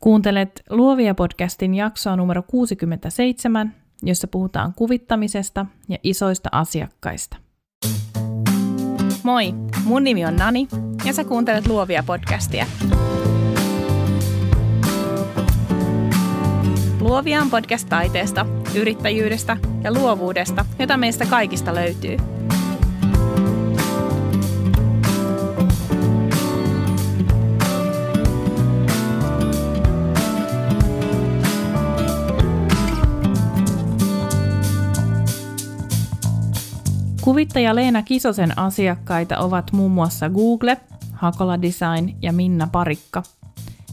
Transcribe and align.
Kuuntelet 0.00 0.62
Luovia 0.70 1.14
podcastin 1.14 1.74
jaksoa 1.74 2.16
numero 2.16 2.42
67, 2.42 3.74
jossa 4.02 4.28
puhutaan 4.28 4.74
kuvittamisesta 4.74 5.66
ja 5.88 5.98
isoista 6.02 6.48
asiakkaista. 6.52 7.36
Moi, 9.22 9.52
mun 9.84 10.04
nimi 10.04 10.24
on 10.24 10.36
Nani 10.36 10.68
ja 11.04 11.12
sä 11.12 11.24
kuuntelet 11.24 11.66
Luovia 11.66 12.02
podcastia. 12.06 12.66
Luovia 17.00 17.42
on 17.42 17.50
podcast 17.50 17.88
taiteesta, 17.88 18.46
yrittäjyydestä 18.74 19.56
ja 19.84 19.92
luovuudesta, 19.92 20.64
jota 20.78 20.96
meistä 20.96 21.26
kaikista 21.26 21.74
löytyy– 21.74 22.16
Kuvittaja 37.30 37.74
Leena 37.74 38.02
Kisosen 38.02 38.58
asiakkaita 38.58 39.38
ovat 39.38 39.72
muun 39.72 39.90
muassa 39.90 40.28
Google, 40.28 40.76
Hakola 41.12 41.62
Design 41.62 42.16
ja 42.22 42.32
Minna 42.32 42.68
Parikka. 42.72 43.22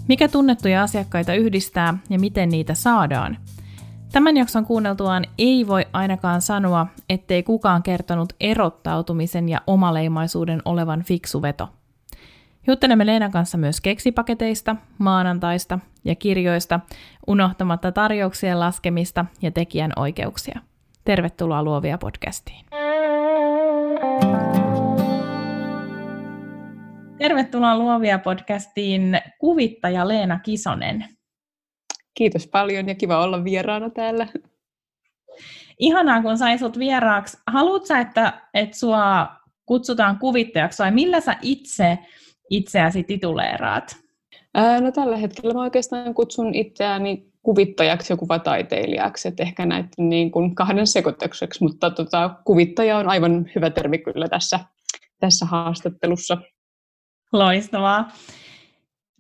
Mikä 0.08 0.28
tunnettuja 0.28 0.84
asiakkaita 0.84 1.34
yhdistää 1.34 1.98
ja 2.10 2.20
miten 2.20 2.50
niitä 2.50 2.74
saadaan? 2.74 3.38
Tämän 4.12 4.38
jakson 4.38 4.66
kuunneltuaan 4.66 5.26
ei 5.38 5.68
voi 5.68 5.86
ainakaan 5.94 6.42
sanoa, 6.42 6.88
ettei 7.10 7.44
kukaan 7.44 7.84
kertonut 7.84 8.34
erottautumisen 8.40 9.50
ja 9.50 9.62
omaleimaisuuden 9.68 10.62
olevan 10.66 11.04
fiksu 11.04 11.42
veto. 11.42 11.70
Juttelemme 12.68 13.06
Leenan 13.06 13.32
kanssa 13.32 13.58
myös 13.58 13.82
keksipaketeista, 13.82 14.76
maanantaista 14.98 15.80
ja 16.04 16.16
kirjoista, 16.16 16.80
unohtamatta 17.28 17.92
tarjouksien 17.92 18.60
laskemista 18.60 19.26
ja 19.42 19.52
tekijän 19.52 19.92
oikeuksia. 19.96 20.60
Tervetuloa 21.06 21.64
Luovia 21.64 21.98
podcastiin. 21.98 22.66
Tervetuloa 27.18 27.78
Luovia 27.78 28.20
podcastiin 28.20 29.20
kuvittaja 29.40 30.08
Leena 30.08 30.40
Kisonen. 30.40 31.06
Kiitos 32.14 32.48
paljon 32.48 32.88
ja 32.88 32.96
kiva 32.96 33.24
olla 33.24 33.44
vieraana 33.44 33.90
täällä. 33.90 34.28
Ihanaa, 35.80 36.22
kun 36.22 36.38
sain 36.38 36.60
sut 36.60 36.80
vieraaksi. 36.80 37.38
Haluatko 37.48 37.94
että, 37.94 38.42
että 38.54 38.78
sua 38.78 39.28
kutsutaan 39.66 40.20
kuvittajaksi 40.20 40.84
vai 40.84 40.92
millä 40.92 41.22
sä 41.22 41.36
itse 41.42 41.98
itseäsi 42.50 43.04
tituleeraat? 43.04 43.98
Ää, 44.54 44.82
no 44.82 44.92
tällä 44.92 45.18
hetkellä 45.18 45.54
mä 45.54 45.62
oikeastaan 45.62 46.14
kutsun 46.14 46.56
itseäni 46.56 47.32
kuvittajaksi 47.48 48.14
ja 48.14 48.18
kuvataiteilijaksi, 48.18 49.28
että 49.28 49.44
ehkä 49.44 49.66
näitä 49.66 49.90
niin 49.98 50.32
kuin 50.32 50.56
kahden 50.56 50.88
sekoitukseksi, 50.88 51.64
mutta 51.64 51.90
tota, 51.90 52.30
kuvittaja 52.46 52.98
on 52.98 53.10
aivan 53.10 53.50
hyvä 53.56 53.70
termi 53.70 53.98
kyllä 53.98 54.28
tässä, 54.28 54.60
tässä 55.20 55.46
haastattelussa. 55.46 56.38
Loistavaa. 57.34 58.12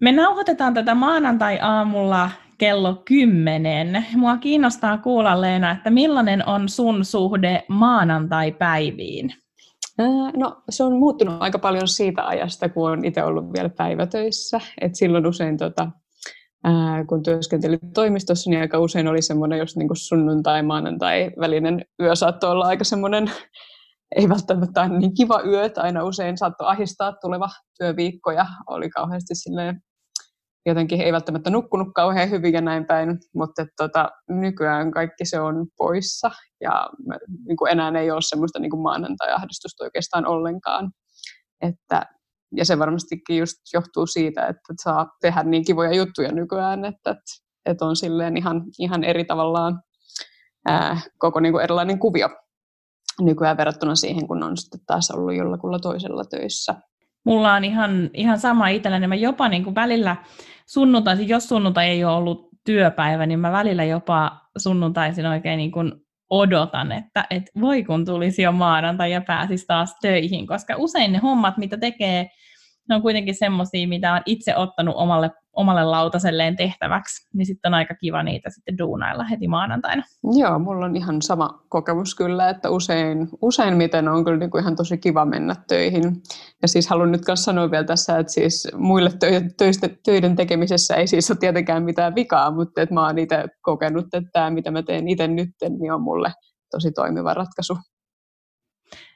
Me 0.01 0.11
nauhoitetaan 0.11 0.73
tätä 0.73 0.95
maanantai-aamulla 0.95 2.29
kello 2.57 3.01
10. 3.05 4.05
Mua 4.15 4.37
kiinnostaa 4.37 4.97
kuulla, 4.97 5.41
Leena, 5.41 5.71
että 5.71 5.89
millainen 5.89 6.47
on 6.47 6.69
sun 6.69 7.05
suhde 7.05 7.63
maanantai-päiviin? 7.67 9.33
No 10.37 10.61
se 10.69 10.83
on 10.83 10.99
muuttunut 10.99 11.41
aika 11.41 11.59
paljon 11.59 11.87
siitä 11.87 12.27
ajasta, 12.27 12.69
kun 12.69 12.89
olen 12.89 13.05
itse 13.05 13.23
ollut 13.23 13.53
vielä 13.53 13.69
päivätöissä. 13.69 14.61
Et 14.81 14.95
silloin 14.95 15.27
usein, 15.27 15.57
tota, 15.57 15.91
ää, 16.63 17.05
kun 17.05 17.23
työskentelin 17.23 17.79
toimistossa, 17.93 18.49
niin 18.49 18.61
aika 18.61 18.79
usein 18.79 19.07
oli 19.07 19.21
semmoinen, 19.21 19.59
jos 19.59 19.77
niin 19.77 19.89
sunnuntai, 19.93 20.63
maanantai 20.63 21.31
välinen 21.39 21.85
yö 22.01 22.15
saattoi 22.15 22.51
olla 22.51 22.65
aika 22.65 22.83
semmoinen 22.83 23.31
ei 24.15 24.29
välttämättä 24.29 24.87
niin 24.87 25.13
kiva 25.13 25.41
yö, 25.45 25.65
että 25.65 25.81
aina 25.81 26.03
usein 26.03 26.37
saattoi 26.37 26.67
ahistaa 26.67 27.13
tuleva 27.13 27.49
työviikko 27.79 28.31
ja 28.31 28.45
oli 28.67 28.89
kauheasti 28.89 29.35
silleen, 29.35 29.81
jotenkin 30.65 31.01
ei 31.01 31.13
välttämättä 31.13 31.49
nukkunut 31.49 31.87
kauhean 31.95 32.29
hyvin 32.29 32.53
ja 32.53 32.61
näin 32.61 32.85
päin, 32.85 33.19
mutta 33.35 33.65
tota, 33.77 34.09
nykyään 34.29 34.91
kaikki 34.91 35.25
se 35.25 35.39
on 35.39 35.67
poissa 35.77 36.31
ja 36.61 36.89
mä, 37.07 37.17
niin 37.47 37.57
kuin 37.57 37.71
enää 37.71 37.99
ei 37.99 38.11
ole 38.11 38.21
semmoista 38.21 38.59
niin 38.59 38.81
maanantai-ahdistusta 38.81 39.83
oikeastaan 39.83 40.25
ollenkaan. 40.25 40.91
Että, 41.61 42.05
ja 42.55 42.65
se 42.65 42.79
varmastikin 42.79 43.37
just 43.37 43.57
johtuu 43.73 44.07
siitä, 44.07 44.47
että 44.47 44.73
saa 44.83 45.07
tehdä 45.21 45.43
niin 45.43 45.65
kivoja 45.65 45.95
juttuja 45.95 46.31
nykyään, 46.31 46.85
että, 46.85 47.15
että, 47.65 47.85
on 47.85 47.95
silleen 47.95 48.37
ihan, 48.37 48.63
ihan 48.79 49.03
eri 49.03 49.25
tavallaan 49.25 49.81
ää, 50.67 51.01
koko 51.17 51.39
niin 51.39 51.53
kuin 51.53 51.63
erilainen 51.63 51.99
kuvio 51.99 52.29
nykyään 53.21 53.57
verrattuna 53.57 53.95
siihen, 53.95 54.27
kun 54.27 54.43
on 54.43 54.57
sitten 54.57 54.79
taas 54.87 55.11
ollut 55.11 55.35
jollakulla 55.35 55.79
toisella 55.79 56.23
töissä. 56.23 56.75
Mulla 57.25 57.53
on 57.53 57.63
ihan, 57.63 58.09
ihan 58.13 58.39
sama 58.39 58.67
itselleni. 58.67 59.07
Mä 59.07 59.15
jopa 59.15 59.49
niin 59.49 59.63
kuin 59.63 59.75
välillä 59.75 60.15
sunnuntaisin, 60.67 61.27
jos 61.27 61.49
sunnuntai 61.49 61.87
ei 61.87 62.03
ole 62.03 62.15
ollut 62.15 62.49
työpäivä, 62.65 63.25
niin 63.25 63.39
mä 63.39 63.51
välillä 63.51 63.83
jopa 63.83 64.41
sunnuntaisin 64.57 65.25
oikein 65.25 65.57
niin 65.57 65.71
kuin 65.71 66.06
odotan, 66.29 66.91
että, 66.91 67.25
että 67.29 67.51
voi 67.61 67.83
kun 67.83 68.05
tulisi 68.05 68.41
jo 68.41 68.51
maanantai 68.51 69.11
ja 69.11 69.21
pääsisi 69.21 69.65
taas 69.67 69.95
töihin, 70.01 70.47
koska 70.47 70.73
usein 70.77 71.11
ne 71.11 71.17
hommat, 71.17 71.57
mitä 71.57 71.77
tekee, 71.77 72.29
ne 72.89 72.95
on 72.95 73.01
kuitenkin 73.01 73.35
semmoisia, 73.35 73.87
mitä 73.87 74.13
on 74.13 74.21
itse 74.25 74.55
ottanut 74.55 74.95
omalle 74.97 75.31
omalle 75.57 75.83
lautaselleen 75.83 76.55
tehtäväksi, 76.55 77.27
niin 77.33 77.45
sitten 77.45 77.69
on 77.69 77.73
aika 77.73 77.95
kiva 77.95 78.23
niitä 78.23 78.49
sitten 78.49 78.77
duunailla 78.77 79.23
heti 79.23 79.47
maanantaina. 79.47 80.03
Joo, 80.37 80.59
mulla 80.59 80.85
on 80.85 80.95
ihan 80.95 81.21
sama 81.21 81.49
kokemus 81.69 82.15
kyllä, 82.15 82.49
että 82.49 82.69
usein, 82.69 83.29
usein 83.41 83.77
miten 83.77 84.07
on 84.07 84.23
kyllä 84.23 84.37
niin 84.37 84.51
kuin 84.51 84.61
ihan 84.61 84.75
tosi 84.75 84.97
kiva 84.97 85.25
mennä 85.25 85.55
töihin. 85.67 86.03
Ja 86.61 86.67
siis 86.67 86.89
haluan 86.89 87.11
nyt 87.11 87.21
myös 87.27 87.43
sanoa 87.43 87.71
vielä 87.71 87.83
tässä, 87.83 88.17
että 88.17 88.33
siis 88.33 88.67
muille 88.75 89.11
töistä, 89.57 89.89
töiden 90.05 90.35
tekemisessä 90.35 90.95
ei 90.95 91.07
siis 91.07 91.31
ole 91.31 91.37
tietenkään 91.39 91.83
mitään 91.83 92.15
vikaa, 92.15 92.51
mutta 92.51 92.81
että 92.81 92.95
mä 92.95 93.05
oon 93.05 93.19
itse 93.19 93.45
kokenut, 93.61 94.05
että 94.05 94.29
tämä 94.33 94.49
mitä 94.49 94.71
mä 94.71 94.83
teen 94.83 95.07
itse 95.07 95.27
nyt, 95.27 95.49
niin 95.79 95.93
on 95.93 96.01
mulle 96.01 96.31
tosi 96.71 96.91
toimiva 96.91 97.33
ratkaisu. 97.33 97.77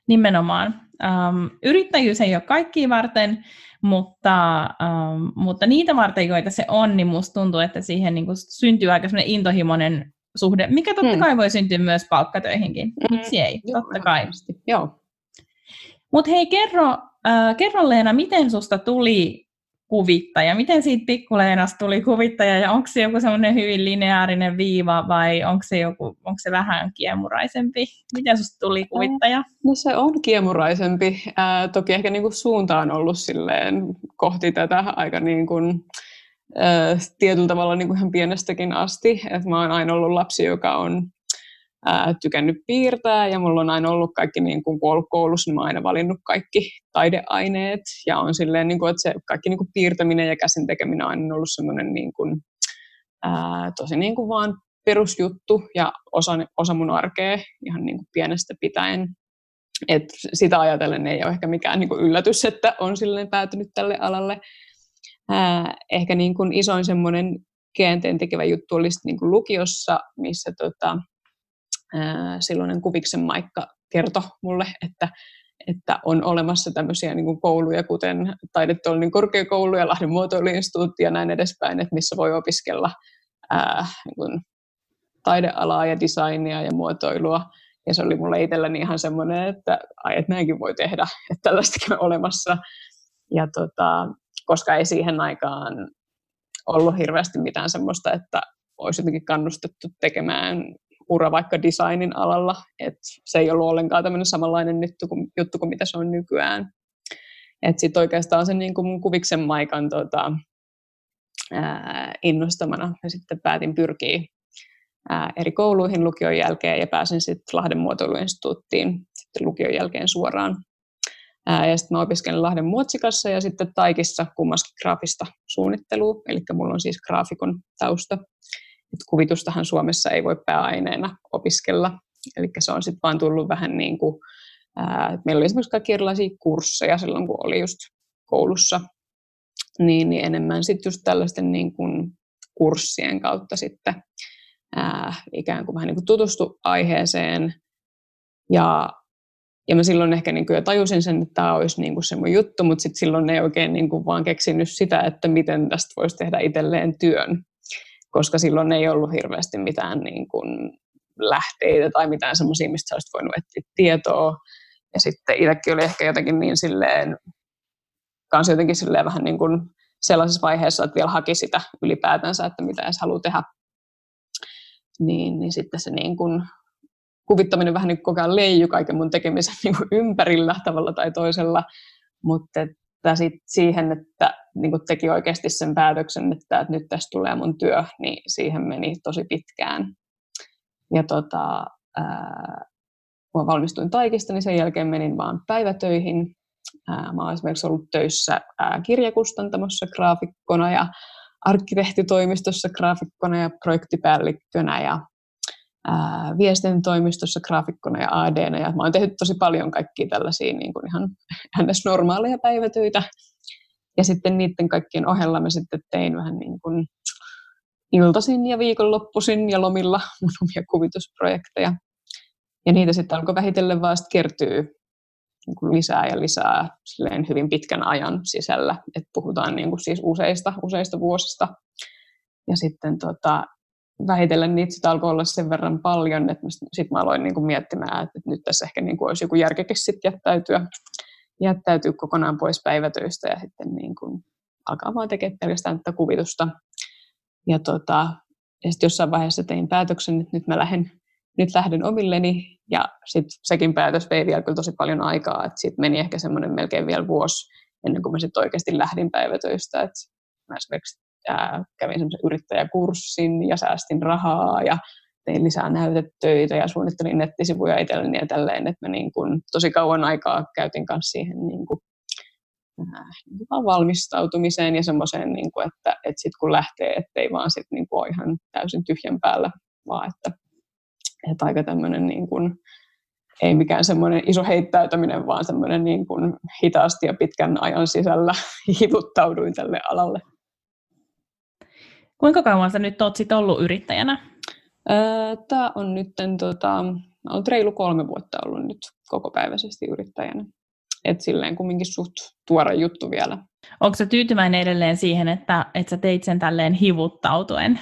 Nimenomaan. 0.07 0.81
Um, 1.03 1.49
yrittäjyys 1.63 2.21
ei 2.21 2.35
ole 2.35 2.41
kaikkiin 2.41 2.89
varten, 2.89 3.45
mutta, 3.81 4.69
um, 4.79 5.31
mutta 5.35 5.67
niitä 5.67 5.95
varten, 5.95 6.27
joita 6.27 6.49
se 6.49 6.65
on, 6.67 6.97
niin 6.97 7.07
musta 7.07 7.41
tuntuu, 7.41 7.59
että 7.59 7.81
siihen 7.81 8.15
niin 8.15 8.25
syntyy 8.35 8.91
aika 8.91 9.09
semmoinen 9.09 9.31
intohimoinen 9.31 10.13
suhde, 10.35 10.67
mikä 10.67 10.93
totta 10.93 11.15
mm. 11.15 11.19
kai 11.19 11.37
voi 11.37 11.49
syntyä 11.49 11.77
myös 11.77 12.05
palkkatöihinkin. 12.09 12.87
Mm. 12.87 13.15
Miksi 13.15 13.39
ei? 13.39 13.61
Joo, 13.63 13.81
totta 13.81 13.99
kai. 13.99 14.27
Joo. 14.67 14.99
Mutta 16.11 16.31
hei, 16.31 16.45
kerro, 16.45 16.97
äh, 17.27 17.55
kerro 17.57 17.89
Leena, 17.89 18.13
miten 18.13 18.51
susta 18.51 18.77
tuli 18.77 19.47
kuvittaja? 19.91 20.55
Miten 20.55 20.83
siitä 20.83 21.03
pikkuleenasta 21.05 21.77
tuli 21.77 22.01
kuvittaja 22.01 22.59
ja 22.59 22.71
onko 22.71 22.87
se 22.87 23.01
joku 23.01 23.19
semmoinen 23.19 23.55
hyvin 23.55 23.85
lineaarinen 23.85 24.57
viiva 24.57 25.05
vai 25.07 25.43
onko 25.43 25.63
se, 25.63 25.79
joku, 25.79 26.05
onko 26.05 26.37
se 26.41 26.51
vähän 26.51 26.91
kiemuraisempi? 26.93 27.85
Miten 28.13 28.37
susta 28.37 28.59
tuli 28.59 28.85
kuvittaja? 28.85 29.43
No 29.65 29.75
se 29.75 29.95
on 29.95 30.21
kiemuraisempi. 30.21 31.23
Ää, 31.37 31.67
toki 31.67 31.93
ehkä 31.93 32.09
niinku 32.09 32.31
suunta 32.31 32.79
on 32.79 32.91
ollut 32.91 33.17
silleen 33.17 33.83
kohti 34.15 34.51
tätä 34.51 34.79
aika 34.95 35.19
niin 35.19 35.47
kuin, 35.47 35.85
ää, 36.55 36.97
tietyllä 37.19 37.47
tavalla 37.47 37.75
niin 37.75 37.87
kuin 37.87 37.97
ihan 37.97 38.11
pienestäkin 38.11 38.73
asti. 38.73 39.21
Et 39.29 39.45
mä 39.45 39.61
oon 39.61 39.71
aina 39.71 39.93
ollut 39.93 40.11
lapsi, 40.11 40.43
joka 40.43 40.77
on 40.77 41.07
ää, 41.85 42.15
tykännyt 42.21 42.55
piirtää 42.67 43.27
ja 43.27 43.39
mulla 43.39 43.61
on 43.61 43.69
aina 43.69 43.89
ollut 43.89 44.11
kaikki, 44.15 44.39
niin 44.39 44.63
kun 44.63 44.79
ollut 44.81 45.05
koulussa, 45.09 45.49
niin 45.49 45.55
mä 45.55 45.61
oon 45.61 45.67
aina 45.67 45.83
valinnut 45.83 46.17
kaikki 46.25 46.69
taideaineet 46.91 47.81
ja 48.07 48.19
on 48.19 48.35
silleen, 48.35 48.67
niin 48.67 48.79
kuin, 48.79 48.89
että 48.89 49.01
se 49.01 49.13
kaikki 49.27 49.49
niin 49.49 49.57
kuin 49.57 49.69
piirtäminen 49.73 50.27
ja 50.27 50.35
käsin 50.35 50.67
tekeminen 50.67 51.05
on 51.05 51.09
aina 51.09 51.35
ollut 51.35 51.49
semmoinen 51.51 51.93
niin 51.93 52.13
kuin, 52.13 52.41
ää, 53.23 53.71
tosi 53.77 53.95
niin 53.97 54.15
kuin 54.15 54.29
vaan 54.29 54.53
perusjuttu 54.85 55.63
ja 55.75 55.91
osa, 56.11 56.37
osa 56.57 56.73
mun 56.73 56.89
arkea 56.89 57.37
ihan 57.65 57.85
niin 57.85 57.99
pienestä 58.13 58.53
pitäen. 58.59 59.07
Et 59.87 60.03
sitä 60.33 60.59
ajatellen 60.59 61.07
ei 61.07 61.23
ole 61.23 61.31
ehkä 61.31 61.47
mikään 61.47 61.79
niin 61.79 61.89
yllätys, 61.99 62.45
että 62.45 62.75
on 62.79 62.97
silleen 62.97 63.29
päätynyt 63.29 63.67
tälle 63.73 63.97
alalle. 63.97 64.39
Ää, 65.29 65.73
ehkä 65.91 66.15
niin 66.15 66.33
kuin 66.33 66.53
isoin 66.53 66.85
semmoinen 66.85 67.39
käänteen 67.77 68.17
tekevä 68.17 68.43
juttu 68.43 68.75
olisi 68.75 68.99
niin 69.05 69.19
kuin 69.19 69.31
lukiossa, 69.31 69.99
missä 70.17 70.51
tota, 70.57 70.97
silloinen 72.39 72.81
Kuviksen 72.81 73.19
Maikka 73.19 73.67
kertoi 73.91 74.23
mulle, 74.43 74.65
että, 74.85 75.09
että 75.67 75.99
on 76.05 76.23
olemassa 76.23 76.71
tämmöisiä 76.71 77.15
niin 77.15 77.41
kouluja, 77.41 77.83
kuten 77.83 78.33
Taideteollinen 78.53 79.11
korkeakoulu 79.11 79.75
ja 79.75 79.87
Lahden 79.87 80.09
muotoiluinstituutti 80.09 81.03
ja 81.03 81.11
näin 81.11 81.31
edespäin, 81.31 81.79
että 81.79 81.95
missä 81.95 82.17
voi 82.17 82.33
opiskella 82.33 82.91
ää, 83.49 83.85
niin 84.05 84.15
kuin 84.15 84.41
taidealaa 85.23 85.85
ja 85.85 85.99
designia 85.99 86.61
ja 86.61 86.71
muotoilua. 86.73 87.45
Ja 87.87 87.93
se 87.93 88.03
oli 88.03 88.15
mulle 88.15 88.43
itselläni 88.43 88.79
ihan 88.79 88.99
semmoinen, 88.99 89.47
että, 89.47 89.79
ai, 90.03 90.17
että 90.17 90.33
näinkin 90.33 90.59
voi 90.59 90.73
tehdä, 90.73 91.03
että 91.31 91.49
tällaistakin 91.49 91.93
on 91.93 91.99
olemassa. 91.99 92.57
Ja 93.31 93.47
tota, 93.53 94.07
koska 94.45 94.75
ei 94.75 94.85
siihen 94.85 95.21
aikaan 95.21 95.73
ollut 96.67 96.97
hirveästi 96.97 97.39
mitään 97.39 97.69
semmoista, 97.69 98.11
että 98.11 98.41
olisi 98.77 99.01
jotenkin 99.01 99.25
kannustettu 99.25 99.87
tekemään 99.99 100.57
ura 101.11 101.31
vaikka 101.31 101.61
designin 101.61 102.15
alalla, 102.15 102.55
että 102.79 103.01
se 103.25 103.39
ei 103.39 103.51
ollut 103.51 103.69
ollenkaan 103.69 104.03
tämmöinen 104.03 104.25
samanlainen 104.25 104.83
juttu 104.83 105.07
kuin, 105.07 105.27
juttu 105.37 105.59
kuin 105.59 105.69
mitä 105.69 105.85
se 105.85 105.97
on 105.97 106.11
nykyään. 106.11 106.71
Sitten 107.77 108.01
oikeastaan 108.01 108.45
sen 108.45 108.59
niin 108.59 108.73
kuin 108.73 109.01
kuviksen 109.01 109.39
Maikan 109.39 109.89
tota, 109.89 110.31
ää, 111.53 112.13
innostamana 112.23 112.95
ja 113.03 113.09
sitten 113.09 113.39
päätin 113.43 113.75
pyrkiä 113.75 114.19
ää, 115.09 115.33
eri 115.35 115.51
kouluihin 115.51 116.03
lukion 116.03 116.37
jälkeen 116.37 116.79
ja 116.79 116.87
pääsin 116.87 117.21
sitten 117.21 117.59
Lahden 117.59 117.77
muotoiluinstituuttiin 117.77 118.99
sitten 119.15 119.45
lukion 119.47 119.73
jälkeen 119.73 120.07
suoraan. 120.07 120.57
Ää, 121.45 121.67
ja 121.67 121.77
sitten 121.77 121.97
mä 121.97 122.01
opiskelin 122.01 122.41
Lahden 122.41 122.65
muotsikassa 122.65 123.29
ja 123.29 123.41
sitten 123.41 123.73
Taikissa 123.73 124.25
kummaskin 124.35 124.73
graafista 124.81 125.25
suunnittelua, 125.47 126.21
eli 126.27 126.39
mulla 126.53 126.73
on 126.73 126.81
siis 126.81 127.01
graafikon 127.07 127.59
tausta. 127.79 128.17
Et 128.93 128.99
kuvitustahan 129.09 129.65
Suomessa 129.65 130.09
ei 130.09 130.23
voi 130.23 130.35
pääaineena 130.45 131.17
opiskella, 131.31 131.99
eli 132.37 132.47
se 132.59 132.71
on 132.71 132.83
sitten 132.83 132.99
vaan 133.03 133.19
tullut 133.19 133.49
vähän 133.49 133.77
niin 133.77 133.97
kuin, 133.97 134.19
ää, 134.75 135.17
meillä 135.25 135.39
oli 135.39 135.45
esimerkiksi 135.45 135.69
kaikki 135.69 135.93
erilaisia 135.93 136.29
kursseja 136.39 136.97
silloin, 136.97 137.27
kun 137.27 137.37
oli 137.43 137.59
just 137.59 137.77
koulussa, 138.25 138.81
niin, 139.79 140.09
niin 140.09 140.25
enemmän 140.25 140.63
sitten 140.63 140.89
just 140.89 141.01
tällaisten 141.03 141.51
niin 141.51 141.73
kuin 141.73 142.11
kurssien 142.55 143.21
kautta 143.21 143.55
sitten 143.55 144.03
ää, 144.75 145.13
ikään 145.33 145.65
kuin 145.65 145.75
vähän 145.75 145.87
niin 145.87 145.95
kuin 145.95 146.05
tutustu 146.05 146.59
aiheeseen. 146.63 147.53
Ja, 148.51 148.89
ja 149.67 149.75
mä 149.75 149.83
silloin 149.83 150.13
ehkä 150.13 150.31
niin 150.31 150.45
kuin 150.45 150.55
jo 150.55 150.61
tajusin 150.61 151.03
sen, 151.03 151.21
että 151.21 151.33
tämä 151.33 151.55
olisi 151.55 151.81
niin 151.81 151.93
kuin 151.93 152.03
se 152.03 152.15
mun 152.15 152.31
juttu, 152.31 152.63
mutta 152.63 152.81
sitten 152.81 152.99
silloin 152.99 153.29
ei 153.29 153.39
oikein 153.39 153.73
niin 153.73 153.89
kuin 153.89 154.05
vaan 154.05 154.23
keksinyt 154.23 154.69
sitä, 154.69 155.01
että 155.01 155.27
miten 155.27 155.69
tästä 155.69 155.93
voisi 155.97 156.15
tehdä 156.15 156.39
itselleen 156.39 156.97
työn, 156.99 157.43
koska 158.11 158.37
silloin 158.37 158.71
ei 158.71 158.89
ollut 158.89 159.11
hirveästi 159.11 159.57
mitään 159.57 159.99
niin 159.99 160.27
kuin 160.27 160.71
lähteitä 161.19 161.89
tai 161.93 162.07
mitään 162.07 162.35
semmoisia, 162.35 162.69
mistä 162.69 162.95
olisit 162.95 163.13
voinut 163.13 163.33
etsiä 163.37 163.71
tietoa. 163.75 164.37
Ja 164.93 164.99
sitten 164.99 165.35
itsekin 165.35 165.73
oli 165.73 165.83
ehkä 165.83 166.05
jotenkin 166.05 166.39
niin 166.39 166.57
silleen, 166.57 167.17
kanssa 168.31 168.53
jotenkin 168.53 168.75
silleen 168.75 169.05
vähän 169.05 169.23
niin 169.23 169.37
kuin 169.37 169.61
sellaisessa 170.01 170.41
vaiheessa, 170.41 170.83
että 170.83 170.95
vielä 170.95 171.11
haki 171.11 171.35
sitä 171.35 171.61
ylipäätänsä, 171.81 172.45
että 172.45 172.63
mitä 172.63 172.83
edes 172.83 173.01
haluaa 173.01 173.19
tehdä 173.19 173.43
niin, 174.99 175.39
niin 175.39 175.51
sitten 175.51 175.79
se 175.79 175.91
niin 175.91 176.17
kuin 176.17 176.41
kuvittaminen 177.25 177.73
vähän 177.73 177.87
niin 177.87 178.03
koko 178.03 178.21
ajan 178.21 178.35
leiju 178.35 178.67
kaiken 178.67 178.95
mun 178.95 179.09
tekemisen 179.09 179.55
niin 179.63 179.75
kuin 179.77 179.87
ympärillä 179.91 180.55
tavalla 180.63 180.93
tai 180.93 181.11
toisella, 181.11 181.63
mutta 182.23 182.61
että 182.61 183.15
sit 183.15 183.33
siihen, 183.45 183.91
että 183.91 184.33
niin 184.55 184.71
kuin 184.71 184.81
teki 184.87 185.09
oikeasti 185.09 185.49
sen 185.49 185.75
päätöksen, 185.75 186.33
että, 186.33 186.59
että 186.59 186.73
nyt 186.73 186.83
tästä 186.89 187.07
tulee 187.11 187.35
mun 187.35 187.57
työ, 187.57 187.83
niin 187.99 188.23
siihen 188.27 188.61
meni 188.61 188.95
tosi 189.03 189.23
pitkään. 189.29 189.93
Ja 190.93 191.03
tota, 191.03 191.65
ää, 191.97 192.65
kun 193.31 193.47
valmistuin 193.47 193.89
Taikista, 193.89 194.33
niin 194.33 194.41
sen 194.41 194.55
jälkeen 194.55 194.87
menin 194.87 195.17
vaan 195.17 195.41
päivätöihin. 195.47 196.35
Ää, 196.87 197.13
mä 197.13 197.23
olen 197.23 197.33
esimerkiksi 197.33 197.67
ollut 197.67 197.85
töissä 197.91 198.41
ää, 198.59 198.81
kirjakustantamossa 198.81 199.85
graafikkona 199.95 200.71
ja 200.71 200.87
arkkitehtitoimistossa 201.45 202.69
graafikkona 202.69 203.37
ja 203.37 203.49
projektipäällikkönä 203.63 204.81
ja 204.81 204.99
ää, 205.87 206.35
viestintätoimistossa 206.37 207.39
graafikkona 207.47 208.01
ja 208.01 208.07
ad 208.11 208.37
Ja 208.37 208.71
mä 208.71 208.83
oon 208.83 208.91
tehnyt 208.91 209.13
tosi 209.19 209.33
paljon 209.39 209.71
kaikkia 209.71 210.07
tällaisia 210.09 210.53
niin 210.53 210.73
kuin 210.73 210.87
ihan 210.87 211.09
ns. 211.63 211.85
normaaleja 211.85 212.37
päivätöitä. 212.37 213.03
Ja 214.01 214.05
sitten 214.05 214.37
niiden 214.37 214.69
kaikkien 214.69 215.07
ohella 215.07 215.39
mä 215.39 215.49
sitten 215.49 215.79
tein 215.91 216.17
vähän 216.17 216.37
niin 216.39 216.61
kuin 216.61 216.85
iltasin 217.91 218.47
ja 218.47 218.59
viikonloppuisin 218.59 219.49
ja 219.49 219.61
lomilla 219.61 220.01
mun 220.21 220.31
omia 220.41 220.65
kuvitusprojekteja. 220.71 221.73
Ja 222.65 222.73
niitä 222.73 222.93
sitten 222.93 223.17
alkoi 223.17 223.35
vähitellen 223.35 223.81
vaan 223.81 223.97
kertyy 224.11 224.61
niin 225.47 225.55
kuin 225.59 225.73
lisää 225.73 226.07
ja 226.07 226.19
lisää 226.19 226.69
silleen 226.85 227.25
hyvin 227.29 227.49
pitkän 227.49 227.87
ajan 227.87 228.19
sisällä. 228.23 228.75
Et 228.95 229.03
puhutaan 229.13 229.55
niin 229.55 229.69
kuin 229.69 229.79
siis 229.79 229.99
useista, 230.03 230.53
useista 230.63 230.99
vuosista. 230.99 231.47
Ja 232.47 232.57
sitten 232.57 232.97
tota, 232.97 233.43
vähitellen 234.07 234.55
niitä 234.55 234.73
sitä 234.73 234.91
alkoi 234.91 235.09
olla 235.09 235.23
sen 235.23 235.49
verran 235.49 235.79
paljon, 235.81 236.29
että 236.29 236.43
sitten 236.73 236.95
mä 236.95 237.01
aloin 237.01 237.23
niin 237.23 237.33
kuin 237.33 237.45
miettimään, 237.45 238.03
että 238.03 238.19
nyt 238.25 238.41
tässä 238.43 238.65
ehkä 238.65 238.81
niin 238.81 238.97
kuin 238.97 239.07
olisi 239.07 239.23
joku 239.23 239.35
järkekin 239.35 239.77
sitten 239.77 240.11
jättäytyä, 240.13 240.65
jättäytyä 241.41 241.93
kokonaan 241.97 242.37
pois 242.37 242.61
päivätöistä 242.63 243.27
ja 243.29 243.39
sitten 243.39 243.75
niin 243.75 243.95
kuin 243.95 244.23
alkaa 244.69 244.93
vaan 244.93 245.07
tekemään 245.07 245.37
pelkästään 245.39 245.77
tätä 245.77 245.97
kuvitusta. 245.97 246.47
Ja, 247.47 247.59
tota, 247.59 248.07
ja 248.63 248.71
sitten 248.71 248.85
jossain 248.85 249.11
vaiheessa 249.11 249.43
tein 249.43 249.67
päätöksen, 249.67 250.21
että 250.21 250.37
nyt 250.37 250.47
mä 250.47 250.57
lähden, 250.57 250.91
nyt 251.37 251.49
lähden 251.55 251.83
omilleni 251.83 252.57
ja 252.71 252.85
sitten 253.05 253.31
sekin 253.43 253.73
päätös 253.73 254.09
vei 254.09 254.25
vielä 254.25 254.41
kyllä 254.41 254.55
tosi 254.55 254.71
paljon 254.77 255.01
aikaa, 255.01 255.45
että 255.45 255.61
sitten 255.61 255.81
meni 255.81 255.99
ehkä 255.99 256.19
semmoinen 256.19 256.53
melkein 256.53 256.87
vielä 256.87 257.07
vuosi 257.07 257.49
ennen 257.87 258.01
kuin 258.01 258.11
mä 258.11 258.19
sitten 258.19 258.41
oikeasti 258.41 258.77
lähdin 258.77 259.11
päivätöistä. 259.11 259.81
Et 259.81 259.91
mä 260.49 260.55
esimerkiksi 260.55 261.01
ää, 261.29 261.63
kävin 261.79 261.99
semmoisen 261.99 262.19
yrittäjäkurssin 262.25 263.47
ja 263.47 263.57
säästin 263.57 264.01
rahaa 264.01 264.63
ja 264.63 264.77
tein 265.25 265.43
lisää 265.43 265.69
näytetöitä 265.69 266.55
ja 266.55 266.67
suunnittelin 266.67 267.17
nettisivuja 267.17 267.79
itselleni 267.79 268.17
ja 268.17 268.27
tälleen, 268.27 268.67
että 268.67 268.87
mä 268.87 268.91
niin 268.91 269.11
kun 269.13 269.41
tosi 269.51 269.71
kauan 269.71 270.03
aikaa 270.03 270.45
käytin 270.55 270.85
kanssa 270.85 271.11
siihen 271.11 271.47
niin 271.47 271.65
kun, 271.65 271.77
ää, 272.93 273.05
niin 273.29 273.65
valmistautumiseen 273.65 274.75
ja 274.75 274.83
semmoiseen, 274.83 275.33
niin 275.33 275.51
kun, 275.51 275.63
että, 275.63 275.99
että 276.03 276.21
sitten 276.21 276.39
kun 276.39 276.51
lähtee, 276.51 276.93
ettei 276.93 277.29
vaan 277.31 277.51
sit 277.51 277.67
niin 277.71 277.87
ole 277.91 278.09
ihan 278.09 278.37
täysin 278.51 278.83
tyhjän 278.83 279.19
päällä, 279.21 279.51
vaan 279.87 280.09
että 280.09 280.41
että 281.31 281.45
aika 281.45 281.63
tämmöinen 281.63 282.07
niin 282.07 282.27
kuin, 282.27 282.55
ei 283.41 283.55
mikään 283.55 283.83
semmoinen 283.83 284.23
iso 284.27 284.43
heittäytyminen, 284.43 285.27
vaan 285.27 285.45
semmoinen 285.45 285.83
niin 285.83 286.07
kuin 286.07 286.33
hitaasti 286.63 287.05
ja 287.05 287.13
pitkän 287.13 287.63
ajan 287.63 287.87
sisällä 287.87 288.31
hivuttauduin 288.79 289.53
tälle 289.53 289.79
alalle. 289.89 290.19
Kuinka 292.17 292.43
kauan 292.43 292.71
sä 292.71 292.79
nyt 292.79 293.01
oot 293.01 293.15
sit 293.15 293.31
ollut 293.31 293.61
yrittäjänä? 293.61 294.31
Tämä 295.47 295.71
on 295.75 295.95
nyt, 295.95 296.07
tota, 296.39 296.73
on 297.29 297.43
reilu 297.47 297.71
kolme 297.71 298.07
vuotta 298.07 298.37
ollut 298.45 298.65
nyt 298.65 298.77
kokopäiväisesti 299.09 299.85
yrittäjänä. 299.85 300.45
Et 301.05 301.21
silleen 301.21 301.55
kumminkin 301.55 301.93
suht 301.93 302.13
tuore 302.47 302.75
juttu 302.75 303.11
vielä. 303.11 303.37
Onko 303.79 303.95
sä 303.95 304.05
tyytyväinen 304.05 304.61
edelleen 304.61 304.97
siihen, 304.97 305.27
että, 305.27 305.65
että 305.73 305.89
sä 305.89 305.97
teit 305.97 306.23
sen 306.23 306.39
tälleen 306.39 306.73
hivuttautuen? 306.73 307.79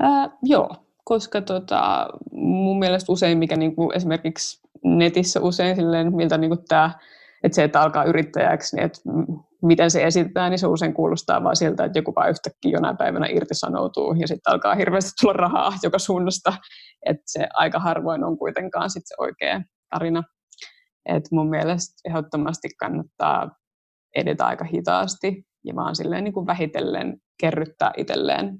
Ää, 0.00 0.30
joo, 0.42 0.76
koska 1.04 1.40
tota, 1.40 2.08
mun 2.32 2.78
mielestä 2.78 3.12
usein, 3.12 3.38
mikä 3.38 3.56
niinku 3.56 3.90
esimerkiksi 3.94 4.60
netissä 4.84 5.40
usein 5.40 5.76
silleen, 5.76 6.16
miltä 6.16 6.38
niinku 6.38 6.56
tämä, 6.68 6.90
että 7.42 7.56
se, 7.56 7.64
että 7.64 7.80
alkaa 7.80 8.04
yrittäjäksi, 8.04 8.76
niin 8.76 8.86
että 8.86 9.00
miten 9.62 9.90
se 9.90 10.04
esitetään, 10.04 10.50
niin 10.50 10.58
se 10.58 10.66
usein 10.66 10.94
kuulostaa 10.94 11.44
vaan 11.44 11.56
siltä, 11.56 11.84
että 11.84 11.98
joku 11.98 12.14
vaan 12.14 12.30
yhtäkkiä 12.30 12.70
jonain 12.70 12.96
päivänä 12.96 13.26
irtisanoutuu 13.26 14.14
ja 14.14 14.28
sitten 14.28 14.52
alkaa 14.52 14.74
hirveästi 14.74 15.10
tulla 15.20 15.32
rahaa 15.32 15.72
joka 15.82 15.98
suunnasta. 15.98 16.52
Että 17.06 17.22
se 17.26 17.46
aika 17.54 17.78
harvoin 17.78 18.24
on 18.24 18.38
kuitenkaan 18.38 18.90
sit 18.90 19.02
se 19.06 19.14
oikea 19.18 19.62
tarina. 19.90 20.22
Et 21.08 21.24
mun 21.30 21.50
mielestä 21.50 21.94
ehdottomasti 22.08 22.68
kannattaa 22.78 23.50
edetä 24.16 24.46
aika 24.46 24.64
hitaasti 24.64 25.42
ja 25.64 25.74
vaan 25.76 25.96
silleen 25.96 26.24
niin 26.24 26.34
kuin 26.34 26.46
vähitellen 26.46 27.18
kerryttää 27.40 27.92
itselleen 27.96 28.58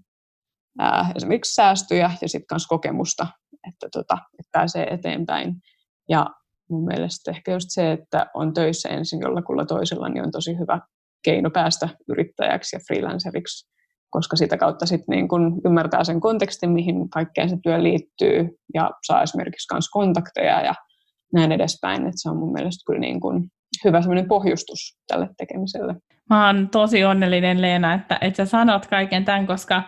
ää, 0.79 1.12
esimerkiksi 1.15 1.55
säästöjä 1.55 2.11
ja 2.23 2.29
sitten 2.29 2.55
myös 2.55 2.67
kokemusta, 2.67 3.26
että, 3.69 3.88
tota, 3.93 4.19
että 4.38 4.50
pääsee 4.53 4.87
eteenpäin. 4.95 5.55
Ja 6.09 6.26
mun 6.71 6.85
mielestä 6.85 7.31
ehkä 7.31 7.53
just 7.53 7.67
se, 7.69 7.93
että 7.93 8.27
on 8.35 8.55
töissä 8.55 8.89
ensin 8.89 9.21
jollakulla 9.21 9.67
toisella, 9.67 10.09
niin 10.09 10.25
on 10.25 10.31
tosi 10.31 10.59
hyvä 10.59 10.81
keino 11.25 11.51
päästä 11.51 11.89
yrittäjäksi 12.09 12.77
ja 12.77 12.81
freelanceriksi, 12.87 13.69
koska 14.11 14.37
sitä 14.37 14.57
kautta 14.57 14.87
sitten 14.87 15.17
niin 15.17 15.29
kun 15.29 15.61
ymmärtää 15.65 16.05
sen 16.05 16.21
kontekstin, 16.21 16.71
mihin 16.71 17.11
kaikkeen 17.11 17.49
se 17.49 17.57
työ 17.63 17.83
liittyy 17.83 18.49
ja 18.75 18.91
saa 19.07 19.23
esimerkiksi 19.23 19.75
myös 19.75 19.89
kontakteja 19.89 20.61
ja 20.61 20.75
näin 21.33 21.53
edespäin. 21.53 22.03
Että 22.03 22.23
se 22.23 22.31
on 22.31 22.37
mun 22.37 22.53
mielestä 22.53 22.83
kyllä 22.87 23.01
niin 23.01 23.21
kun 23.21 23.49
hyvä 23.85 24.01
semmoinen 24.01 24.29
pohjustus 24.29 24.99
tälle 25.07 25.29
tekemiselle. 25.37 25.95
Mä 26.31 26.47
oon 26.47 26.69
tosi 26.69 27.05
onnellinen 27.05 27.63
Leena, 27.63 27.95
että, 27.95 28.19
että 28.21 28.37
sä 28.37 28.51
sanot 28.51 28.87
kaiken 28.87 29.25
tämän, 29.25 29.47
koska 29.47 29.83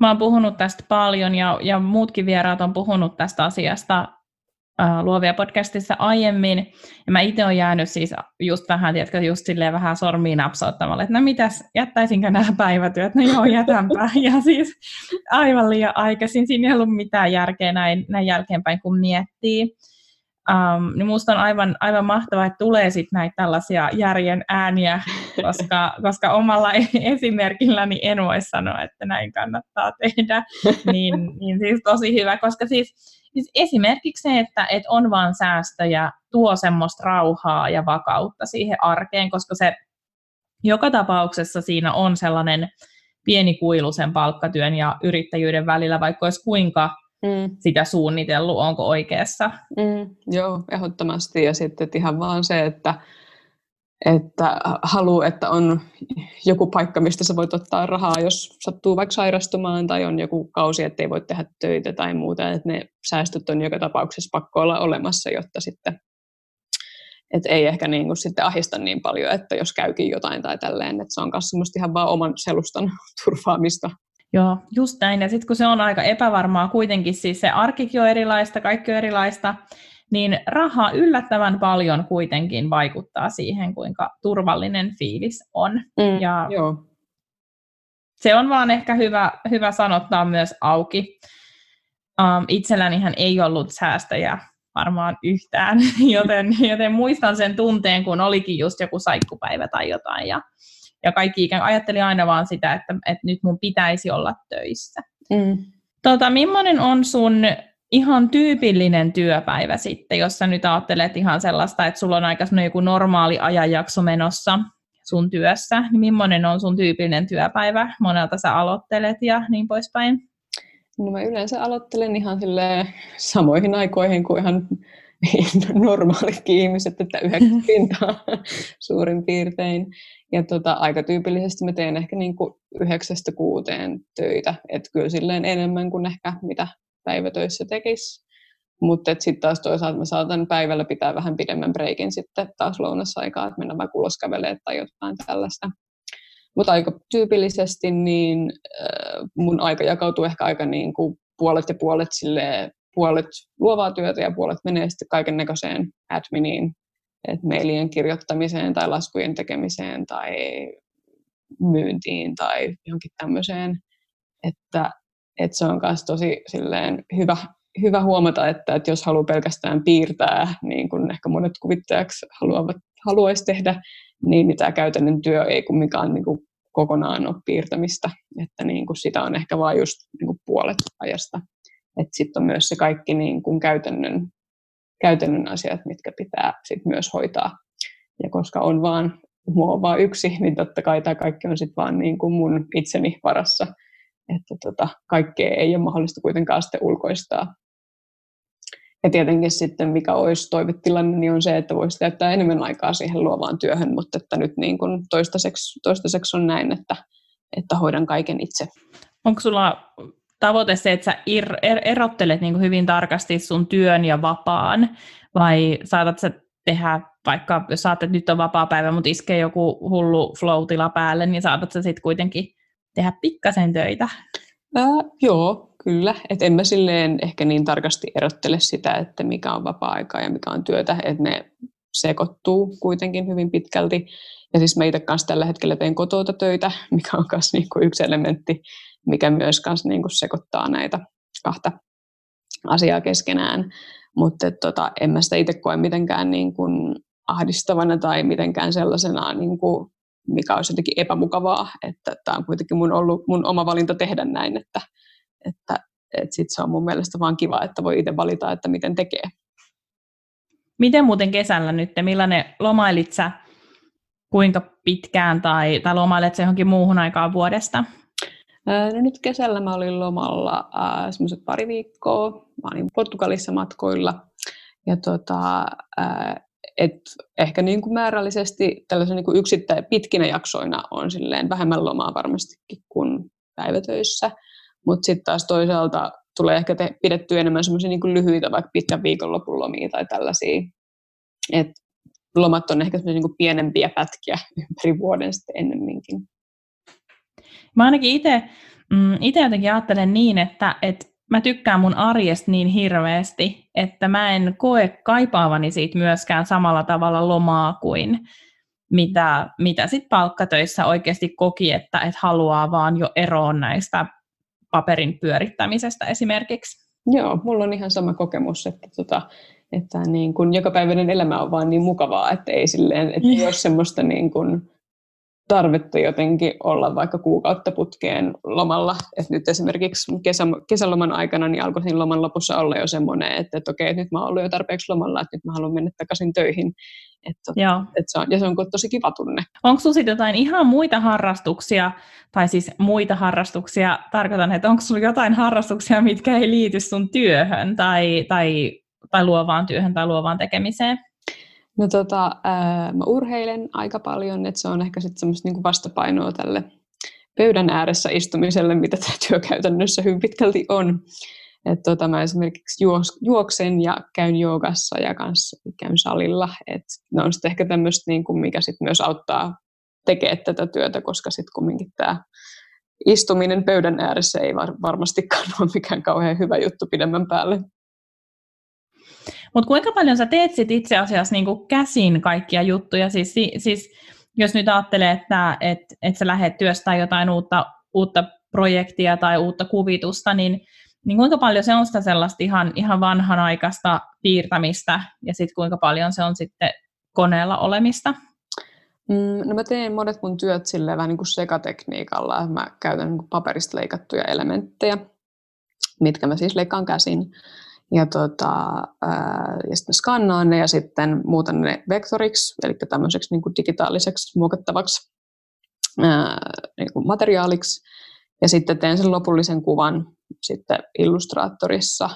Mä 0.00 0.08
oon 0.08 0.18
puhunut 0.18 0.56
tästä 0.56 0.84
paljon 0.88 1.34
ja, 1.34 1.58
ja 1.62 1.78
muutkin 1.78 2.26
vieraat 2.26 2.60
on 2.60 2.72
puhunut 2.72 3.16
tästä 3.16 3.44
asiasta 3.44 4.08
Luovia 5.02 5.34
podcastissa 5.34 5.96
aiemmin. 5.98 6.58
Ja 7.06 7.12
mä 7.12 7.20
itse 7.20 7.44
olen 7.44 7.56
jäänyt 7.56 7.88
siis 7.88 8.14
just 8.40 8.68
vähän, 8.68 8.94
tiedätkö, 8.94 9.20
just 9.20 9.46
silleen 9.46 9.72
vähän 9.72 9.96
sormiin 9.96 10.38
napsauttamalla, 10.38 11.02
että 11.02 11.12
no 11.12 11.20
mitäs, 11.20 11.64
jättäisinkö 11.74 12.30
nämä 12.30 12.52
päivätyöt? 12.56 13.14
No 13.14 13.22
joo, 13.22 13.44
jätänpä. 13.44 14.10
Ja 14.22 14.40
siis 14.40 14.78
aivan 15.30 15.70
liian 15.70 15.92
aikaisin, 15.94 16.46
siinä 16.46 16.68
ei 16.68 16.74
ollut 16.74 16.96
mitään 16.96 17.32
järkeä 17.32 17.72
näin, 17.72 18.06
näin 18.08 18.26
jälkeenpäin, 18.26 18.80
kun 18.80 19.00
miettii. 19.00 19.76
Um, 20.48 20.92
niin 20.98 21.06
musta 21.06 21.32
on 21.32 21.38
aivan, 21.38 21.76
aivan 21.80 22.04
mahtavaa, 22.04 22.46
että 22.46 22.58
tulee 22.58 22.90
sitten 22.90 23.18
näitä 23.18 23.34
tällaisia 23.36 23.90
järjen 23.92 24.44
ääniä, 24.48 25.02
koska, 25.42 25.94
koska 26.04 26.32
omalla 26.32 26.72
esimerkilläni 27.00 27.98
en 28.02 28.24
voi 28.24 28.40
sanoa, 28.40 28.82
että 28.82 29.06
näin 29.06 29.32
kannattaa 29.32 29.92
tehdä. 30.02 30.44
Niin, 30.92 31.14
niin 31.40 31.58
siis 31.58 31.80
tosi 31.84 32.20
hyvä, 32.20 32.36
koska 32.36 32.66
siis, 32.66 32.94
siis 33.32 33.50
esimerkiksi 33.54 34.22
se, 34.22 34.38
että, 34.38 34.66
että 34.70 34.90
on 34.90 35.10
vaan 35.10 35.34
säästöjä, 35.34 36.10
tuo 36.32 36.56
semmoista 36.56 37.02
rauhaa 37.04 37.68
ja 37.68 37.86
vakautta 37.86 38.46
siihen 38.46 38.76
arkeen, 38.82 39.30
koska 39.30 39.54
se 39.54 39.76
joka 40.64 40.90
tapauksessa 40.90 41.60
siinä 41.60 41.92
on 41.92 42.16
sellainen 42.16 42.68
pieni 43.24 43.58
kuilu 43.58 43.92
sen 43.92 44.12
palkkatyön 44.12 44.74
ja 44.74 44.96
yrittäjyyden 45.02 45.66
välillä, 45.66 46.00
vaikka 46.00 46.26
olisi 46.26 46.44
kuinka 46.44 46.90
mm. 47.22 47.56
sitä 47.60 47.84
suunnitellut, 47.84 48.58
onko 48.58 48.88
oikeassa. 48.88 49.50
Mm, 49.76 50.16
joo, 50.26 50.64
ehdottomasti. 50.70 51.44
Ja 51.44 51.54
sitten 51.54 51.88
ihan 51.94 52.18
vaan 52.18 52.44
se, 52.44 52.66
että, 52.66 52.94
että 54.04 54.60
haluaa, 54.82 55.26
että 55.26 55.50
on 55.50 55.80
joku 56.46 56.66
paikka, 56.66 57.00
mistä 57.00 57.24
sä 57.24 57.36
voit 57.36 57.54
ottaa 57.54 57.86
rahaa, 57.86 58.20
jos 58.22 58.58
sattuu 58.64 58.96
vaikka 58.96 59.12
sairastumaan 59.12 59.86
tai 59.86 60.04
on 60.04 60.18
joku 60.18 60.44
kausi, 60.44 60.82
että 60.82 61.02
ei 61.02 61.10
voi 61.10 61.20
tehdä 61.20 61.44
töitä 61.60 61.92
tai 61.92 62.14
muuta. 62.14 62.50
Että 62.50 62.68
ne 62.68 62.88
säästöt 63.08 63.48
on 63.48 63.62
joka 63.62 63.78
tapauksessa 63.78 64.38
pakko 64.38 64.60
olla 64.60 64.78
olemassa, 64.78 65.30
jotta 65.30 65.60
sitten 65.60 66.00
et 67.34 67.46
ei 67.46 67.66
ehkä 67.66 67.88
niin 67.88 68.06
kuin 68.06 68.16
sitten 68.16 68.44
ahista 68.44 68.78
niin 68.78 69.02
paljon, 69.02 69.32
että 69.32 69.56
jos 69.56 69.72
käykin 69.72 70.10
jotain 70.10 70.42
tai 70.42 70.58
tälleen, 70.58 71.00
että 71.00 71.14
se 71.14 71.20
on 71.20 71.30
myös 71.32 71.50
semmoista 71.50 71.78
ihan 71.78 71.94
vaan 71.94 72.08
oman 72.08 72.32
selustan 72.36 72.90
turvaamista. 73.24 73.90
Joo, 74.32 74.56
just 74.76 75.00
näin. 75.00 75.20
Ja 75.20 75.28
sitten 75.28 75.46
kun 75.46 75.56
se 75.56 75.66
on 75.66 75.80
aika 75.80 76.02
epävarmaa 76.02 76.68
kuitenkin, 76.68 77.14
siis 77.14 77.40
se 77.40 77.50
arkikin 77.50 78.00
on 78.00 78.08
erilaista, 78.08 78.60
kaikki 78.60 78.90
on 78.90 78.98
erilaista, 78.98 79.54
niin 80.10 80.40
raha 80.46 80.90
yllättävän 80.90 81.60
paljon 81.60 82.04
kuitenkin 82.04 82.70
vaikuttaa 82.70 83.30
siihen, 83.30 83.74
kuinka 83.74 84.10
turvallinen 84.22 84.94
fiilis 84.98 85.50
on. 85.54 85.72
Mm, 85.72 86.20
ja 86.20 86.46
joo. 86.50 86.84
Se 88.14 88.34
on 88.34 88.48
vaan 88.48 88.70
ehkä 88.70 88.94
hyvä, 88.94 89.32
hyvä 89.50 89.72
sanottaa 89.72 90.24
myös 90.24 90.54
auki. 90.60 91.18
Um, 92.20 92.44
itsellänihän 92.48 93.14
ei 93.16 93.40
ollut 93.40 93.70
säästöjä 93.70 94.38
varmaan 94.74 95.16
yhtään, 95.22 95.78
joten, 96.16 96.56
joten 96.68 96.92
muistan 96.92 97.36
sen 97.36 97.56
tunteen, 97.56 98.04
kun 98.04 98.20
olikin 98.20 98.58
just 98.58 98.80
joku 98.80 98.98
saikkupäivä 98.98 99.68
tai 99.68 99.88
jotain, 99.88 100.26
ja, 100.26 100.40
ja 101.04 101.12
kaikki 101.12 101.44
ikään 101.44 101.62
ajatteli 101.62 102.00
aina 102.00 102.26
vaan 102.26 102.46
sitä, 102.46 102.74
että, 102.74 102.94
että 103.06 103.20
nyt 103.24 103.38
mun 103.42 103.58
pitäisi 103.58 104.10
olla 104.10 104.34
töissä. 104.48 105.00
Mm. 105.30 105.58
Tota, 106.02 106.30
millainen 106.30 106.80
on 106.80 107.04
sun 107.04 107.46
ihan 107.90 108.30
tyypillinen 108.30 109.12
työpäivä 109.12 109.76
sitten, 109.76 110.18
jos 110.18 110.38
sä 110.38 110.46
nyt 110.46 110.64
ajattelet 110.64 111.16
ihan 111.16 111.40
sellaista, 111.40 111.86
että 111.86 112.00
sulla 112.00 112.16
on 112.16 112.24
aika 112.24 112.44
joku 112.64 112.80
normaali 112.80 113.38
ajanjakso 113.38 114.02
menossa 114.02 114.58
sun 115.08 115.30
työssä, 115.30 115.80
niin 115.80 116.00
millainen 116.00 116.44
on 116.44 116.60
sun 116.60 116.76
tyypillinen 116.76 117.26
työpäivä, 117.26 117.94
monelta 118.00 118.38
sä 118.38 118.56
aloittelet 118.56 119.16
ja 119.20 119.42
niin 119.48 119.68
poispäin? 119.68 120.20
No 120.98 121.10
mä 121.10 121.22
yleensä 121.22 121.62
aloittelen 121.62 122.16
ihan 122.16 122.38
samoihin 123.16 123.74
aikoihin 123.74 124.24
kuin 124.24 124.40
ihan 124.40 124.68
normaalitkin 125.84 126.58
ihmiset, 126.58 127.00
että 127.00 127.18
yhdeksän 127.18 127.62
pintaa 127.66 128.24
suurin 128.86 129.24
piirtein. 129.24 129.86
Ja 130.32 130.42
tota, 130.42 130.72
aika 130.72 131.02
tyypillisesti 131.02 131.64
mä 131.64 131.72
teen 131.72 131.96
ehkä 131.96 132.16
niin 132.16 132.36
kuin 132.36 132.54
yhdeksästä 132.80 133.32
kuuteen 133.32 134.00
töitä, 134.16 134.54
että 134.68 134.90
kyllä 134.92 135.08
silleen 135.08 135.44
enemmän 135.44 135.90
kuin 135.90 136.06
ehkä 136.06 136.32
mitä 136.42 136.68
päivätöissä 137.04 137.64
tekisi. 137.68 138.28
Mutta 138.82 139.10
sitten 139.18 139.40
taas 139.40 139.60
toisaalta 139.60 139.98
mä 139.98 140.04
saatan 140.04 140.46
päivällä 140.46 140.84
pitää 140.84 141.14
vähän 141.14 141.36
pidemmän 141.36 141.72
breikin 141.72 142.12
sitten 142.12 142.48
taas 142.56 142.80
lounasaikaa, 142.80 143.46
että 143.46 143.58
mennään 143.58 143.78
vaikka 143.78 143.98
ulos 143.98 144.18
kävelemään 144.20 144.58
tai 144.64 144.76
jotain 144.76 145.16
tällaista. 145.26 145.70
Mutta 146.56 146.72
aika 146.72 146.92
tyypillisesti 147.10 147.90
niin 147.90 148.52
äh, 148.82 149.28
mun 149.36 149.60
aika 149.60 149.84
jakautuu 149.84 150.24
ehkä 150.24 150.44
aika 150.44 150.66
niin 150.66 150.94
kuin 150.94 151.16
puolet 151.38 151.68
ja 151.68 151.74
puolet 151.80 152.08
sille 152.12 152.70
puolet 152.94 153.26
luovaa 153.60 153.92
työtä 153.92 154.20
ja 154.20 154.32
puolet 154.36 154.58
menee 154.64 154.90
sitten 154.90 155.08
kaiken 155.08 155.36
näköiseen 155.36 155.88
adminiin, 156.10 156.72
että 157.28 157.46
mailien 157.46 157.90
kirjoittamiseen 157.90 158.72
tai 158.72 158.88
laskujen 158.88 159.34
tekemiseen 159.34 160.06
tai 160.06 160.32
myyntiin 161.60 162.34
tai 162.34 162.74
johonkin 162.86 163.10
tämmöiseen, 163.18 163.78
että, 164.42 164.90
että 165.38 165.58
se 165.58 165.64
on 165.64 165.80
myös 165.82 166.04
tosi 166.04 166.42
silleen 166.46 167.04
hyvä, 167.16 167.36
hyvä 167.80 168.02
huomata, 168.02 168.48
että, 168.48 168.74
että 168.74 168.90
jos 168.90 169.06
haluaa 169.06 169.24
pelkästään 169.24 169.84
piirtää, 169.84 170.54
niin 170.62 170.88
kuin 170.88 171.10
ehkä 171.10 171.28
monet 171.28 171.52
kuvittajaksi 171.62 172.26
haluavat, 172.40 172.76
haluaisi 173.06 173.44
tehdä, 173.44 173.82
niin 174.26 174.56
tämä 174.56 174.72
käytännön 174.72 175.22
työ 175.22 175.44
ei 175.44 175.62
kumminkaan 175.62 176.14
niin 176.14 176.24
kuin 176.24 176.38
kokonaan 176.72 177.26
ole 177.26 177.36
piirtämistä, 177.44 178.10
että 178.42 178.64
niin 178.64 178.86
kuin 178.86 178.96
sitä 178.96 179.22
on 179.22 179.34
ehkä 179.34 179.58
vain 179.58 179.78
just 179.78 179.96
niin 180.20 180.26
kuin 180.26 180.38
puolet 180.46 180.76
ajasta. 181.00 181.40
Sitten 182.12 182.40
on 182.40 182.46
myös 182.46 182.68
se 182.68 182.76
kaikki 182.76 183.14
niin 183.14 183.42
kuin 183.42 183.60
käytännön, 183.60 184.28
käytännön 185.00 185.48
asiat, 185.48 185.80
mitkä 185.86 186.12
pitää 186.16 186.52
sit 186.64 186.86
myös 186.86 187.10
hoitaa. 187.14 187.56
Ja 188.22 188.30
koska 188.30 188.60
on 188.60 188.82
vaan, 188.82 189.20
mua 189.46 189.72
on 189.74 189.82
vaan 189.82 190.00
yksi, 190.00 190.36
niin 190.40 190.56
totta 190.56 190.82
kai 190.82 191.02
tämä 191.02 191.14
kaikki 191.14 191.48
on 191.48 191.58
sitten 191.58 191.76
vaan 191.76 191.98
niin 191.98 192.18
kuin 192.18 192.32
mun 192.32 192.66
itseni 192.74 193.20
varassa. 193.24 193.66
Että 194.28 194.54
tota, 194.64 194.88
kaikkea 195.06 195.50
ei 195.50 195.76
ole 195.76 195.84
mahdollista 195.84 196.20
kuitenkaan 196.20 196.62
sitten 196.62 196.80
ulkoistaa. 196.82 197.54
Ja 199.04 199.10
tietenkin 199.10 199.50
sitten, 199.50 199.88
mikä 199.88 200.14
olisi 200.14 200.50
toivetilanne, 200.50 201.18
niin 201.18 201.32
on 201.32 201.42
se, 201.42 201.56
että 201.56 201.74
voisi 201.74 201.98
käyttää 201.98 202.32
enemmän 202.32 202.62
aikaa 202.62 202.92
siihen 202.92 203.24
luovaan 203.24 203.58
työhön, 203.58 203.94
mutta 203.94 204.18
että 204.18 204.36
nyt 204.36 204.52
niin 204.56 204.78
kuin 204.78 205.00
toistaiseksi, 205.10 205.80
toistaiseksi 205.82 206.36
on 206.36 206.46
näin, 206.46 206.72
että, 206.72 206.96
että 207.56 207.76
hoidan 207.76 208.06
kaiken 208.06 208.40
itse. 208.40 208.66
Onko 209.24 209.40
sulla 209.40 209.94
tavoite 210.40 210.76
se, 210.76 210.92
että 210.92 211.04
sä 211.04 211.18
er, 211.26 211.56
er, 211.62 211.80
erottelet 211.84 212.40
niin 212.40 212.60
hyvin 212.60 212.86
tarkasti 212.86 213.38
sun 213.38 213.66
työn 213.66 214.04
ja 214.04 214.22
vapaan, 214.22 214.96
vai 215.34 215.78
saatat 215.84 216.18
sä 216.18 216.30
tehdä 216.64 217.00
vaikka, 217.26 217.64
jos 217.68 217.82
saatat, 217.82 218.02
että 218.02 218.12
nyt 218.12 218.28
on 218.28 218.38
vapaa 218.38 218.66
päivä, 218.66 218.92
mutta 218.92 219.08
iskee 219.08 219.38
joku 219.38 219.90
hullu 219.90 220.34
flow 220.40 220.64
päälle, 220.94 221.26
niin 221.26 221.42
saatat 221.42 221.72
sä 221.72 221.82
sitten 221.82 222.02
kuitenkin 222.02 222.48
tehdä 222.94 223.12
pikkasen 223.20 223.72
töitä? 223.72 224.08
Ää, 224.76 224.86
joo, 225.22 225.74
kyllä. 225.84 226.14
Et 226.30 226.42
en 226.42 226.52
mä 226.52 226.64
silleen 226.64 227.18
ehkä 227.22 227.44
niin 227.44 227.64
tarkasti 227.64 228.06
erottele 228.14 228.60
sitä, 228.60 228.92
että 228.92 229.24
mikä 229.24 229.52
on 229.52 229.64
vapaa-aikaa 229.64 230.20
ja 230.20 230.30
mikä 230.30 230.50
on 230.50 230.64
työtä, 230.64 230.96
että 231.04 231.22
ne 231.22 231.50
sekoittuu 231.92 232.76
kuitenkin 232.80 233.26
hyvin 233.26 233.50
pitkälti. 233.50 234.06
Ja 234.52 234.58
siis 234.58 234.76
mä 234.76 234.84
itse 234.84 235.00
kanssa 235.00 235.26
tällä 235.26 235.44
hetkellä 235.44 235.76
teen 235.76 235.94
kotouta 235.94 236.32
töitä, 236.32 236.70
mikä 236.90 237.16
on 237.16 237.24
myös 237.32 237.52
niinku 237.52 237.80
yksi 237.82 238.04
elementti, 238.04 238.62
mikä 239.08 239.30
myös 239.30 239.60
kanssa 239.60 239.88
niinku 239.88 240.08
sekoittaa 240.08 240.68
näitä 240.68 241.00
kahta 241.44 241.72
asiaa 242.66 243.00
keskenään. 243.00 243.70
Mutta 244.16 244.50
tota, 244.50 244.92
en 245.00 245.10
mä 245.10 245.20
sitä 245.20 245.36
itse 245.36 245.52
koe 245.60 245.76
mitenkään 245.76 246.30
niinku 246.30 246.62
ahdistavana 247.28 247.98
tai 247.98 248.22
mitenkään 248.22 248.72
sellaisena 248.72 249.34
niinku 249.34 249.92
mikä 250.28 250.56
olisi 250.56 250.72
jotenkin 250.72 250.94
epämukavaa, 250.96 251.68
että 251.82 252.12
tämä 252.24 252.38
on 252.38 252.44
kuitenkin 252.44 252.76
mun 252.76 252.92
ollut 252.92 253.26
mun 253.28 253.46
oma 253.46 253.66
valinta 253.66 253.94
tehdä 253.94 254.24
näin, 254.24 254.56
että, 254.56 254.80
että, 255.44 255.76
että 256.14 256.36
sit 256.36 256.46
se 256.48 256.62
on 256.62 256.70
mun 256.70 256.84
mielestä 256.84 257.18
vaan 257.18 257.36
kiva, 257.36 257.62
että 257.62 257.84
voi 257.84 257.98
itse 257.98 258.16
valita, 258.16 258.52
että 258.52 258.68
miten 258.68 258.94
tekee. 258.94 259.22
Miten 260.78 261.04
muuten 261.04 261.30
kesällä 261.30 261.72
nyt, 261.72 261.90
millainen 262.02 262.44
lomailit 262.58 263.12
sä, 263.12 263.30
kuinka 264.30 264.60
pitkään 264.84 265.42
tai, 265.42 265.80
tai 265.80 265.94
lomailet 265.94 266.38
johonkin 266.38 266.66
muuhun 266.66 266.98
aikaan 266.98 267.32
vuodesta? 267.32 267.84
No 268.68 269.00
nyt 269.02 269.18
kesällä 269.22 269.60
mä 269.60 269.74
olin 269.74 270.00
lomalla 270.00 270.70
äh, 270.76 271.10
semmoiset 271.10 271.44
pari 271.44 271.68
viikkoa. 271.68 272.30
Mä 272.30 272.70
olin 272.72 272.88
Portugalissa 272.94 273.52
matkoilla 273.52 274.14
ja 274.86 274.96
tota, 274.96 275.66
äh, 276.00 276.34
et 276.78 277.00
ehkä 277.38 277.62
niin 277.62 277.80
kuin 277.80 277.94
määrällisesti 277.94 278.84
tällaisen 278.88 279.16
niin 279.16 279.24
kuin 279.24 279.44
pitkinä 279.90 280.26
jaksoina 280.26 280.82
on 280.90 281.10
silleen 281.10 281.48
vähemmän 281.48 281.84
lomaa 281.84 282.14
varmastikin 282.14 282.84
kuin 282.88 283.30
päivätöissä, 283.56 284.30
mutta 284.86 285.06
sitten 285.06 285.24
taas 285.24 285.46
toisaalta 285.46 286.12
tulee 286.36 286.56
ehkä 286.56 286.74
te, 286.74 286.90
pidettyä 287.02 287.40
enemmän 287.40 287.64
semmoisia 287.64 287.88
niin 287.88 288.14
lyhyitä, 288.14 288.50
vaikka 288.50 288.70
pitkän 288.72 289.02
viikonlopun 289.02 289.58
lomia 289.58 289.88
tai 289.88 290.06
tällaisia. 290.06 290.62
Et 291.52 291.70
lomat 292.36 292.70
on 292.70 292.82
ehkä 292.82 292.98
niin 293.04 293.36
pienempiä 293.38 293.90
pätkiä 293.94 294.38
ympäri 294.60 294.98
vuoden 294.98 295.32
sitten 295.32 295.56
ennemminkin. 295.56 296.28
Mä 297.76 297.84
ainakin 297.84 298.10
itse 298.10 298.42
mm, 298.90 299.12
jotenkin 299.42 299.72
ajattelen 299.72 300.14
niin, 300.14 300.38
että, 300.38 300.76
että 300.82 301.06
mä 301.30 301.40
tykkään 301.40 301.80
mun 301.80 301.94
arjesta 301.94 302.50
niin 302.50 302.68
hirveästi, 302.68 303.70
että 303.74 304.08
mä 304.08 304.32
en 304.32 304.54
koe 304.58 304.88
kaipaavani 305.04 305.70
siitä 305.70 305.98
myöskään 305.98 306.46
samalla 306.46 306.82
tavalla 306.82 307.28
lomaa 307.28 307.72
kuin 307.72 308.18
mitä, 308.90 309.50
mitä 309.58 309.86
sit 309.86 310.08
palkkatöissä 310.08 310.86
oikeasti 310.86 311.28
koki, 311.28 311.72
että 311.72 311.98
et 312.00 312.14
haluaa 312.16 312.70
vaan 312.70 312.96
jo 312.96 313.10
eroon 313.16 313.60
näistä 313.60 314.06
paperin 314.70 315.18
pyörittämisestä 315.18 316.06
esimerkiksi. 316.06 316.88
Joo, 317.06 317.40
mulla 317.44 317.64
on 317.64 317.72
ihan 317.72 317.90
sama 317.90 318.14
kokemus, 318.14 318.66
että 318.66 318.88
tota, 318.96 319.22
että 319.72 319.98
niin 320.06 320.34
kun 320.34 320.54
jokapäiväinen 320.54 321.10
elämä 321.10 321.42
on 321.42 321.50
vaan 321.50 321.70
niin 321.70 321.82
mukavaa, 321.82 322.30
että 322.30 322.52
ei, 322.52 322.66
silleen, 322.66 323.08
että 323.08 323.28
ei 323.38 323.44
ole 323.44 323.52
semmoista 323.52 324.02
niin 324.02 324.30
kun 324.30 324.70
tarvetta 325.48 325.98
jotenkin 325.98 326.52
olla 326.64 326.94
vaikka 326.94 327.18
kuukautta 327.18 327.72
putkeen 327.72 328.34
lomalla. 328.44 328.96
Et 329.16 329.30
nyt 329.30 329.48
esimerkiksi 329.48 330.12
kesä, 330.22 330.44
kesäloman 330.68 331.12
aikana 331.12 331.48
niin 331.48 331.64
alkoi 331.64 331.82
siinä 331.82 331.98
loman 331.98 332.22
lopussa 332.22 332.58
olla 332.58 332.76
jo 332.76 332.86
semmoinen, 332.86 333.32
että, 333.32 333.58
että 333.58 333.70
okei, 333.70 333.94
nyt 333.94 334.08
mä 334.12 334.20
oon 334.20 334.28
ollut 334.28 334.42
jo 334.42 334.48
tarpeeksi 334.48 334.92
lomalla, 334.92 335.20
että 335.20 335.36
nyt 335.36 335.44
mä 335.44 335.52
haluan 335.52 335.74
mennä 335.74 335.90
takaisin 335.96 336.32
töihin. 336.32 336.72
Joo. 337.56 337.80
että 337.96 338.04
se 338.06 338.18
on, 338.18 338.26
ja 338.30 338.38
se 338.38 338.46
on 338.46 338.56
tosi 338.70 338.88
kiva 338.88 339.12
tunne. 339.12 339.42
Onko 339.62 339.80
sinulla 339.80 340.10
jotain 340.10 340.34
ihan 340.34 340.66
muita 340.66 341.00
harrastuksia, 341.00 341.90
tai 342.32 342.48
siis 342.48 342.70
muita 342.78 343.14
harrastuksia, 343.14 343.98
tarkoitan, 344.12 344.52
että 344.52 344.70
onko 344.70 344.80
sinulla 344.80 345.06
jotain 345.06 345.34
harrastuksia, 345.34 346.00
mitkä 346.00 346.36
ei 346.36 346.50
liity 346.50 346.80
sun 346.80 347.10
työhön 347.10 347.76
tai, 347.76 348.24
tai, 348.28 348.72
tai 349.10 349.24
luovaan 349.24 349.66
työhön 349.66 349.94
tai 349.94 350.06
luovaan 350.06 350.38
tekemiseen? 350.38 350.98
No 351.78 351.88
tota, 351.88 352.36
ää, 352.44 352.92
mä 352.92 353.04
urheilen 353.06 353.68
aika 353.72 353.98
paljon, 353.98 354.46
että 354.46 354.60
se 354.60 354.68
on 354.68 354.82
ehkä 354.82 355.00
sitten 355.00 355.18
semmoista 355.18 355.48
niinku 355.48 355.62
vastapainoa 355.62 356.32
tälle 356.32 356.64
pöydän 357.36 357.70
ääressä 357.70 358.08
istumiselle, 358.12 358.74
mitä 358.74 358.96
tämä 358.96 359.14
työ 359.28 359.40
käytännössä 359.40 360.02
hyvin 360.02 360.20
pitkälti 360.20 360.64
on. 360.68 361.00
Et 361.64 361.82
tota, 361.82 362.08
mä 362.08 362.22
esimerkiksi 362.22 362.84
juos, 362.84 363.18
juoksen 363.22 363.80
ja 363.80 363.96
käyn 364.14 364.36
joogassa 364.36 365.00
ja 365.00 365.14
kanssa 365.14 365.56
käyn 365.80 365.98
salilla. 365.98 366.48
Et 366.66 366.82
ne 367.12 367.22
on 367.22 367.32
sitten 367.32 367.50
ehkä 367.50 367.64
tämmöistä, 367.64 368.10
niin 368.10 368.24
kuin, 368.24 368.40
mikä 368.40 368.60
sit 368.60 368.76
myös 368.80 369.00
auttaa 369.00 369.56
tekemään 370.06 370.38
tätä 370.44 370.66
työtä, 370.66 371.00
koska 371.00 371.30
sitten 371.30 371.52
kumminkin 371.54 371.92
tämä 371.96 372.22
istuminen 373.06 373.64
pöydän 373.64 374.00
ääressä 374.00 374.40
ei 374.40 374.54
var, 374.54 374.74
varmastikaan 374.82 375.44
ole 375.60 375.70
mikään 375.74 376.02
kauhean 376.02 376.38
hyvä 376.38 376.56
juttu 376.56 376.86
pidemmän 376.90 377.26
päälle. 377.28 377.60
Mutta 379.54 379.68
kuinka 379.68 379.92
paljon 379.92 380.16
sä 380.16 380.26
teet 380.26 380.54
sit 380.54 380.70
itse 380.70 380.96
asiassa 380.96 381.32
niinku 381.32 381.66
käsin 381.66 382.20
kaikkia 382.20 382.62
juttuja? 382.62 383.10
Siis, 383.10 383.34
siis 383.58 383.90
jos 384.36 384.54
nyt 384.54 384.68
ajattelee, 384.68 385.10
että 385.10 385.56
et, 385.60 385.78
et 386.02 386.16
sä 386.16 386.26
lähdet 386.26 386.58
työstää 386.58 386.96
jotain 386.96 387.30
uutta, 387.30 387.66
uutta 387.94 388.24
projektia 388.50 389.16
tai 389.16 389.38
uutta 389.38 389.64
kuvitusta, 389.64 390.34
niin, 390.34 390.60
niin 391.06 391.18
kuinka 391.18 391.38
paljon 391.38 391.64
se 391.64 391.74
on 391.74 391.86
sitä 391.86 392.00
sellaista 392.00 392.44
ihan, 392.44 392.72
ihan 392.74 393.00
vanhanaikaista 393.00 394.00
piirtämistä 394.22 395.00
ja 395.22 395.34
sitten 395.34 395.54
kuinka 395.54 395.76
paljon 395.76 396.12
se 396.12 396.24
on 396.24 396.36
sitten 396.36 396.70
koneella 397.12 397.58
olemista? 397.58 398.14
Mm, 399.08 399.48
no 399.48 399.54
mä 399.54 399.64
teen 399.64 399.92
monet 399.92 400.22
mun 400.22 400.36
työt 400.36 400.66
silleen 400.66 400.96
vähän 400.96 401.08
niin 401.08 401.16
kuin 401.16 401.26
sekatekniikalla. 401.26 402.46
Mä 402.46 402.66
käytän 402.82 403.08
niin 403.08 403.28
paperista 403.30 403.76
leikattuja 403.76 404.24
elementtejä, 404.24 404.98
mitkä 406.00 406.26
mä 406.26 406.36
siis 406.36 406.56
leikkaan 406.56 406.84
käsin 406.84 407.30
ja, 407.92 408.06
tota, 408.06 408.82
ja 409.70 409.76
sitten 409.76 409.94
skannaan 409.94 410.50
ne 410.50 410.58
ja 410.58 410.66
sitten 410.66 411.20
muutan 411.24 411.60
ne 411.60 411.84
vektoriksi, 411.88 412.54
eli 412.62 412.74
tämmöiseksi 412.88 413.34
niin 413.34 413.42
kuin 413.42 413.52
digitaaliseksi 413.56 414.38
muokattavaksi 414.38 415.12
niin 416.78 416.92
kuin 416.92 417.06
materiaaliksi. 417.06 417.80
Ja 418.42 418.48
sitten 418.48 418.78
teen 418.78 418.98
sen 418.98 419.10
lopullisen 419.10 419.62
kuvan 419.62 420.06
sitten 420.42 420.78
Illustraattorissa. 420.98 422.10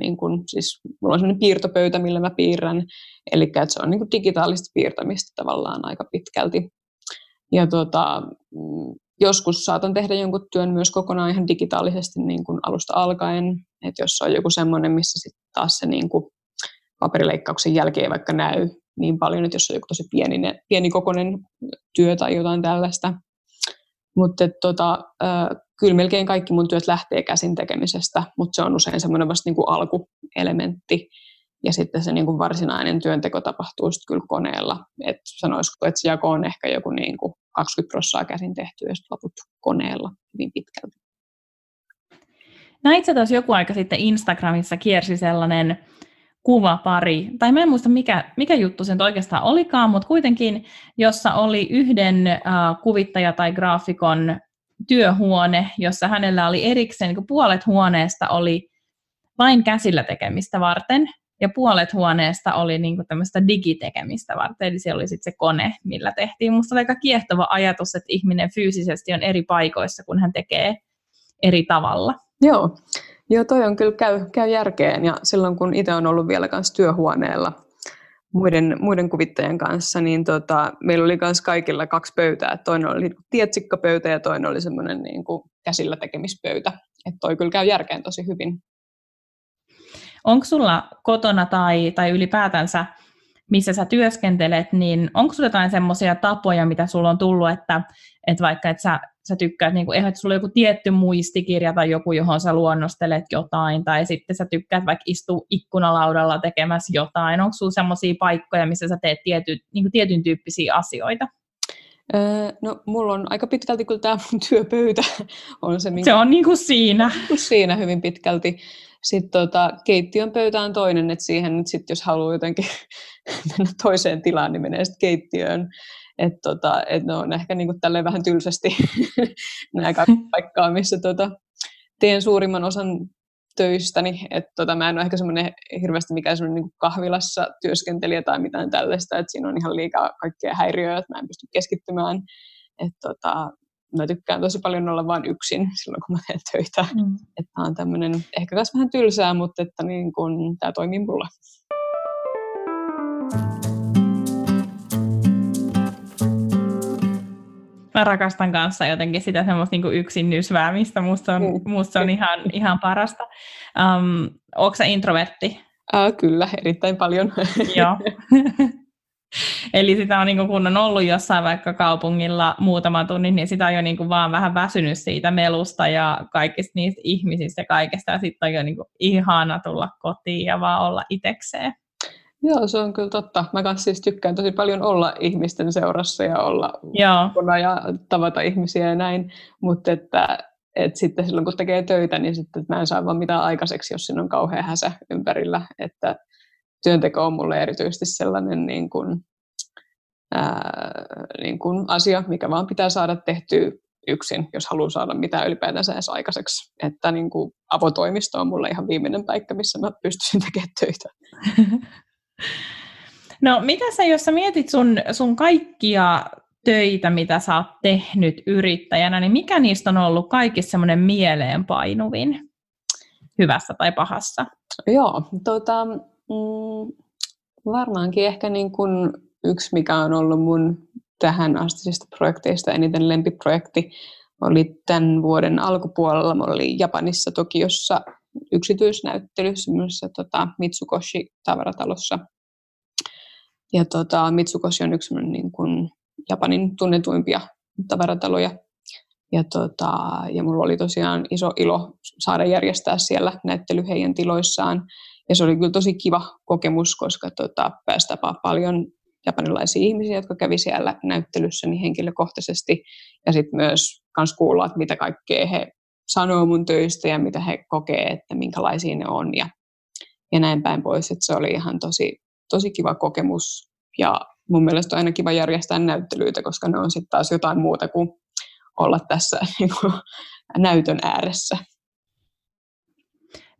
Niin 0.00 0.16
kuin, 0.16 0.42
siis, 0.46 0.80
mulla 1.02 1.14
on 1.14 1.20
sellainen 1.20 1.40
piirtopöytä, 1.40 1.98
millä 1.98 2.20
mä 2.20 2.30
piirrän, 2.30 2.86
eli 3.32 3.52
se 3.68 3.80
on 3.82 3.90
niin 3.90 3.98
kuin 3.98 4.10
digitaalista 4.10 4.70
piirtämistä 4.74 5.32
tavallaan 5.36 5.80
aika 5.84 6.04
pitkälti. 6.12 6.68
Ja 7.52 7.66
tota, 7.66 8.22
mm, 8.54 8.94
joskus 9.22 9.64
saatan 9.64 9.94
tehdä 9.94 10.14
jonkun 10.14 10.46
työn 10.52 10.70
myös 10.70 10.90
kokonaan 10.90 11.30
ihan 11.30 11.48
digitaalisesti 11.48 12.20
niin 12.22 12.44
kuin 12.44 12.58
alusta 12.62 12.92
alkaen. 12.96 13.44
Että 13.86 14.02
jos 14.02 14.22
on 14.22 14.32
joku 14.32 14.50
semmoinen, 14.50 14.92
missä 14.92 15.20
sitten 15.20 15.44
taas 15.52 15.78
se 15.78 15.86
niin 15.86 16.08
kuin 16.08 16.24
paperileikkauksen 16.98 17.74
jälkeen 17.74 18.10
vaikka 18.10 18.32
näy 18.32 18.68
niin 18.98 19.18
paljon, 19.18 19.44
että 19.44 19.54
jos 19.54 19.70
on 19.70 19.76
joku 19.76 19.86
tosi 19.88 20.04
pieni, 20.10 20.38
pienikokoinen 20.68 21.38
työ 21.96 22.16
tai 22.16 22.36
jotain 22.36 22.62
tällaista. 22.62 23.14
Mutta 24.16 24.44
tota, 24.60 24.98
kyllä 25.78 25.94
melkein 25.94 26.26
kaikki 26.26 26.52
mun 26.52 26.68
työt 26.68 26.86
lähtee 26.86 27.22
käsin 27.22 27.54
tekemisestä, 27.54 28.22
mutta 28.38 28.56
se 28.56 28.66
on 28.66 28.76
usein 28.76 29.00
semmoinen 29.00 29.28
vasta 29.28 29.50
niin 29.50 29.54
kuin 29.54 29.68
alkuelementti. 29.68 31.08
Ja 31.64 31.72
sitten 31.72 32.02
se 32.02 32.12
niin 32.12 32.26
kuin 32.26 32.38
varsinainen 32.38 33.02
työnteko 33.02 33.40
tapahtuu 33.40 33.92
sitten 33.92 34.06
kyllä 34.06 34.26
koneella. 34.28 34.84
Et 35.06 35.16
sanoisiko, 35.24 35.86
että 35.86 36.00
se 36.00 36.08
jako 36.08 36.30
on 36.30 36.44
ehkä 36.44 36.68
joku 36.68 36.90
niin 36.90 37.16
kuin 37.16 37.34
20 37.54 37.92
prosenttia 37.92 38.28
käsin 38.28 38.54
tehty 38.54 38.84
ja 38.84 38.94
loput 39.10 39.32
koneella 39.60 40.10
hyvin 40.34 40.50
pitkälti. 40.54 40.96
Näit 42.84 43.04
sä 43.04 43.14
tuossa 43.14 43.34
joku 43.34 43.52
aika 43.52 43.74
sitten 43.74 44.00
Instagramissa 44.00 44.76
kiersi 44.76 45.16
sellainen 45.16 45.78
kuvapari, 46.42 47.30
tai 47.38 47.52
mä 47.52 47.62
en 47.62 47.68
muista 47.68 47.88
mikä, 47.88 48.32
mikä 48.36 48.54
juttu 48.54 48.84
sen 48.84 49.02
oikeastaan 49.02 49.42
olikaan, 49.42 49.90
mutta 49.90 50.08
kuitenkin, 50.08 50.64
jossa 50.96 51.34
oli 51.34 51.68
yhden 51.70 52.16
uh, 52.26 52.82
kuvittaja 52.82 53.32
tai 53.32 53.52
graafikon 53.52 54.40
työhuone, 54.88 55.70
jossa 55.78 56.08
hänellä 56.08 56.48
oli 56.48 56.64
erikseen, 56.64 57.14
niin 57.14 57.26
puolet 57.26 57.66
huoneesta 57.66 58.28
oli 58.28 58.68
vain 59.38 59.64
käsillä 59.64 60.02
tekemistä 60.02 60.60
varten, 60.60 61.08
ja 61.40 61.48
puolet 61.54 61.92
huoneesta 61.92 62.54
oli 62.54 62.78
niin 62.78 62.96
kuin 62.96 63.06
tämmöistä 63.06 63.48
digitekemistä 63.48 64.34
varten, 64.36 64.68
eli 64.68 64.78
siellä 64.78 64.98
oli 64.98 65.08
sitten 65.08 65.32
se 65.32 65.36
kone, 65.38 65.74
millä 65.84 66.12
tehtiin. 66.16 66.52
Musta 66.52 66.74
oli 66.74 66.80
aika 66.80 66.94
kiehtova 66.94 67.46
ajatus, 67.50 67.94
että 67.94 68.06
ihminen 68.08 68.50
fyysisesti 68.54 69.12
on 69.12 69.22
eri 69.22 69.42
paikoissa, 69.42 70.04
kun 70.04 70.18
hän 70.18 70.32
tekee 70.32 70.76
eri 71.42 71.62
tavalla. 71.62 72.14
Joo, 72.40 72.76
Joo 73.30 73.44
toi 73.44 73.64
on 73.64 73.76
kyllä 73.76 73.96
käy, 73.96 74.26
käy 74.32 74.48
järkeen, 74.48 75.04
ja 75.04 75.16
silloin 75.22 75.56
kun 75.56 75.74
itse 75.74 75.94
on 75.94 76.06
ollut 76.06 76.28
vielä 76.28 76.48
kanssa 76.48 76.74
työhuoneella 76.74 77.52
muiden, 78.32 78.76
muiden 78.80 79.10
kuvittajien 79.10 79.58
kanssa, 79.58 80.00
niin 80.00 80.24
tota, 80.24 80.72
meillä 80.84 81.04
oli 81.04 81.18
myös 81.20 81.40
kaikilla 81.40 81.86
kaksi 81.86 82.12
pöytää. 82.16 82.56
Toinen 82.56 82.88
oli 82.88 83.10
tietsikkapöytä 83.30 84.08
ja 84.08 84.20
toinen 84.20 84.50
oli 84.50 84.60
semmoinen 84.60 85.02
niin 85.02 85.24
kuin 85.24 85.42
käsillä 85.64 85.96
tekemispöytä. 85.96 86.72
Että 87.06 87.18
toi 87.20 87.36
kyllä 87.36 87.50
käy 87.50 87.66
järkeen 87.66 88.02
tosi 88.02 88.26
hyvin. 88.26 88.62
Onko 90.24 90.44
sulla 90.44 90.88
kotona 91.02 91.46
tai, 91.46 91.90
tai 91.90 92.10
ylipäätänsä, 92.10 92.86
missä 93.50 93.72
sä 93.72 93.84
työskentelet, 93.84 94.72
niin 94.72 95.10
onko 95.14 95.34
sulla 95.34 95.46
jotain 95.46 95.70
semmoisia 95.70 96.14
tapoja, 96.14 96.66
mitä 96.66 96.86
sulla 96.86 97.10
on 97.10 97.18
tullut, 97.18 97.50
että, 97.50 97.82
että 98.26 98.42
vaikka 98.42 98.68
että 98.68 98.82
sä, 98.82 99.00
sä 99.28 99.36
tykkäät, 99.36 99.74
niin 99.74 99.86
kuin, 99.86 100.06
että 100.06 100.20
sulla 100.20 100.32
on 100.32 100.36
joku 100.36 100.48
tietty 100.48 100.90
muistikirja 100.90 101.72
tai 101.72 101.90
joku, 101.90 102.12
johon 102.12 102.40
sä 102.40 102.54
luonnostelet 102.54 103.24
jotain, 103.32 103.84
tai 103.84 104.06
sitten 104.06 104.36
sä 104.36 104.46
tykkäät 104.50 104.86
vaikka 104.86 105.02
istua 105.06 105.40
ikkunalaudalla 105.50 106.38
tekemässä 106.38 106.90
jotain. 106.94 107.40
Onko 107.40 107.52
sulla 107.58 107.70
semmoisia 107.70 108.14
paikkoja, 108.18 108.66
missä 108.66 108.88
sä 108.88 108.98
teet 109.02 109.18
tiety, 109.24 109.58
niin 109.74 109.84
kuin 109.84 109.92
tietyn 109.92 110.22
tyyppisiä 110.22 110.74
asioita? 110.74 111.28
Öö, 112.14 112.52
no, 112.62 112.82
mulla 112.86 113.12
on 113.12 113.26
aika 113.30 113.46
pitkälti 113.46 113.84
kyllä 113.84 114.00
tämä 114.00 114.16
mun 114.32 114.40
työpöytä. 114.48 115.02
On 115.62 115.80
se, 115.80 115.90
minkä... 115.90 116.10
se 116.10 116.14
on 116.14 116.30
niin 116.30 116.44
kuin 116.44 116.56
siinä. 116.56 117.10
Siinä 117.36 117.76
hyvin 117.76 118.02
pitkälti. 118.02 118.58
Sitten 119.02 119.30
tota, 119.30 119.70
keittiön 119.84 120.30
pöytä 120.30 120.60
on 120.60 120.72
toinen, 120.72 121.10
että 121.10 121.24
siihen 121.24 121.56
nyt 121.56 121.66
sit, 121.66 121.90
jos 121.90 122.02
haluaa 122.02 122.32
jotenkin 122.32 122.66
mennä 123.58 123.72
toiseen 123.82 124.22
tilaan, 124.22 124.52
niin 124.52 124.62
menee 124.62 124.84
sitten 124.84 125.00
keittiöön. 125.00 125.68
Että 126.18 126.38
tota, 126.42 126.82
et 126.88 127.04
ne 127.04 127.14
on 127.14 127.32
ehkä 127.32 127.54
niinku 127.54 127.74
tälleen 127.80 128.04
vähän 128.04 128.22
tylsästi 128.22 128.76
nämä 129.74 129.94
kaksi 129.94 130.12
paikkaa, 130.30 130.70
missä 130.70 130.98
tota, 131.02 131.30
teen 132.00 132.22
suurimman 132.22 132.64
osan 132.64 132.86
töistäni. 133.56 134.26
Että 134.30 134.52
tota, 134.56 134.74
mä 134.74 134.88
en 134.88 134.96
ole 134.96 135.04
ehkä 135.04 135.16
semmoinen 135.16 135.52
hirveästi 135.80 136.14
mikään 136.14 136.36
semmoinen 136.36 136.62
niin 136.62 136.72
kahvilassa 136.78 137.46
työskentelijä 137.62 138.22
tai 138.22 138.38
mitään 138.38 138.70
tällaista, 138.70 139.18
että 139.18 139.30
siinä 139.32 139.48
on 139.48 139.58
ihan 139.58 139.76
liikaa 139.76 140.10
kaikkea 140.20 140.54
häiriöä, 140.54 140.98
että 140.98 141.14
mä 141.14 141.18
en 141.18 141.28
pysty 141.28 141.46
keskittymään. 141.52 142.16
Että 142.78 142.98
tota, 143.02 143.50
mä 143.96 144.06
tykkään 144.06 144.40
tosi 144.40 144.58
paljon 144.58 144.88
olla 144.88 145.06
vain 145.06 145.24
yksin 145.24 145.68
silloin, 145.82 146.02
kun 146.06 146.16
mä 146.16 146.20
teen 146.26 146.40
töitä. 146.52 146.94
Mm. 146.94 147.16
Että 147.36 147.52
on 147.56 147.74
tämmöinen 147.74 148.24
ehkä 148.38 148.56
myös 148.56 148.74
vähän 148.74 148.90
tylsää, 148.90 149.34
mutta 149.34 149.62
että 149.62 149.82
niin 149.82 150.12
kun, 150.12 150.56
tämä 150.58 150.72
toimii 150.72 150.98
mulla. 150.98 151.28
Mä 157.94 158.04
rakastan 158.04 158.52
kanssa 158.52 158.86
jotenkin 158.86 159.22
sitä 159.22 159.44
semmoista 159.44 159.76
niin 159.76 159.92
yksin 159.92 160.30
nysväämistä. 160.30 161.00
Musta 161.00 161.34
on, 161.34 161.42
mm. 161.42 161.70
musta 161.70 162.00
on 162.00 162.10
ihan, 162.10 162.40
ihan 162.52 162.78
parasta. 162.80 163.24
Um, 163.24 164.30
Onko 164.56 164.74
sä 164.74 164.84
introvertti? 164.84 165.60
Äh, 165.94 166.12
kyllä, 166.16 166.48
erittäin 166.58 166.96
paljon. 166.96 167.32
Joo. 167.76 167.96
Eli 169.74 169.96
sitä 169.96 170.18
on, 170.18 170.26
niin 170.26 170.36
kuin, 170.36 170.48
kun 170.48 170.66
on 170.66 170.76
ollut 170.76 171.02
jossain 171.02 171.44
vaikka 171.44 171.72
kaupungilla 171.74 172.54
muutama 172.58 173.04
tunnin, 173.04 173.36
niin 173.36 173.48
sitä 173.48 173.66
on 173.66 173.74
jo 173.74 173.82
niin 173.82 173.96
kuin, 173.96 174.08
vaan 174.08 174.32
vähän 174.32 174.54
väsynyt 174.54 174.98
siitä 174.98 175.30
melusta 175.30 175.88
ja 175.88 176.26
kaikista 176.32 176.72
niistä 176.74 177.00
ihmisistä 177.04 177.60
ja 177.60 177.66
kaikesta. 177.66 178.12
Ja 178.12 178.18
sitten 178.18 178.46
on 178.46 178.52
jo 178.52 178.62
niin 178.62 178.76
kuin, 178.76 178.88
ihana 178.98 179.58
tulla 179.58 179.88
kotiin 179.98 180.46
ja 180.46 180.60
vaan 180.60 180.82
olla 180.82 181.02
itekseen. 181.10 181.74
Joo, 182.42 182.66
se 182.66 182.78
on 182.78 182.92
kyllä 182.92 183.08
totta. 183.08 183.44
Mä 183.52 183.62
kanssa 183.62 183.84
siis 183.84 184.00
tykkään 184.00 184.34
tosi 184.34 184.52
paljon 184.52 184.82
olla 184.82 185.14
ihmisten 185.20 185.72
seurassa 185.72 186.24
ja 186.24 186.38
olla 186.38 186.72
Joo. 186.92 187.58
ja 187.60 187.82
tavata 188.08 188.40
ihmisiä 188.40 188.88
ja 188.88 188.94
näin. 188.94 189.32
Mutta 189.60 189.92
että, 189.92 190.38
että 190.76 190.98
sitten 190.98 191.24
silloin 191.26 191.44
kun 191.44 191.56
tekee 191.56 191.82
töitä, 191.82 192.18
niin 192.18 192.34
sitten 192.34 192.64
mä 192.68 192.80
en 192.80 192.86
saa 192.86 193.04
vaan 193.04 193.16
mitään 193.16 193.42
aikaiseksi, 193.42 193.94
jos 193.94 194.06
siinä 194.06 194.22
on 194.22 194.28
kauhean 194.28 194.64
häsä 194.64 194.92
ympärillä. 195.10 195.62
Että 195.78 196.16
työnteko 196.82 197.26
on 197.26 197.32
mulle 197.32 197.62
erityisesti 197.62 198.06
sellainen 198.06 198.66
niin 198.66 198.90
kuin, 198.90 199.20
ää, 200.34 201.04
niin 201.42 201.58
kuin 201.58 201.84
asia, 201.88 202.24
mikä 202.28 202.50
vaan 202.50 202.66
pitää 202.66 202.88
saada 202.88 203.16
tehtyä 203.16 203.70
yksin, 204.08 204.48
jos 204.52 204.66
haluaa 204.66 204.90
saada 204.90 205.14
mitään 205.14 205.46
ylipäätänsä 205.46 205.92
edes 205.92 206.08
aikaiseksi. 206.08 206.72
Että 206.82 207.12
niin 207.12 207.30
kuin 207.30 207.52
avotoimisto 207.72 208.40
on 208.40 208.46
mulle 208.46 208.68
ihan 208.68 208.88
viimeinen 208.88 209.24
paikka, 209.24 209.54
missä 209.54 209.78
mä 209.78 209.90
pystyisin 210.02 210.40
tekemään 210.40 210.72
töitä. 210.80 211.08
No 213.42 213.60
mitä 213.60 213.84
sä, 213.96 214.04
jos 214.04 214.24
sä 214.24 214.32
mietit 214.32 214.68
sun, 214.68 214.98
sun 215.12 215.36
kaikkia 215.36 216.24
töitä, 216.64 217.10
mitä 217.10 217.38
sä 217.38 217.56
oot 217.56 217.66
tehnyt 217.82 218.34
yrittäjänä, 218.46 219.20
niin 219.20 219.32
mikä 219.32 219.58
niistä 219.58 219.90
on 219.90 219.96
ollut 219.96 220.28
kaikissa 220.28 220.70
semmoinen 220.70 220.98
mieleenpainuvin, 220.98 222.40
hyvässä 223.38 223.74
tai 223.78 223.92
pahassa? 223.92 224.46
Joo, 224.86 225.22
tota, 225.44 225.86
mm, 226.30 227.04
varmaankin 227.66 228.26
ehkä 228.26 228.50
niin 228.50 228.72
kuin 228.72 229.12
yksi, 229.44 229.68
mikä 229.72 229.96
on 229.96 230.12
ollut 230.12 230.40
mun 230.40 230.88
tähän 231.18 231.56
astisista 231.56 232.06
projekteista 232.18 232.72
eniten 232.72 233.08
lempiprojekti, 233.08 233.90
oli 234.40 234.82
tämän 234.86 235.22
vuoden 235.22 235.58
alkupuolella. 235.58 236.34
Mulla 236.34 236.52
oli 236.52 236.78
Japanissa 236.78 237.30
Tokiossa 237.32 238.00
yksityisnäyttely 238.52 239.56
semmoisessa 239.56 240.08
tota, 240.16 240.48
Mitsukoshi-tavaratalossa. 240.58 242.18
Ja 243.72 243.84
tota, 243.84 244.30
Mitsukoshi 244.30 244.84
on 244.84 244.92
yksi 244.92 245.14
niin 245.14 245.52
kuin 245.52 245.90
Japanin 246.30 246.76
tunnetuimpia 246.76 247.40
tavarataloja. 247.88 248.50
Ja, 249.32 249.44
tota, 249.44 249.92
ja 250.32 250.42
mulla 250.42 250.64
oli 250.64 250.76
tosiaan 250.76 251.26
iso 251.30 251.50
ilo 251.56 251.96
saada 252.18 252.44
järjestää 252.44 252.98
siellä 252.98 253.40
näyttely 253.44 253.88
heidän 253.88 254.14
tiloissaan. 254.14 254.86
Ja 255.28 255.34
se 255.34 255.44
oli 255.44 255.56
kyllä 255.56 255.70
tosi 255.70 255.94
kiva 255.94 256.38
kokemus, 256.44 256.96
koska 256.96 257.30
tota, 257.30 257.70
pääsi 257.86 258.08
tapaa 258.08 258.34
paljon 258.42 258.86
japanilaisia 259.26 259.82
ihmisiä, 259.82 260.16
jotka 260.16 260.36
kävi 260.36 260.58
siellä 260.58 261.00
näyttelyssä 261.04 261.66
niin 261.66 261.80
henkilökohtaisesti. 261.80 262.82
Ja 263.26 263.32
sitten 263.32 263.56
myös 263.56 264.02
kans 264.14 264.34
kuulla, 264.36 264.66
että 264.66 264.78
mitä 264.78 264.96
kaikkea 264.96 265.46
he 265.46 265.66
sanoo 266.08 266.46
mun 266.46 266.64
töistä 266.64 267.08
ja 267.08 267.18
mitä 267.18 267.40
he 267.40 267.64
kokee, 267.68 268.06
että 268.06 268.34
minkälaisia 268.34 268.96
ne 268.96 269.04
on 269.08 269.34
ja, 269.36 269.48
ja 270.32 270.40
näin 270.40 270.62
päin 270.62 270.82
pois. 270.82 271.10
Että 271.10 271.26
se 271.26 271.34
oli 271.34 271.50
ihan 271.50 271.78
tosi, 271.78 272.16
tosi 272.50 272.70
kiva 272.70 272.94
kokemus 272.94 273.68
ja 273.98 274.20
mun 274.48 274.64
mielestä 274.64 274.96
on 274.96 274.98
aina 274.98 275.12
kiva 275.12 275.32
järjestää 275.32 275.78
näyttelyitä, 275.78 276.42
koska 276.42 276.68
ne 276.68 276.78
on 276.78 276.90
sitten 276.90 277.08
taas 277.10 277.30
jotain 277.30 277.58
muuta 277.58 277.88
kuin 277.88 278.08
olla 278.78 278.98
tässä 279.08 279.40
niin 279.58 279.70
kuin, 279.80 279.92
näytön 280.58 280.98
ääressä. 281.02 281.56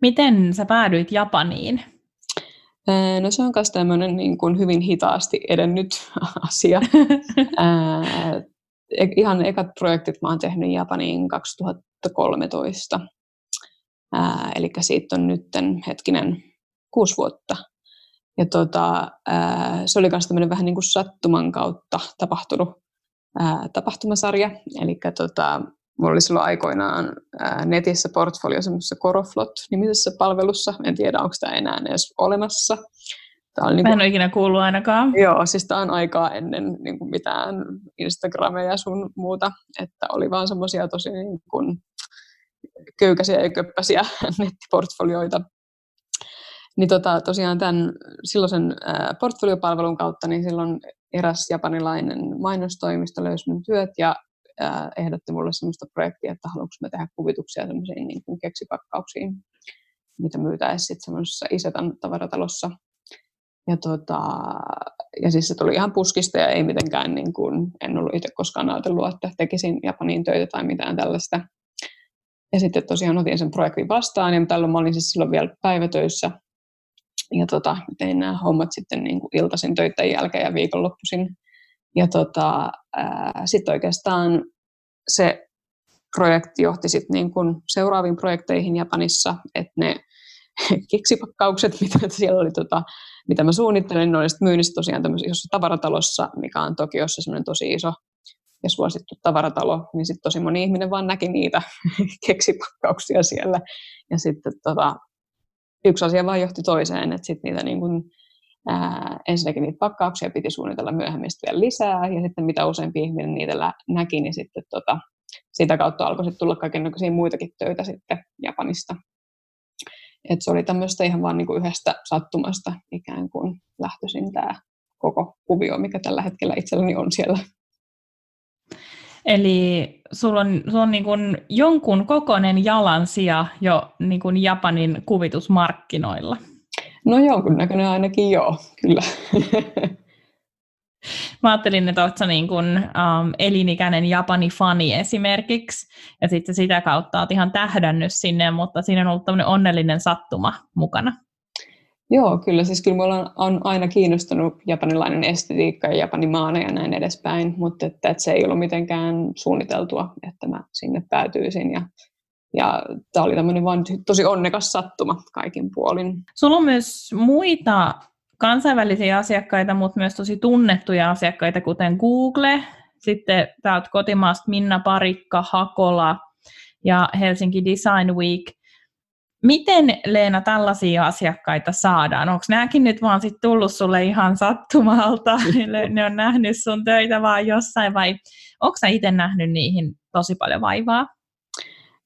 Miten 0.02 0.54
sä 0.54 0.64
päädyit 0.64 1.12
Japaniin? 1.12 1.82
No 3.20 3.30
se 3.30 3.42
on 3.42 3.52
myös 3.54 3.70
tämmöinen 3.70 4.16
niin 4.16 4.38
kuin 4.38 4.58
hyvin 4.58 4.80
hitaasti 4.80 5.40
edennyt 5.48 5.88
asia. 6.48 6.80
E, 8.98 9.06
ihan 9.16 9.44
ekat 9.44 9.66
projektit 9.78 10.14
mä 10.22 10.28
oon 10.28 10.38
tehnyt 10.38 10.72
Japaniin 10.72 11.28
2013. 11.28 13.00
Eli 14.54 14.70
siitä 14.80 15.16
on 15.16 15.26
nyt 15.26 15.42
hetkinen 15.86 16.42
kuusi 16.90 17.16
vuotta. 17.16 17.56
Ja 18.38 18.46
tota, 18.46 19.10
ää, 19.28 19.82
se 19.86 19.98
oli 19.98 20.08
myös 20.10 20.26
tämmöinen 20.26 20.50
vähän 20.50 20.64
niin 20.64 20.74
kuin 20.74 20.84
sattuman 20.84 21.52
kautta 21.52 22.00
tapahtunut 22.18 22.68
ää, 23.38 23.68
tapahtumasarja. 23.72 24.50
Eli 24.82 24.98
tota, 25.16 25.60
mulla 25.98 26.12
oli 26.12 26.20
silloin 26.20 26.46
aikoinaan 26.46 27.12
ää, 27.38 27.64
netissä 27.64 28.08
portfolio 28.14 28.62
semmoisessa 28.62 28.96
Koroflot-nimisessä 28.98 30.10
palvelussa. 30.18 30.74
En 30.84 30.96
tiedä, 30.96 31.18
onko 31.18 31.34
tämä 31.40 31.52
enää 31.52 31.78
edes 31.88 32.14
olemassa. 32.18 32.76
Tämä 33.54 33.68
oli 33.68 33.76
niin 33.76 33.84
kuin, 33.84 33.92
en 33.92 33.98
ole 33.98 34.06
ikinä 34.06 34.28
kuullut 34.28 34.60
ainakaan. 34.60 35.12
Joo, 35.16 35.46
siis 35.46 35.66
tämä 35.66 35.80
on 35.80 35.90
aikaa 35.90 36.30
ennen 36.30 36.76
niin 36.80 36.98
kuin 36.98 37.10
mitään 37.10 37.54
Instagrameja 37.98 38.76
sun 38.76 39.10
muuta. 39.16 39.50
Että 39.80 40.06
oli 40.12 40.30
vaan 40.30 40.48
semmoisia 40.48 40.88
tosi 40.88 41.10
niin 41.10 41.38
kuin, 41.50 41.78
köykäisiä 42.98 43.40
ja 43.40 43.50
köppäisiä 43.50 44.02
nettiportfolioita, 44.38 45.40
niin 46.76 46.88
tota, 46.88 47.20
tosiaan 47.20 47.58
tämän 47.58 47.92
silloisen 48.24 48.76
ää, 48.86 49.14
portfoliopalvelun 49.20 49.96
kautta, 49.96 50.28
niin 50.28 50.42
silloin 50.42 50.80
eräs 51.12 51.46
japanilainen 51.50 52.18
mainostoimisto 52.40 53.24
löysi 53.24 53.50
mun 53.50 53.62
työt 53.62 53.90
ja 53.98 54.14
ää, 54.60 54.90
ehdotti 54.96 55.32
mulle 55.32 55.52
sellaista 55.52 55.86
projektia, 55.94 56.32
että 56.32 56.48
haluanko 56.48 56.74
mä 56.80 56.88
tehdä 56.90 57.06
kuvituksia 57.16 57.66
semmoisiin 57.66 58.08
niin 58.08 58.24
kuin 58.24 58.38
keksipakkauksiin, 58.42 59.32
mitä 60.18 60.38
myytäisiin 60.38 60.86
sitten 60.86 61.04
semmoisessa 61.04 61.46
Isetan 61.50 61.92
tavaratalossa. 62.00 62.70
Ja, 63.68 63.76
tota, 63.76 64.20
ja 65.22 65.30
siis 65.30 65.48
se 65.48 65.54
tuli 65.54 65.74
ihan 65.74 65.92
puskista 65.92 66.38
ja 66.38 66.48
ei 66.48 66.62
mitenkään, 66.62 67.14
niin 67.14 67.32
kuin, 67.32 67.70
en 67.80 67.98
ollut 67.98 68.14
itse 68.14 68.28
koskaan 68.34 68.70
ajatellut, 68.70 69.14
että 69.14 69.30
tekisin 69.36 69.80
Japaniin 69.82 70.24
töitä 70.24 70.46
tai 70.52 70.64
mitään 70.64 70.96
tällaista. 70.96 71.40
Ja 72.52 72.60
sitten 72.60 72.86
tosiaan 72.86 73.18
otin 73.18 73.38
sen 73.38 73.50
projektin 73.50 73.88
vastaan, 73.88 74.34
ja 74.34 74.46
tällöin 74.46 74.72
mä 74.72 74.78
olin 74.78 74.94
siis 74.94 75.10
silloin 75.10 75.30
vielä 75.30 75.54
päivätöissä 75.62 76.30
ja 77.32 77.46
tota, 77.46 77.76
tein 77.98 78.18
nämä 78.18 78.38
hommat 78.38 78.68
sitten 78.70 79.04
niin 79.04 79.20
kuin 79.20 79.28
iltaisin 79.32 79.74
töiden 79.74 80.10
jälkeen 80.10 80.44
ja 80.44 80.54
viikonloppuisin. 80.54 81.36
Ja 81.96 82.06
tota, 82.06 82.70
sitten 83.44 83.72
oikeastaan 83.72 84.44
se 85.08 85.46
projekti 86.16 86.62
johti 86.62 86.88
sit 86.88 87.04
niin 87.12 87.30
kuin 87.30 87.56
seuraaviin 87.68 88.16
projekteihin 88.16 88.76
Japanissa, 88.76 89.34
että 89.54 89.72
ne 89.76 89.94
keksipakkaukset, 90.90 91.80
mitä 91.80 91.98
siellä 92.08 92.40
oli, 92.40 92.50
tota, 92.50 92.82
mitä 93.28 93.44
mä 93.44 93.52
suunnittelin, 93.52 94.12
ne 94.12 94.18
oli 94.18 94.26
myynnissä 94.40 94.72
tosiaan 94.74 95.02
tämmöisessä 95.02 95.48
tavaratalossa, 95.50 96.28
mikä 96.36 96.60
on 96.60 96.76
Tokiossa 96.76 97.22
semmoinen 97.22 97.44
tosi 97.44 97.72
iso 97.72 97.92
ja 98.62 98.70
suosittu 98.70 99.14
tavaratalo, 99.22 99.90
niin 99.94 100.06
sitten 100.06 100.22
tosi 100.22 100.40
moni 100.40 100.62
ihminen 100.62 100.90
vaan 100.90 101.06
näki 101.06 101.28
niitä 101.28 101.62
keksipakkauksia 102.26 103.22
siellä. 103.22 103.60
Ja 104.10 104.18
sitten 104.18 104.52
tota, 104.62 104.96
yksi 105.84 106.04
asia 106.04 106.26
vaan 106.26 106.40
johti 106.40 106.62
toiseen, 106.62 107.12
että 107.12 107.26
sitten 107.26 107.52
niitä 107.52 107.64
niin 107.64 107.80
kuin, 107.80 108.02
ää, 108.68 109.18
ensinnäkin 109.28 109.62
niitä 109.62 109.78
pakkauksia 109.78 110.30
piti 110.30 110.50
suunnitella 110.50 110.92
myöhemmin 110.92 111.30
vielä 111.46 111.60
lisää, 111.60 112.06
ja 112.06 112.22
sitten 112.22 112.44
mitä 112.44 112.66
useampi 112.66 113.00
ihminen 113.00 113.34
niitä 113.34 113.72
näki, 113.88 114.20
niin 114.20 114.34
sitten 114.34 114.62
tota, 114.70 114.98
sitä 115.52 115.78
kautta 115.78 116.06
alkoi 116.06 116.24
sitten 116.24 116.38
tulla 116.38 116.56
kaikenlaisia 116.56 117.12
muitakin 117.12 117.50
töitä 117.58 117.84
sitten 117.84 118.24
Japanista. 118.42 118.96
Et 120.28 120.38
se 120.42 120.50
oli 120.50 120.62
tämmöistä 120.62 121.04
ihan 121.04 121.22
vaan 121.22 121.38
niin 121.38 121.46
kuin 121.46 121.62
yhdestä 121.62 121.94
sattumasta 122.08 122.72
ikään 122.92 123.30
kuin 123.30 123.60
lähtöisin 123.80 124.32
tämä 124.32 124.54
koko 124.98 125.34
kuvio, 125.44 125.78
mikä 125.78 125.98
tällä 126.02 126.22
hetkellä 126.22 126.54
itselläni 126.56 126.96
on 126.96 127.12
siellä. 127.12 127.38
Eli 129.24 130.02
sulla 130.12 130.40
on, 130.40 130.62
sulla 130.70 130.82
on 130.82 130.90
niin 130.90 131.04
kuin 131.04 131.38
jonkun 131.48 132.06
kokoinen 132.06 132.64
jalansija 132.64 133.46
jo 133.60 133.94
niin 133.98 134.20
kuin 134.20 134.36
Japanin 134.36 135.02
kuvitusmarkkinoilla. 135.06 136.36
No 137.04 137.18
jonkunnäköinen 137.18 137.86
ainakin 137.86 138.30
joo, 138.30 138.56
kyllä. 138.82 139.02
Mä 141.42 141.50
ajattelin, 141.50 141.88
että 141.88 142.04
olet 142.04 142.14
niin 142.26 142.48
kuin, 142.48 142.76
um, 142.76 143.32
elinikäinen 143.38 144.04
Japani-fani 144.04 144.94
esimerkiksi, 144.94 145.86
ja 146.20 146.28
sitten 146.28 146.54
sitä 146.54 146.80
kautta 146.80 147.18
olet 147.18 147.30
ihan 147.30 147.52
tähdännyt 147.52 148.12
sinne, 148.12 148.50
mutta 148.50 148.82
siinä 148.82 149.00
on 149.00 149.06
ollut 149.06 149.24
tämmöinen 149.24 149.46
onnellinen 149.46 150.00
sattuma 150.00 150.52
mukana. 150.76 151.16
Joo, 152.10 152.38
kyllä. 152.38 152.64
Siis 152.64 152.82
kyllä 152.82 152.96
mulla 152.96 153.32
on 153.36 153.60
aina 153.64 153.88
kiinnostunut 153.88 154.54
japanilainen 154.66 155.24
estetiikka 155.24 155.86
ja 155.86 155.96
japanimaana 155.96 156.58
ja 156.58 156.72
näin 156.72 156.94
edespäin, 156.94 157.54
mutta 157.56 157.86
että, 157.86 158.08
että 158.08 158.22
se 158.22 158.32
ei 158.32 158.44
ollut 158.44 158.58
mitenkään 158.58 159.14
suunniteltua, 159.36 160.12
että 160.28 160.48
mä 160.48 160.64
sinne 160.72 161.02
päätyisin. 161.10 161.72
Ja, 161.72 161.80
ja 162.56 162.82
tämä 163.12 163.24
oli 163.24 163.34
tämmöinen 163.34 163.64
vaan 163.64 163.84
tosi 164.06 164.24
onnekas 164.24 164.72
sattuma 164.72 165.22
kaikin 165.32 165.70
puolin. 165.74 166.22
Sulla 166.34 166.56
on 166.56 166.64
myös 166.64 167.10
muita 167.14 167.94
kansainvälisiä 168.38 169.18
asiakkaita, 169.18 169.74
mutta 169.74 170.00
myös 170.00 170.14
tosi 170.14 170.36
tunnettuja 170.36 171.10
asiakkaita, 171.10 171.60
kuten 171.60 171.96
Google, 171.96 172.62
sitten 172.98 173.48
täältä 173.62 173.88
kotimaasta 173.92 174.50
Minna 174.50 174.78
Parikka, 174.78 175.44
Hakola 175.50 176.18
ja 176.84 177.08
Helsinki 177.20 177.64
Design 177.64 178.14
Week– 178.16 178.42
Miten 179.42 180.00
Leena 180.06 180.40
tällaisia 180.40 181.06
asiakkaita 181.06 181.72
saadaan? 181.72 182.28
Onko 182.28 182.44
nämäkin 182.48 182.84
nyt 182.84 183.02
vaan 183.02 183.20
sit 183.20 183.34
tullut 183.40 183.72
sulle 183.72 184.04
ihan 184.04 184.36
sattumalta? 184.36 185.36
ne 185.88 186.04
on 186.04 186.16
nähnyt 186.16 186.56
sun 186.62 186.84
töitä 186.84 187.22
vaan 187.22 187.46
jossain 187.46 187.94
vai 187.94 188.14
onko 188.60 188.76
sä 188.80 188.86
itse 188.86 189.10
nähnyt 189.10 189.50
niihin 189.50 189.94
tosi 190.12 190.34
paljon 190.34 190.60
vaivaa? 190.60 191.06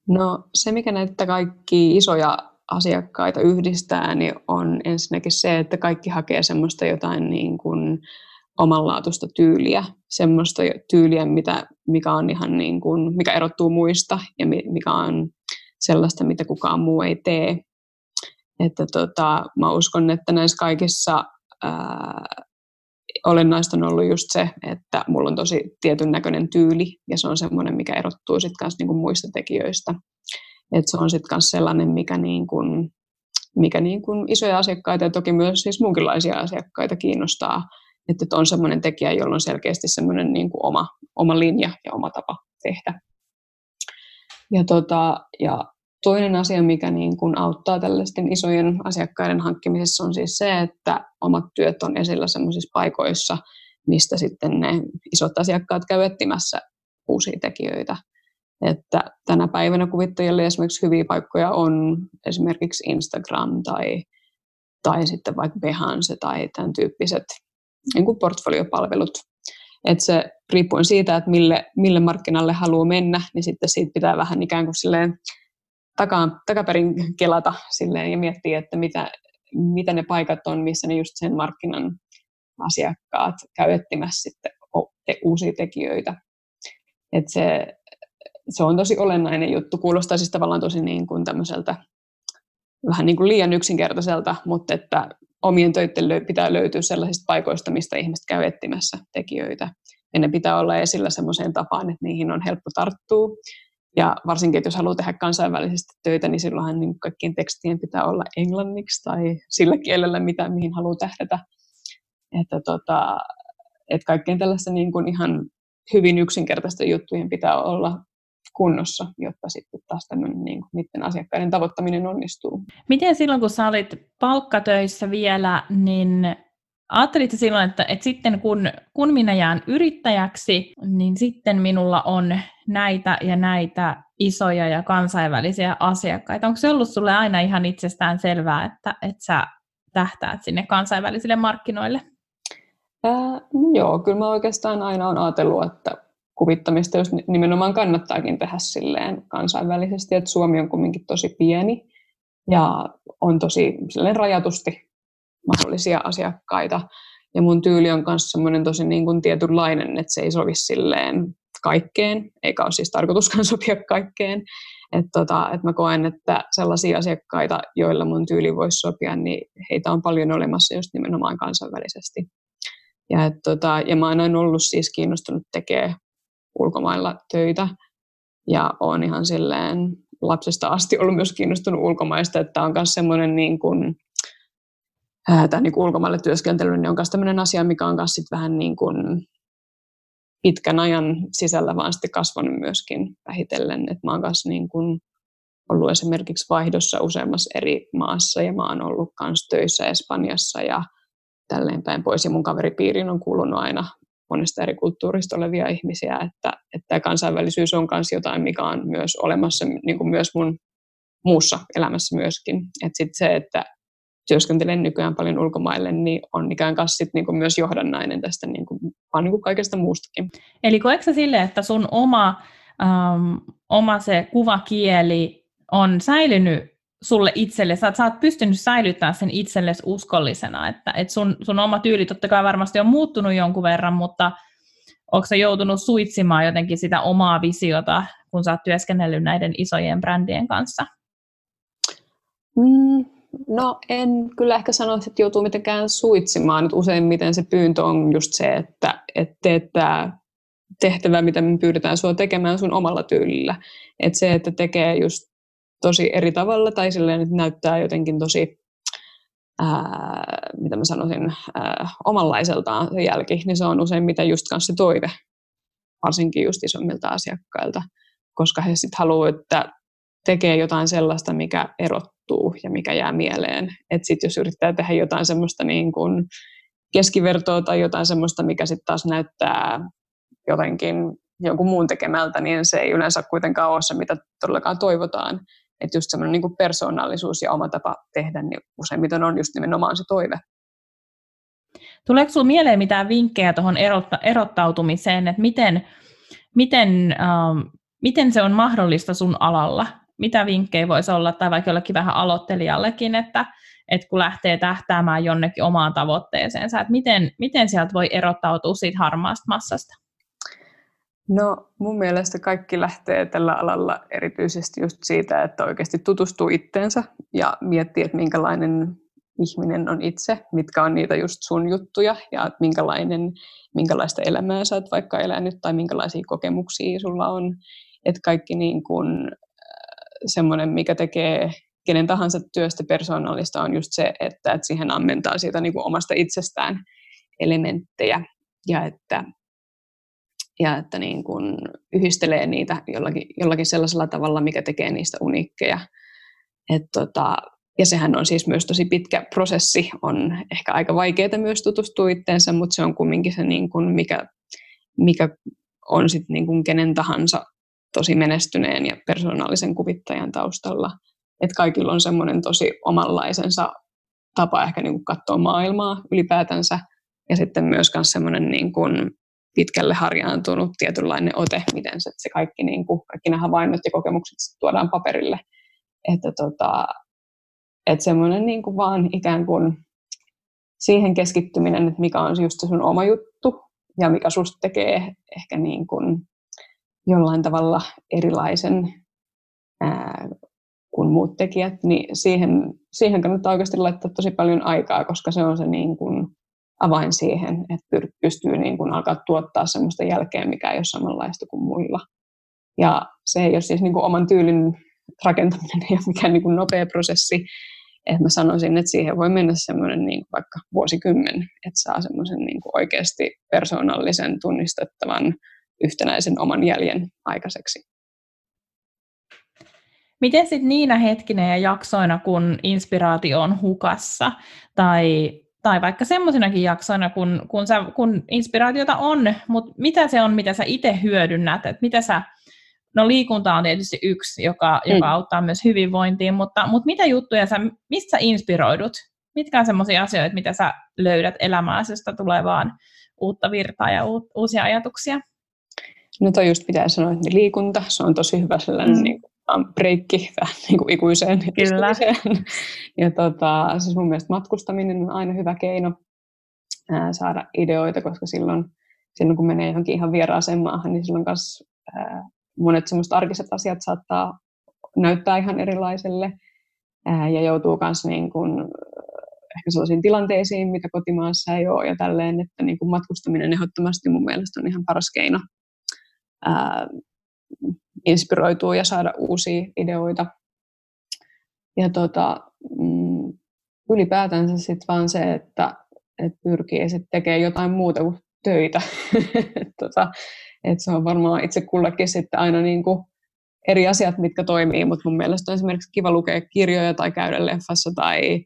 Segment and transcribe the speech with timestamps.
[0.08, 2.38] No se, mikä näitä kaikki isoja
[2.70, 7.98] asiakkaita yhdistää, niin on ensinnäkin se, että kaikki hakee semmoista jotain niin kuin
[8.58, 14.92] omanlaatuista tyyliä, semmoista tyyliä, mitä, mikä on ihan niin kuin, mikä erottuu muista ja mikä
[14.92, 15.28] on
[15.80, 17.60] sellaista, mitä kukaan muu ei tee.
[18.60, 21.24] Että tota, mä uskon, että näissä kaikissa
[21.62, 22.24] ää,
[23.26, 27.36] olennaista on ollut just se, että mulla on tosi tietyn näköinen tyyli ja se on
[27.36, 29.94] semmoinen, mikä erottuu sitten kanssa niinku muista tekijöistä.
[30.72, 32.90] Että se on sitten kanssa sellainen, mikä, niin kuin,
[33.56, 37.62] mikä niin kuin isoja asiakkaita ja toki myös siis muunkinlaisia asiakkaita kiinnostaa,
[38.08, 42.10] että on semmoinen tekijä, jolla on selkeästi semmoinen niin kuin oma, oma linja ja oma
[42.10, 43.00] tapa tehdä.
[44.52, 45.64] Ja, tota, ja
[46.02, 51.44] toinen asia, mikä niin kuin auttaa tällaisten isojen asiakkaiden hankkimisessa on siis se, että omat
[51.54, 53.38] työt on esillä sellaisissa paikoissa,
[53.86, 54.82] mistä sitten ne
[55.12, 56.60] isot asiakkaat käy etsimässä
[57.08, 57.96] uusia tekijöitä.
[58.66, 64.02] Että tänä päivänä kuvittajille esimerkiksi hyviä paikkoja on esimerkiksi Instagram tai,
[64.82, 67.24] tai sitten vaikka Behance tai tämän tyyppiset
[67.94, 69.18] niin kuin portfoliopalvelut.
[69.84, 74.42] Että se riippuen siitä, että mille, mille markkinalle haluaa mennä, niin sitten siitä pitää vähän
[74.42, 75.18] ikään kuin silleen
[75.96, 79.10] takaan, takaperin kelata silleen ja miettiä, että mitä,
[79.54, 81.98] mitä ne paikat on, missä ne just sen markkinan
[82.58, 84.52] asiakkaat käy etsimässä sitten
[85.24, 86.14] uusia tekijöitä.
[87.12, 87.66] että se,
[88.48, 89.78] se on tosi olennainen juttu.
[89.78, 91.76] Kuulostaa siis tavallaan tosi niin kuin tämmöiseltä
[92.88, 95.08] vähän niin kuin liian yksinkertaiselta, mutta että
[95.42, 99.68] omien töiden pitää löytyä sellaisista paikoista, mistä ihmiset käy etsimässä tekijöitä.
[100.14, 103.28] Ja ne pitää olla esillä semmoiseen tapaan, että niihin on helppo tarttua.
[103.96, 108.24] Ja varsinkin, että jos haluaa tehdä kansainvälisesti töitä, niin silloinhan niin kaikkien tekstien pitää olla
[108.36, 111.38] englanniksi tai sillä kielellä, mitä, mihin haluaa tähdätä.
[112.40, 113.18] Että, tota,
[113.90, 115.46] että kaikkein tällaista niin kuin ihan
[115.94, 117.98] hyvin yksinkertaisten juttujen pitää olla
[118.56, 122.64] kunnossa, jotta sitten taas tämmöinen niin kuin, niiden asiakkaiden tavoittaminen onnistuu.
[122.88, 126.36] Miten silloin, kun sä olit palkkatöissä vielä, niin
[126.88, 133.18] ajattelit silloin, että, että sitten kun, kun minä jään yrittäjäksi, niin sitten minulla on näitä
[133.22, 136.46] ja näitä isoja ja kansainvälisiä asiakkaita.
[136.46, 139.46] Onko se ollut sulle aina ihan itsestään selvää, että, että sä
[139.92, 142.00] tähtäät sinne kansainvälisille markkinoille?
[143.04, 143.12] Ää,
[143.54, 145.90] no joo, kyllä mä oikeastaan aina olen ajatellut, että
[146.34, 151.88] kuvittamista jos nimenomaan kannattaakin tehdä silleen kansainvälisesti, että Suomi on kuitenkin tosi pieni
[152.50, 152.88] ja
[153.20, 153.78] on tosi
[154.14, 154.90] rajatusti
[155.46, 156.80] mahdollisia asiakkaita.
[157.34, 161.34] Ja mun tyyli on myös semmoinen tosi niin kuin tietynlainen, että se ei sovi silleen
[161.62, 164.42] kaikkeen, eikä ole siis tarkoituskaan sopia kaikkeen.
[164.92, 169.92] Että tota, et mä koen, että sellaisia asiakkaita, joilla mun tyyli voisi sopia, niin heitä
[169.92, 172.20] on paljon olemassa just nimenomaan kansainvälisesti.
[173.10, 175.94] Ja, et tota, ja mä oon ollut siis kiinnostunut tekemään
[176.58, 177.68] ulkomailla töitä,
[178.48, 179.78] ja on ihan silleen
[180.22, 183.96] lapsesta asti ollut myös kiinnostunut ulkomaista, että on myös semmoinen niin kuin,
[185.26, 188.76] tämä niin ulkomaille työskentely niin on myös tämmöinen asia, mikä on myös sit vähän niin
[188.76, 188.96] kuin
[190.42, 193.88] pitkän ajan sisällä vaan sitten kasvanut myöskin vähitellen.
[193.90, 195.00] Et mä oon kanssa niin kuin
[195.70, 200.82] ollut esimerkiksi vaihdossa useammassa eri maassa ja mä oon ollut myös töissä Espanjassa ja
[201.48, 202.24] tälleen päin pois.
[202.24, 203.84] Ja mun kaveripiiriin on kuulunut aina
[204.30, 209.64] monesta eri kulttuurista olevia ihmisiä, että, että kansainvälisyys on myös jotain, mikä on myös olemassa
[209.64, 210.58] niin kuin myös mun
[211.24, 212.56] muussa elämässä myöskin.
[212.56, 213.64] Että sit se, että
[214.28, 218.66] työskentelen nykyään paljon ulkomaille, niin on ikään kuin sit niin kuin myös johdannainen tästä niin
[218.66, 218.80] kuin,
[219.12, 220.30] vaan niin kuin kaikesta muustakin.
[220.62, 222.42] Eli koetko sille, että sun oma,
[222.82, 229.82] um, oma se kuvakieli on säilynyt sulle itselle, sä, sä oot pystynyt säilyttämään sen itsellesi
[229.86, 234.32] uskollisena, että, että sun, sun oma tyyli totta kai varmasti on muuttunut jonkun verran, mutta
[235.12, 240.48] onko sä joutunut suitsimaan jotenkin sitä omaa visiota, kun sä oot työskennellyt näiden isojen brändien
[240.48, 240.86] kanssa?
[242.56, 243.15] Mm,
[243.48, 246.64] No en kyllä ehkä sanoisi, että joutuu mitenkään suitsimaan.
[246.64, 250.18] Nyt useimmiten se pyyntö on just se, että, että teet tämä
[250.80, 253.54] tehtävä, mitä me pyydetään sinua tekemään sun omalla tyylillä.
[254.00, 255.22] Että se, että tekee just
[255.82, 258.58] tosi eri tavalla tai silleen, että näyttää jotenkin tosi,
[259.62, 260.24] ää,
[260.60, 265.10] mitä mä sanoisin, ää, omanlaiseltaan se jälki, niin se on useimmiten just kanssa se toive,
[266.06, 267.82] varsinkin just isommilta asiakkailta,
[268.34, 269.72] koska he sitten haluavat, että
[270.26, 271.74] tekee jotain sellaista, mikä
[272.26, 273.68] erottuu ja mikä jää mieleen.
[273.90, 276.24] Että sitten jos yrittää tehdä jotain semmoista niin kuin
[276.92, 279.80] keskivertoa tai jotain semmoista, mikä sitten taas näyttää
[280.48, 280.96] jotenkin
[281.40, 285.40] jonkun muun tekemältä, niin se ei yleensä kuitenkaan ole se, mitä todellakaan toivotaan.
[285.80, 290.04] Että just semmoinen niin persoonallisuus ja oma tapa tehdä, niin useimmiten on just nimenomaan se
[290.08, 290.36] toive.
[292.06, 295.86] Tuleeko sinulla mieleen mitään vinkkejä tuohon erotta, erottautumiseen, että miten,
[296.54, 297.58] miten, ähm,
[298.02, 299.86] miten se on mahdollista sun alalla?
[300.18, 303.46] Mitä vinkkejä voisi olla, tai vaikka jollekin vähän aloittelijallekin, että,
[303.88, 309.44] että kun lähtee tähtäämään jonnekin omaan tavoitteeseensa, että miten, miten sieltä voi erottautua siitä harmaasta
[309.48, 309.94] massasta?
[311.28, 317.56] No mun mielestä kaikki lähtee tällä alalla erityisesti just siitä, että oikeasti tutustuu itteensä ja
[317.60, 318.96] miettii, että minkälainen
[319.42, 323.32] ihminen on itse, mitkä on niitä just sun juttuja ja että minkälainen,
[323.74, 327.56] minkälaista elämää sä oot vaikka elänyt tai minkälaisia kokemuksia sulla on.
[328.04, 329.38] Että kaikki niin kuin, äh,
[330.26, 331.50] semmoinen, mikä tekee
[331.86, 336.14] kenen tahansa työstä persoonallista on just se, että, että siihen ammentaa siitä niin kuin omasta
[336.16, 336.84] itsestään
[337.40, 338.24] elementtejä
[338.68, 339.24] ja että,
[340.60, 341.56] ja että niin kuin
[341.92, 345.80] yhdistelee niitä jollakin, jollakin sellaisella tavalla, mikä tekee niistä uniikkeja.
[346.74, 347.36] Et tota,
[347.78, 352.52] ja sehän on siis myös tosi pitkä prosessi, on ehkä aika vaikeaa myös tutustua itteensä,
[352.52, 354.26] mutta se on kumminkin se, niin kuin mikä,
[354.98, 355.28] mikä
[355.88, 357.44] on sitten niin kenen tahansa
[357.96, 360.90] tosi menestyneen ja persoonallisen kuvittajan taustalla.
[361.40, 363.72] Että kaikilla on semmoinen tosi omanlaisensa
[364.34, 366.78] tapa ehkä niin kuin katsoa maailmaa ylipäätänsä,
[367.30, 369.10] ja sitten myös semmoinen niin kuin
[369.54, 374.38] pitkälle harjaantunut tietynlainen ote, miten se, se kaikki, niin kuin, kaikki nämä havainnot ja kokemukset
[374.60, 375.40] tuodaan paperille.
[376.12, 376.86] Että tota,
[377.86, 379.78] että semmoinen niin kuin vaan ikään kuin
[380.78, 383.60] siihen keskittyminen, että mikä on just se sun oma juttu
[384.00, 386.18] ja mikä susta tekee ehkä niin kuin
[387.06, 387.80] jollain tavalla
[388.12, 388.94] erilaisen
[389.80, 390.28] ää,
[390.90, 392.50] kuin muut tekijät, niin siihen,
[392.92, 396.26] siihen kannattaa oikeasti laittaa tosi paljon aikaa, koska se on se niin kuin
[396.80, 401.62] avain siihen, että pystyy niin kuin alkaa tuottaa semmoista jälkeä, mikä ei ole samanlaista kuin
[401.62, 402.00] muilla.
[402.78, 404.74] Ja se ei ole siis niin kuin oman tyylin
[405.24, 407.44] rakentaminen ole mikään niin kuin nopea prosessi,
[408.06, 412.38] että mä sanoisin, että siihen voi mennä semmoinen niin kuin vaikka vuosikymmen, että saa semmoisen
[412.38, 415.34] niin kuin oikeasti persoonallisen, tunnistettavan,
[415.84, 417.82] yhtenäisen oman jäljen aikaiseksi.
[420.20, 424.32] Miten sitten niinä hetkinä ja jaksoina, kun inspiraatio on hukassa,
[424.74, 430.34] tai, tai vaikka semmoisinakin jaksoina, kun, kun, sä, kun inspiraatiota on, mutta mitä se on,
[430.34, 432.22] mitä sä itse hyödynnät, että mitä sä
[432.96, 434.94] No liikunta on tietysti yksi, joka, mm.
[434.94, 437.56] joka auttaa myös hyvinvointiin, mutta, mutta mitä juttuja sä,
[437.90, 438.92] mistä sä inspiroidut?
[439.34, 442.72] Mitkä on sellaisia asioita, mitä sä löydät elämääsi, josta tulee vaan
[443.20, 445.20] uutta virtaa ja u, uusia ajatuksia?
[446.20, 449.02] No toi just pitää sanoa, että liikunta, se on tosi hyvä sellainen mm.
[449.02, 451.86] niin kuin breikki vähän niin kuin ikuiseen Kyllä.
[453.00, 455.92] Ja tota, siis mun mielestä matkustaminen on aina hyvä keino
[456.90, 458.64] ää, saada ideoita, koska silloin,
[459.14, 461.64] silloin kun menee johonkin ihan vieraaseen maahan, niin silloin kanssa
[461.96, 464.38] ää, monet semmoiset arkiset asiat saattaa
[464.96, 466.32] näyttää ihan erilaiselle
[467.06, 468.60] ää, ja joutuu myös niin kuin,
[469.56, 474.24] ehkä sellaisiin tilanteisiin, mitä kotimaassa ei ole ja tälleen, että niin kuin matkustaminen ehdottomasti mun
[474.24, 475.38] mielestä on ihan paras keino
[476.44, 476.86] ää,
[478.06, 480.26] inspiroitua ja saada uusia ideoita.
[481.76, 482.40] Ja tota,
[482.78, 483.38] mm,
[483.90, 485.74] ylipäätänsä sitten vaan se, että,
[486.24, 488.80] että pyrkii sitten tekemään jotain muuta kuin töitä.
[489.80, 490.10] tota,
[490.64, 493.04] et se on varmaan itse kullekin sitten aina niin kuin
[493.68, 497.90] eri asiat, mitkä toimii, mutta mun mielestä on esimerkiksi kiva lukea kirjoja tai käydä leffassa
[497.94, 498.44] tai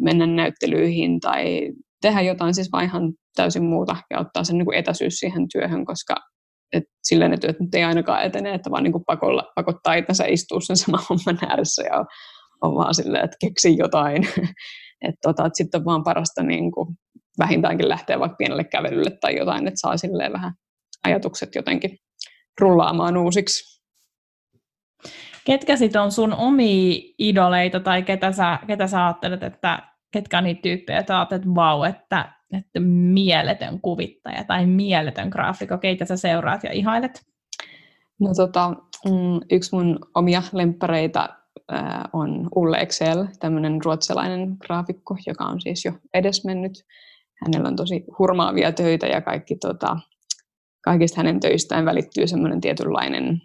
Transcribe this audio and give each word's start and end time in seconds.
mennä 0.00 0.26
näyttelyihin 0.26 1.20
tai 1.20 1.72
tehdä 2.02 2.20
jotain 2.20 2.54
siis 2.54 2.72
vaan 2.72 2.84
ihan 2.84 3.12
täysin 3.36 3.64
muuta 3.64 3.96
ja 4.10 4.20
ottaa 4.20 4.44
sen 4.44 4.58
niin 4.58 4.66
kuin 4.66 4.78
etäisyys 4.78 5.14
siihen 5.14 5.46
työhön, 5.52 5.84
koska 5.84 6.14
et 6.72 6.84
silleen 7.02 7.30
ne 7.30 7.36
työt 7.36 7.60
nyt 7.60 7.74
ei 7.74 7.84
ainakaan 7.84 8.22
etene, 8.22 8.54
että 8.54 8.70
vaan 8.70 8.82
niin 8.82 9.04
pakolla, 9.06 9.52
pakottaa 9.54 9.94
itsensä 9.94 10.24
istua 10.24 10.60
sen 10.60 10.76
saman 10.76 11.00
homman 11.10 11.50
ääressä 11.50 11.82
ja 11.82 12.04
on 12.62 12.74
vaan 12.74 12.94
silleen, 12.94 13.24
että 13.24 13.36
keksi 13.40 13.78
jotain. 13.78 14.28
että 15.08 15.18
tota, 15.22 15.46
et 15.46 15.54
sitten 15.54 15.80
on 15.80 15.84
vaan 15.84 16.04
parasta 16.04 16.42
niin 16.42 16.72
kuin 16.72 16.88
vähintäänkin 17.38 17.88
lähteä 17.88 18.20
vaikka 18.20 18.36
pienelle 18.36 18.64
kävelylle 18.64 19.10
tai 19.20 19.36
jotain, 19.36 19.68
että 19.68 19.80
saa 19.80 19.96
silleen 19.96 20.32
vähän 20.32 20.52
ajatukset 21.04 21.54
jotenkin 21.54 21.98
rullaamaan 22.60 23.16
uusiksi. 23.16 23.82
Ketkä 25.44 25.76
sitten 25.76 26.02
on 26.02 26.12
sun 26.12 26.32
omia 26.32 27.00
idoleita 27.18 27.80
tai 27.80 28.02
ketä 28.02 28.32
sä, 28.32 28.58
ketä 28.66 28.86
sä 28.86 29.06
ajattelet, 29.06 29.42
että 29.42 29.82
ketkä 30.12 30.38
on 30.38 30.44
niitä 30.44 30.62
tyyppejä, 30.62 30.98
että 30.98 31.18
ajattelet, 31.18 31.42
että 31.42 31.54
vau, 31.54 31.82
että, 31.82 32.32
että 32.58 32.80
mieletön 33.14 33.80
kuvittaja 33.80 34.44
tai 34.44 34.66
mieletön 34.66 35.28
graafikko, 35.28 35.78
keitä 35.78 36.04
sä 36.04 36.16
seuraat 36.16 36.64
ja 36.64 36.72
ihailet? 36.72 37.22
No 38.20 38.34
tota, 38.36 38.68
mm, 39.04 39.40
yksi 39.50 39.74
mun 39.74 39.98
omia 40.14 40.42
lemppareita 40.52 41.28
on 42.12 42.48
Ulle 42.56 42.78
Excel, 42.78 43.26
tämmöinen 43.40 43.78
ruotsalainen 43.84 44.56
graafikko, 44.66 45.16
joka 45.26 45.44
on 45.44 45.60
siis 45.60 45.84
jo 45.84 45.92
edesmennyt. 46.14 46.72
Hänellä 47.44 47.68
on 47.68 47.76
tosi 47.76 48.04
hurmaavia 48.18 48.72
töitä 48.72 49.06
ja 49.06 49.20
kaikki 49.20 49.56
tota, 49.56 49.96
kaikista 50.84 51.16
hänen 51.16 51.40
töistään 51.40 51.84
välittyy 51.84 52.26
semmoinen 52.26 52.60
tietynlainen 52.60 53.40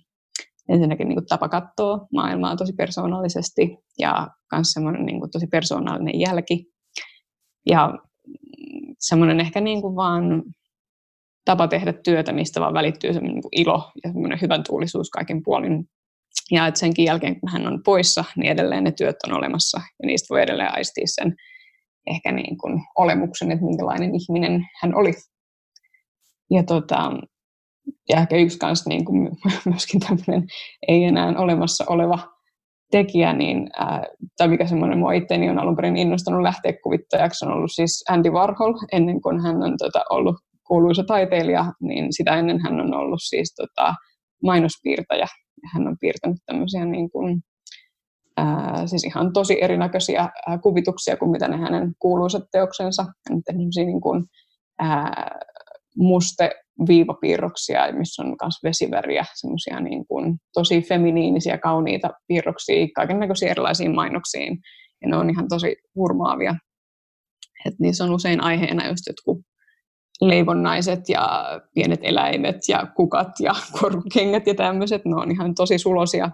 ensinnäkin 0.69 1.07
niin 1.07 1.15
kuin 1.15 1.25
tapa 1.25 1.49
katsoa 1.49 2.07
maailmaa 2.13 2.55
tosi 2.55 2.73
persoonallisesti 2.73 3.77
ja 3.99 4.27
myös 4.55 4.71
semmoinen 4.71 5.05
niin 5.05 5.19
kuin 5.19 5.31
tosi 5.31 5.47
persoonallinen 5.47 6.19
jälki. 6.19 6.65
Ja 7.65 7.93
semmoinen 8.99 9.39
ehkä 9.39 9.61
niin 9.61 9.81
kuin 9.81 9.95
vaan 9.95 10.43
tapa 11.45 11.67
tehdä 11.67 11.93
työtä, 11.93 12.33
mistä 12.33 12.61
vaan 12.61 12.73
välittyy 12.73 13.13
semmoinen 13.13 13.33
niin 13.33 13.41
kuin 13.41 13.59
ilo 13.61 13.91
ja 14.03 14.11
semmoinen 14.11 14.41
hyvän 14.41 14.63
tuulisuus 14.67 15.09
kaiken 15.09 15.43
puolin. 15.43 15.89
Ja 16.51 16.67
että 16.67 16.79
senkin 16.79 17.05
jälkeen, 17.05 17.39
kun 17.39 17.49
hän 17.49 17.67
on 17.67 17.83
poissa, 17.83 18.25
niin 18.35 18.51
edelleen 18.51 18.83
ne 18.83 18.91
työt 18.91 19.15
on 19.27 19.33
olemassa 19.33 19.77
ja 19.77 20.07
niistä 20.07 20.27
voi 20.29 20.41
edelleen 20.41 20.73
aistia 20.73 21.03
sen 21.07 21.35
ehkä 22.07 22.31
niin 22.31 22.57
kuin 22.57 22.81
olemuksen, 22.97 23.51
että 23.51 23.65
minkälainen 23.65 24.11
ihminen 24.15 24.67
hän 24.81 24.95
oli 24.95 25.13
ja, 26.51 26.63
tota, 26.63 27.11
ja 28.09 28.17
ehkä 28.17 28.37
yksi 28.37 28.59
kanssa 28.59 28.89
niin 28.89 29.05
kuin 29.05 29.31
myöskin 29.65 29.99
tämmöinen 29.99 30.47
ei 30.87 31.03
enää 31.03 31.33
olemassa 31.37 31.85
oleva 31.87 32.36
tekijä, 32.91 33.33
niin, 33.33 33.69
ää, 33.77 34.03
tai 34.37 34.47
mikä 34.47 34.65
semmoinen 34.65 34.99
mua 34.99 35.11
itteeni 35.11 35.49
on 35.49 35.59
alun 35.59 35.75
perin 35.75 35.97
innostanut 35.97 36.41
lähteä 36.41 36.73
kuvittajaksi, 36.83 37.45
on 37.45 37.51
ollut 37.51 37.71
siis 37.73 38.03
Andy 38.09 38.29
Warhol, 38.29 38.73
ennen 38.91 39.21
kuin 39.21 39.41
hän 39.41 39.63
on 39.63 39.77
tota, 39.77 40.03
ollut 40.09 40.35
kuuluisa 40.67 41.03
taiteilija, 41.03 41.73
niin 41.81 42.07
sitä 42.11 42.35
ennen 42.35 42.59
hän 42.61 42.79
on 42.79 42.93
ollut 42.93 43.21
siis 43.21 43.55
tota, 43.55 43.93
mainospiirtäjä. 44.43 45.27
Hän 45.73 45.87
on 45.87 45.95
piirtänyt 45.99 46.37
tämmöisiä 46.45 46.85
niin 46.85 47.09
kuin, 47.09 47.41
ää, 48.37 48.87
siis 48.87 49.03
ihan 49.03 49.33
tosi 49.33 49.63
erinäköisiä 49.63 50.29
ää, 50.47 50.57
kuvituksia 50.57 51.17
kuin 51.17 51.31
mitä 51.31 51.47
ne 51.47 51.57
hänen 51.57 51.93
kuuluisat 51.99 52.43
teoksensa. 52.51 53.03
Hän 53.03 53.35
on 53.35 53.41
tehnyt 53.45 53.67
niin 53.75 54.01
kuin, 54.01 54.23
ää, 54.79 55.29
muste 55.97 56.51
viivapiirroksia, 56.87 57.91
missä 57.97 58.23
on 58.23 58.27
myös 58.27 58.55
vesiväriä, 58.63 59.25
semmoisia 59.35 59.79
niin 59.79 60.05
tosi 60.53 60.81
feminiinisiä, 60.81 61.57
kauniita 61.57 62.09
piirroksia, 62.27 62.87
kaiken 62.95 63.19
näköisiä 63.19 63.51
erilaisiin 63.51 63.95
mainoksiin. 63.95 64.57
Ja 65.01 65.09
ne 65.09 65.17
on 65.17 65.29
ihan 65.29 65.47
tosi 65.47 65.75
hurmaavia. 65.95 66.55
Et 67.65 67.73
niissä 67.79 68.03
on 68.03 68.13
usein 68.13 68.41
aiheena 68.41 68.87
just 68.87 69.07
jotkut 69.07 69.37
leivonnaiset 70.21 71.09
ja 71.09 71.45
pienet 71.73 71.99
eläimet 72.03 72.57
ja 72.67 72.87
kukat 72.95 73.39
ja 73.39 73.53
korkengät 73.79 74.47
ja 74.47 74.55
tämmöiset. 74.55 75.05
Ne 75.05 75.15
on 75.15 75.31
ihan 75.31 75.55
tosi 75.55 75.77
sulosia. 75.77 76.29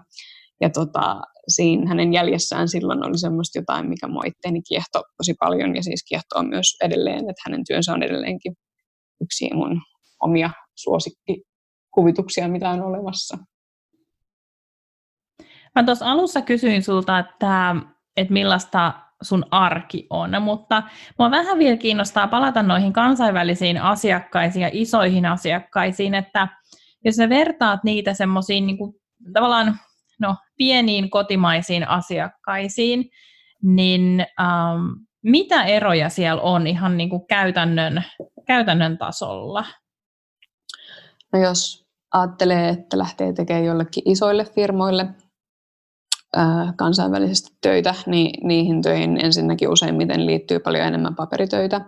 Ja 0.60 0.70
tota, 0.70 1.20
siinä 1.48 1.88
hänen 1.88 2.12
jäljessään 2.12 2.68
silloin 2.68 3.06
oli 3.06 3.18
semmoista 3.18 3.58
jotain, 3.58 3.88
mikä 3.88 4.08
mua 4.08 4.22
itteeni 4.26 4.62
kiehto 4.68 5.02
tosi 5.16 5.34
paljon 5.40 5.76
ja 5.76 5.82
siis 5.82 6.04
kiehtoo 6.08 6.42
myös 6.42 6.76
edelleen, 6.82 7.18
että 7.18 7.42
hänen 7.46 7.62
työnsä 7.68 7.92
on 7.92 8.02
edelleenkin 8.02 8.54
yksi 9.22 9.54
mun 9.54 9.80
omia 10.24 10.50
suosikkikuvituksia, 10.74 12.48
mitä 12.48 12.70
on 12.70 12.82
olemassa. 12.82 13.38
Mä 15.74 15.84
tuossa 15.84 16.10
alussa 16.10 16.42
kysyin 16.42 16.82
sulta, 16.82 17.18
että, 17.18 17.76
että 18.16 18.32
millaista 18.32 18.92
sun 19.22 19.44
arki 19.50 20.06
on, 20.10 20.42
mutta 20.42 20.82
mua 21.18 21.30
vähän 21.30 21.58
vielä 21.58 21.76
kiinnostaa 21.76 22.28
palata 22.28 22.62
noihin 22.62 22.92
kansainvälisiin 22.92 23.82
asiakkaisiin 23.82 24.62
ja 24.62 24.70
isoihin 24.72 25.26
asiakkaisiin, 25.26 26.14
että 26.14 26.48
jos 27.04 27.14
sä 27.14 27.28
vertaat 27.28 27.84
niitä 27.84 28.14
semmoisiin 28.14 28.66
niin 28.66 28.78
tavallaan 29.32 29.78
no, 30.20 30.36
pieniin 30.56 31.10
kotimaisiin 31.10 31.88
asiakkaisiin, 31.88 33.10
niin 33.62 34.26
ähm, 34.40 34.86
mitä 35.22 35.64
eroja 35.64 36.08
siellä 36.08 36.42
on 36.42 36.66
ihan 36.66 36.96
niin 36.96 37.10
kuin 37.10 37.26
käytännön, 37.26 38.04
käytännön 38.46 38.98
tasolla? 38.98 39.64
No 41.34 41.40
jos 41.40 41.84
ajattelee, 42.12 42.68
että 42.68 42.98
lähtee 42.98 43.32
tekemään 43.32 43.64
jollekin 43.64 44.02
isoille 44.06 44.44
firmoille 44.44 45.06
ää, 46.36 46.72
kansainvälisesti 46.76 47.56
töitä, 47.60 47.94
niin 48.06 48.48
niihin 48.48 48.82
töihin 48.82 49.24
ensinnäkin 49.24 49.68
useimmiten 49.68 50.26
liittyy 50.26 50.58
paljon 50.58 50.86
enemmän 50.86 51.14
paperitöitä. 51.14 51.80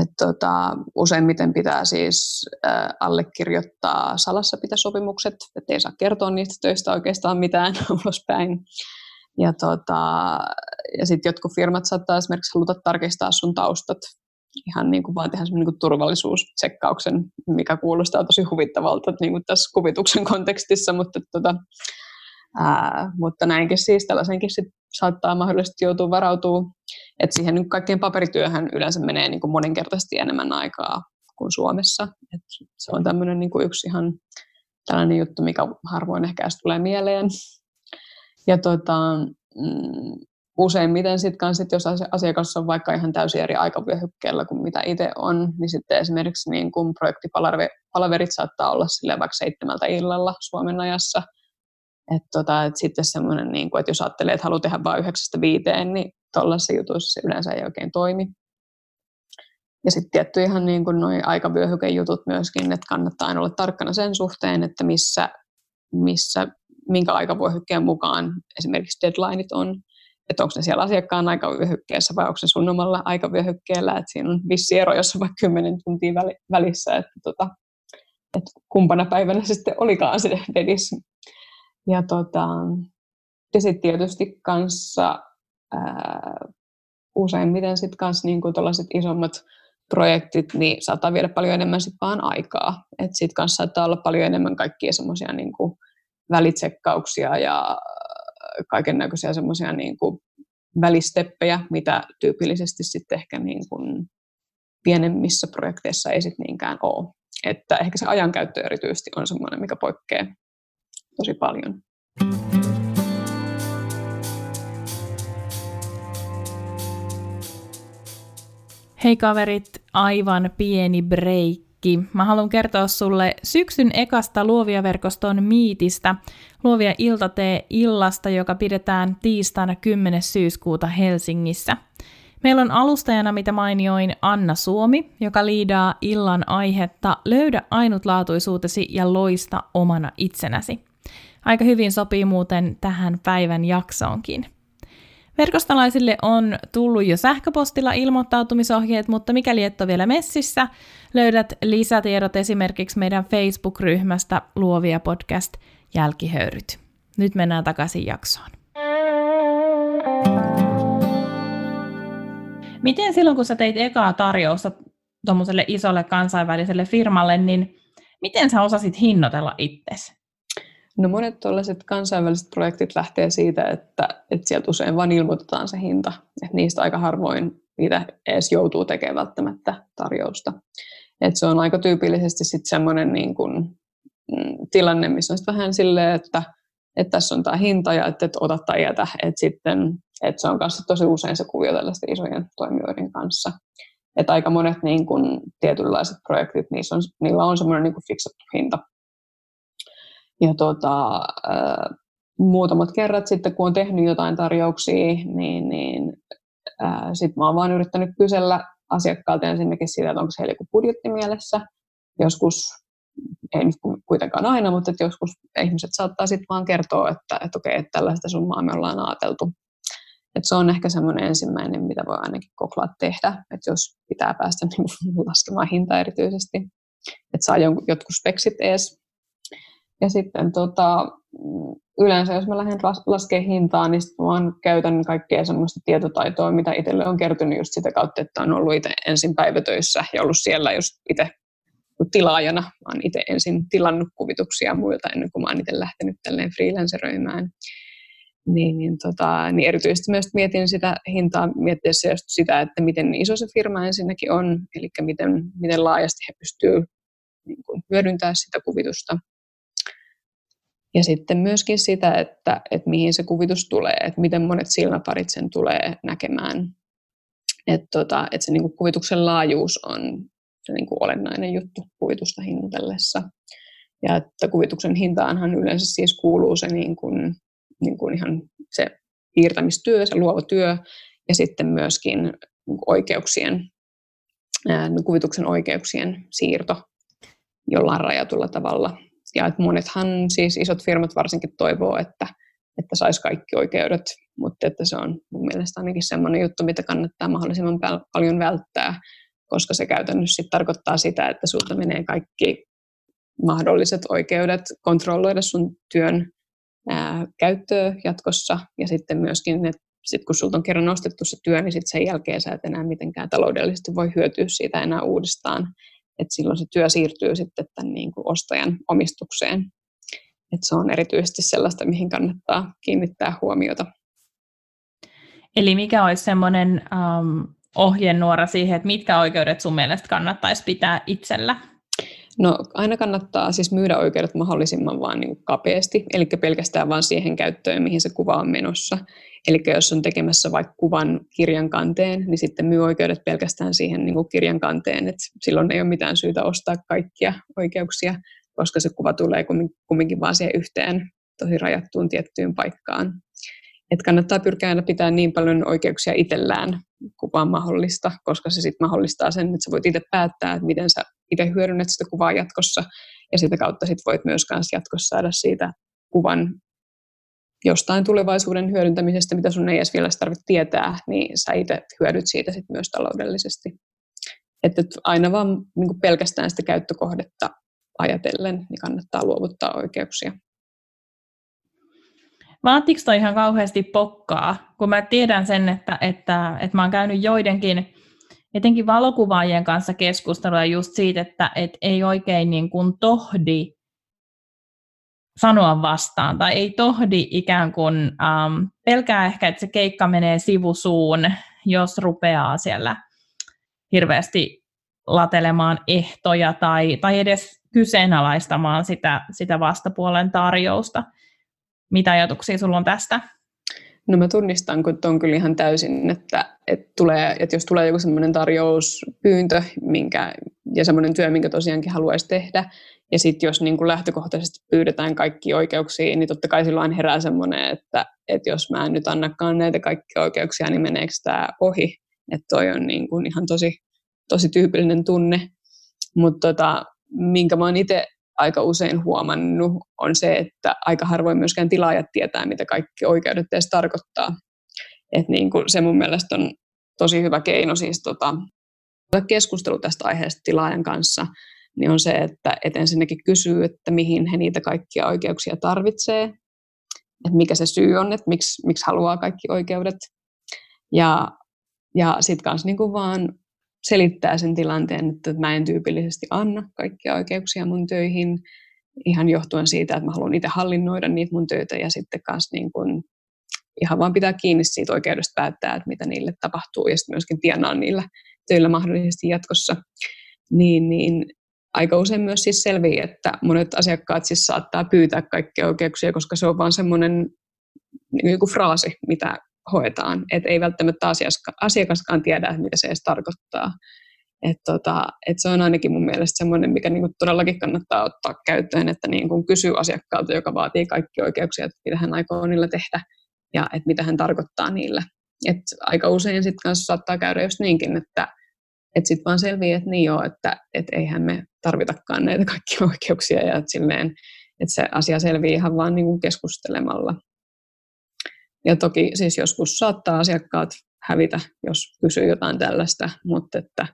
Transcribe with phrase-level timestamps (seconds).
[0.00, 7.74] Et tota, useimmiten pitää siis ää, allekirjoittaa salassapitäsopimukset, ettei saa kertoa niistä töistä oikeastaan mitään
[8.04, 8.58] ulospäin.
[9.38, 10.38] Ja, tota,
[10.98, 13.98] ja sitten jotkut firmat saattaa esimerkiksi haluta tarkistaa sun taustat
[14.66, 19.70] ihan niin kuin vaan tehdä niin kuin turvallisuustsekkauksen, mikä kuulostaa tosi huvittavalta niin kuin tässä
[19.74, 21.54] kuvituksen kontekstissa, mutta, tota,
[22.58, 26.72] ää, mutta näinkin siis tällaisenkin sit saattaa mahdollisesti joutua varautuu,
[27.18, 31.02] että siihen niin kaikkeen paperityöhön yleensä menee niin kuin moninkertaisesti enemmän aikaa
[31.36, 32.08] kuin Suomessa.
[32.34, 32.40] Et
[32.78, 34.12] se on tämmöinen niin kuin yksi ihan
[34.86, 37.26] tällainen juttu, mikä harvoin ehkä tulee mieleen.
[38.46, 39.16] Ja tota,
[39.56, 40.26] mm,
[40.58, 45.10] useimmiten sit kans, sit jos asiakas on vaikka ihan täysin eri aikavyöhykkeellä kuin mitä itse
[45.16, 51.22] on, niin sitten esimerkiksi niin kun projektipalaverit saattaa olla sille vaikka seitsemältä illalla Suomen ajassa.
[52.14, 55.92] Et tota, et sitten semmoinen, niin että jos ajattelee, että haluaa tehdä vain yhdeksästä viiteen,
[55.92, 58.26] niin tuollaisessa jutuissa se yleensä ei oikein toimi.
[59.84, 64.14] Ja sitten tietty ihan niin kuin noi aikavyöhykejutut myöskin, että kannattaa aina olla tarkkana sen
[64.14, 65.28] suhteen, että missä,
[65.92, 66.46] missä
[66.88, 69.82] minkä aikavyöhykkeen mukaan esimerkiksi deadlineit on
[70.30, 74.40] että onko ne siellä asiakkaan aikavyöhykkeessä vai onko se sun omalla aikavyöhykkeellä, että siinä on
[74.48, 76.12] vissi ero, jos on vaikka 10 tuntia
[76.52, 77.48] välissä, että, tota,
[78.38, 80.90] että kumpana päivänä se sitten olikaan se dedis.
[81.86, 82.46] Ja, tota,
[83.54, 85.22] ja sitten tietysti kanssa
[85.72, 86.34] ää,
[87.14, 88.54] useimmiten sitten kanssa niin kuin
[88.94, 89.32] isommat
[89.94, 92.84] projektit, niin saattaa viedä paljon enemmän sit vaan aikaa.
[92.98, 95.52] Että sitten kanssa saattaa olla paljon enemmän kaikkia semmoisia niin
[96.30, 97.78] välitsekkauksia ja
[98.70, 100.18] kaiken näköisiä semmoisia niin kuin
[100.80, 104.06] välisteppejä, mitä tyypillisesti sitten ehkä niin kuin
[104.84, 107.12] pienemmissä projekteissa ei sitten niinkään ole.
[107.46, 110.26] Että ehkä se ajankäyttö erityisesti on semmoinen, mikä poikkeaa
[111.16, 111.82] tosi paljon.
[119.04, 122.00] Hei kaverit, aivan pieni break kaikki.
[122.12, 126.14] Mä haluan kertoa sulle syksyn ekasta Luovia verkoston miitistä,
[126.64, 130.22] Luovia iltatee illasta, joka pidetään tiistaina 10.
[130.22, 131.76] syyskuuta Helsingissä.
[132.42, 139.62] Meillä on alustajana, mitä mainioin, Anna Suomi, joka liidaa illan aihetta Löydä ainutlaatuisuutesi ja loista
[139.74, 140.84] omana itsenäsi.
[141.44, 144.46] Aika hyvin sopii muuten tähän päivän jaksoonkin.
[145.38, 150.68] Verkostolaisille on tullut jo sähköpostilla ilmoittautumisohjeet, mutta mikäli et ole vielä messissä,
[151.14, 155.52] löydät lisätiedot esimerkiksi meidän Facebook-ryhmästä Luovia podcast
[155.94, 156.78] Jälkihöyryt.
[157.18, 158.48] Nyt mennään takaisin jaksoon.
[162.82, 164.70] Miten silloin, kun sä teit ekaa tarjousta
[165.26, 167.76] tuommoiselle isolle kansainväliselle firmalle, niin
[168.22, 170.21] miten sä osasit hinnoitella itsesi?
[170.98, 176.12] No monet tuollaiset kansainväliset projektit lähtee siitä, että, että sieltä usein vain ilmoitetaan se hinta.
[176.42, 180.52] Että niistä aika harvoin niitä edes joutuu tekemään välttämättä tarjousta.
[181.20, 183.52] Et se on aika tyypillisesti sitten semmoinen niin kuin,
[184.32, 186.42] mm, tilanne, missä on vähän silleen, että,
[186.96, 189.06] että tässä on tämä hinta ja että et ota tai jätä.
[189.22, 193.52] Että sitten, että se on kanssa tosi usein se kuvio tällaisten isojen toimijoiden kanssa.
[194.16, 198.78] Että aika monet niin kuin, tietynlaiset projektit, niissä on, niillä on semmoinen niin fiksattu hinta
[200.42, 201.20] ja tota,
[202.38, 206.12] muutamat kerrat sitten, kun on tehnyt jotain tarjouksia, niin, niin
[207.12, 211.60] sitten mä oon vaan yrittänyt kysellä asiakkaalta ensinnäkin siitä, että onko heillä joku budjetti mielessä.
[212.20, 212.62] Joskus,
[213.54, 213.74] ei nyt
[214.06, 215.30] kuitenkaan aina, mutta että joskus
[215.62, 219.52] ihmiset saattaa sitten vaan kertoa, että, että okei, että tällaista summaa me ollaan ajateltu.
[220.34, 224.66] Et se on ehkä semmoinen ensimmäinen, mitä voi ainakin koklaa tehdä, että jos pitää päästä
[224.66, 226.58] niin laskemaan hintaa erityisesti.
[227.34, 229.01] että saa jotkut speksit ees.
[230.02, 231.08] Ja sitten tota,
[232.00, 237.06] yleensä jos mä lähden laskemaan hintaa, niin sitten vaan käytän kaikkea semmoista tietotaitoa, mitä itselle
[237.06, 240.94] on kertynyt just sitä kautta, että on ollut itse ensin päivätöissä ja ollut siellä just
[241.10, 241.30] itse
[242.12, 242.60] tilaajana.
[242.60, 247.48] Mä oon itse ensin tilannut kuvituksia muilta ennen kuin mä oon itse lähtenyt tälleen freelanceröimään.
[248.46, 253.36] Niin, niin, tota, niin erityisesti myös mietin sitä hintaa miettiessä just sitä, että miten iso
[253.36, 255.28] se firma ensinnäkin on, eli miten,
[255.60, 256.84] miten laajasti he pystyvät
[257.46, 259.18] niin hyödyntämään sitä kuvitusta.
[260.94, 265.50] Ja sitten myöskin sitä, että, että mihin se kuvitus tulee, että miten monet silmäparit sen
[265.50, 266.68] tulee näkemään.
[267.66, 270.24] Että, tota, että se niin kuin kuvituksen laajuus on
[270.62, 273.22] se niin kuin olennainen juttu kuvitusta hinnoitellessa.
[274.02, 277.34] Ja että kuvituksen hintaanhan yleensä siis kuuluu se, niin kuin,
[277.80, 278.86] niin kuin ihan se
[279.34, 280.76] piirtämistyö, se luova työ
[281.28, 282.22] ja sitten myöskin
[282.66, 283.68] niin oikeuksien,
[285.04, 286.82] kuvituksen oikeuksien siirto
[287.68, 288.98] jollain rajatulla tavalla.
[289.34, 292.26] Ja että monethan, siis isot firmat varsinkin toivoo, että,
[292.78, 294.02] että saisi kaikki oikeudet,
[294.38, 297.78] mutta että se on mun mielestä ainakin semmoinen juttu, mitä kannattaa mahdollisimman
[298.12, 299.00] paljon välttää,
[299.46, 302.64] koska se käytännössä sit tarkoittaa sitä, että sulta menee kaikki
[303.46, 306.30] mahdolliset oikeudet kontrolloida sun työn
[306.88, 311.62] ää, käyttöä jatkossa ja sitten myöskin, että sit kun sulta on kerran nostettu se työ,
[311.62, 315.66] niin sit sen jälkeen sä et enää mitenkään taloudellisesti voi hyötyä siitä enää uudestaan.
[316.22, 319.64] Et silloin se työ siirtyy sitten tämän niin kuin ostajan omistukseen.
[320.52, 323.86] Et se on erityisesti sellaista, mihin kannattaa kiinnittää huomiota.
[325.56, 331.71] Eli mikä olisi semmoinen um, ohjenuora siihen, että mitkä oikeudet sun mielestä kannattaisi pitää itsellä?
[332.38, 337.82] No aina kannattaa siis myydä oikeudet mahdollisimman vaan niin kapeasti, eli pelkästään vain siihen käyttöön,
[337.82, 338.98] mihin se kuva on menossa.
[339.48, 344.28] Eli jos on tekemässä vaikka kuvan kirjan kanteen, niin sitten myy oikeudet pelkästään siihen niin
[344.32, 348.14] kirjan kanteen, että silloin ei ole mitään syytä ostaa kaikkia oikeuksia,
[348.54, 349.44] koska se kuva tulee
[349.86, 353.12] kumminkin vaan siihen yhteen tosi rajattuun tiettyyn paikkaan
[353.92, 356.80] että kannattaa pyrkiä aina pitää niin paljon oikeuksia itsellään
[357.20, 360.90] kuin vaan mahdollista, koska se sitten mahdollistaa sen, että sä voit itse päättää, että miten
[360.90, 361.02] sä
[361.32, 362.84] itse hyödynnät sitä kuvaa jatkossa,
[363.32, 365.72] ja sitä kautta sit voit myös jatkossa saada siitä
[366.12, 366.54] kuvan
[367.64, 372.52] jostain tulevaisuuden hyödyntämisestä, mitä sun ei edes vielä tarvitse tietää, niin sä itse hyödyt siitä
[372.52, 373.70] sit myös taloudellisesti.
[374.62, 377.50] Että aina vaan niin pelkästään sitä käyttökohdetta
[377.98, 380.32] ajatellen, niin kannattaa luovuttaa oikeuksia.
[382.64, 384.74] Vaatiko toi ihan kauheasti pokkaa?
[384.78, 387.94] Kun mä tiedän sen, että, että, että mä oon käynyt joidenkin,
[388.54, 393.72] etenkin valokuvaajien kanssa keskustelua just siitä, että, että ei oikein niin kuin tohdi
[395.40, 401.20] sanoa vastaan, tai ei tohdi ikään kuin um, pelkää ehkä, että se keikka menee sivusuun,
[401.66, 402.96] jos rupeaa siellä
[403.92, 404.62] hirveästi
[405.06, 411.04] latelemaan ehtoja tai, tai edes kyseenalaistamaan sitä, sitä vastapuolen tarjousta.
[411.90, 413.20] Mitä ajatuksia sulla on tästä?
[414.08, 417.98] No mä tunnistan, kun on kyllä ihan täysin, että, että, tulee, että jos tulee joku
[417.98, 420.34] semmoinen tarjouspyyntö minkä,
[420.74, 422.70] ja semmoinen työ, minkä tosiaankin haluaisi tehdä,
[423.12, 427.70] ja sitten jos niin kuin lähtökohtaisesti pyydetään kaikki oikeuksia, niin totta kai silloin herää semmoinen,
[427.70, 431.96] että, että jos mä en nyt annakaan näitä kaikki oikeuksia, niin meneekö tämä ohi?
[432.32, 433.78] Että toi on niin kuin ihan tosi,
[434.28, 435.48] tosi tyypillinen tunne.
[436.16, 438.06] Mutta tota, minkä mä oon itse
[438.38, 443.68] aika usein huomannut, on se, että aika harvoin myöskään tilaajat tietää, mitä kaikki oikeudet edes
[443.68, 444.36] tarkoittaa.
[445.12, 446.50] Et niin kuin se mun mielestä on
[446.98, 448.34] tosi hyvä keino siis tota,
[449.28, 451.26] keskustelu tästä aiheesta tilaajan kanssa,
[451.76, 456.24] niin on se, että et ensinnäkin kysyy, että mihin he niitä kaikkia oikeuksia tarvitsee,
[457.24, 459.96] että mikä se syy on, että miksi, miksi haluaa kaikki oikeudet.
[460.92, 461.28] Ja,
[461.94, 463.28] ja sitten kanssa niin vaan
[463.82, 468.38] selittää sen tilanteen, että mä en tyypillisesti anna kaikkia oikeuksia mun töihin,
[469.04, 472.72] ihan johtuen siitä, että mä haluan itse hallinnoida niitä mun töitä ja sitten kanssa niin
[472.72, 473.02] kun
[473.80, 477.74] ihan vaan pitää kiinni siitä oikeudesta päättää, että mitä niille tapahtuu ja sitten myöskin tienaa
[477.74, 478.02] niillä
[478.48, 479.76] töillä mahdollisesti jatkossa.
[480.50, 481.26] Niin, niin
[481.74, 486.46] aika usein myös siis selviää, että monet asiakkaat siis saattaa pyytää kaikkia oikeuksia, koska se
[486.46, 487.30] on vaan semmoinen
[488.22, 489.38] niin kuin fraasi, mitä
[489.72, 490.24] hoetaan.
[490.32, 491.12] Et ei välttämättä
[491.60, 493.72] asiakaskaan tiedä, mitä se edes tarkoittaa.
[494.42, 498.88] Et tota, et se on ainakin mun mielestä semmoinen, mikä niinku todellakin kannattaa ottaa käyttöön,
[498.88, 503.04] että niinku kysyy asiakkaalta, joka vaatii kaikki oikeuksia, että mitä hän aikoo niillä tehdä
[503.54, 505.02] ja että mitä hän tarkoittaa niillä.
[505.48, 508.28] Et aika usein sitten kanssa saattaa käydä just niinkin, että
[508.96, 513.46] et sitten vaan selviää, että niin joo, että et eihän me tarvitakaan näitä kaikkia oikeuksia
[513.46, 514.06] ja että silleen,
[514.60, 517.14] että se asia selviää ihan vaan niinku keskustelemalla.
[518.64, 520.70] Ja toki siis joskus saattaa asiakkaat
[521.02, 523.86] hävitä, jos kysyy jotain tällaista, mutta että,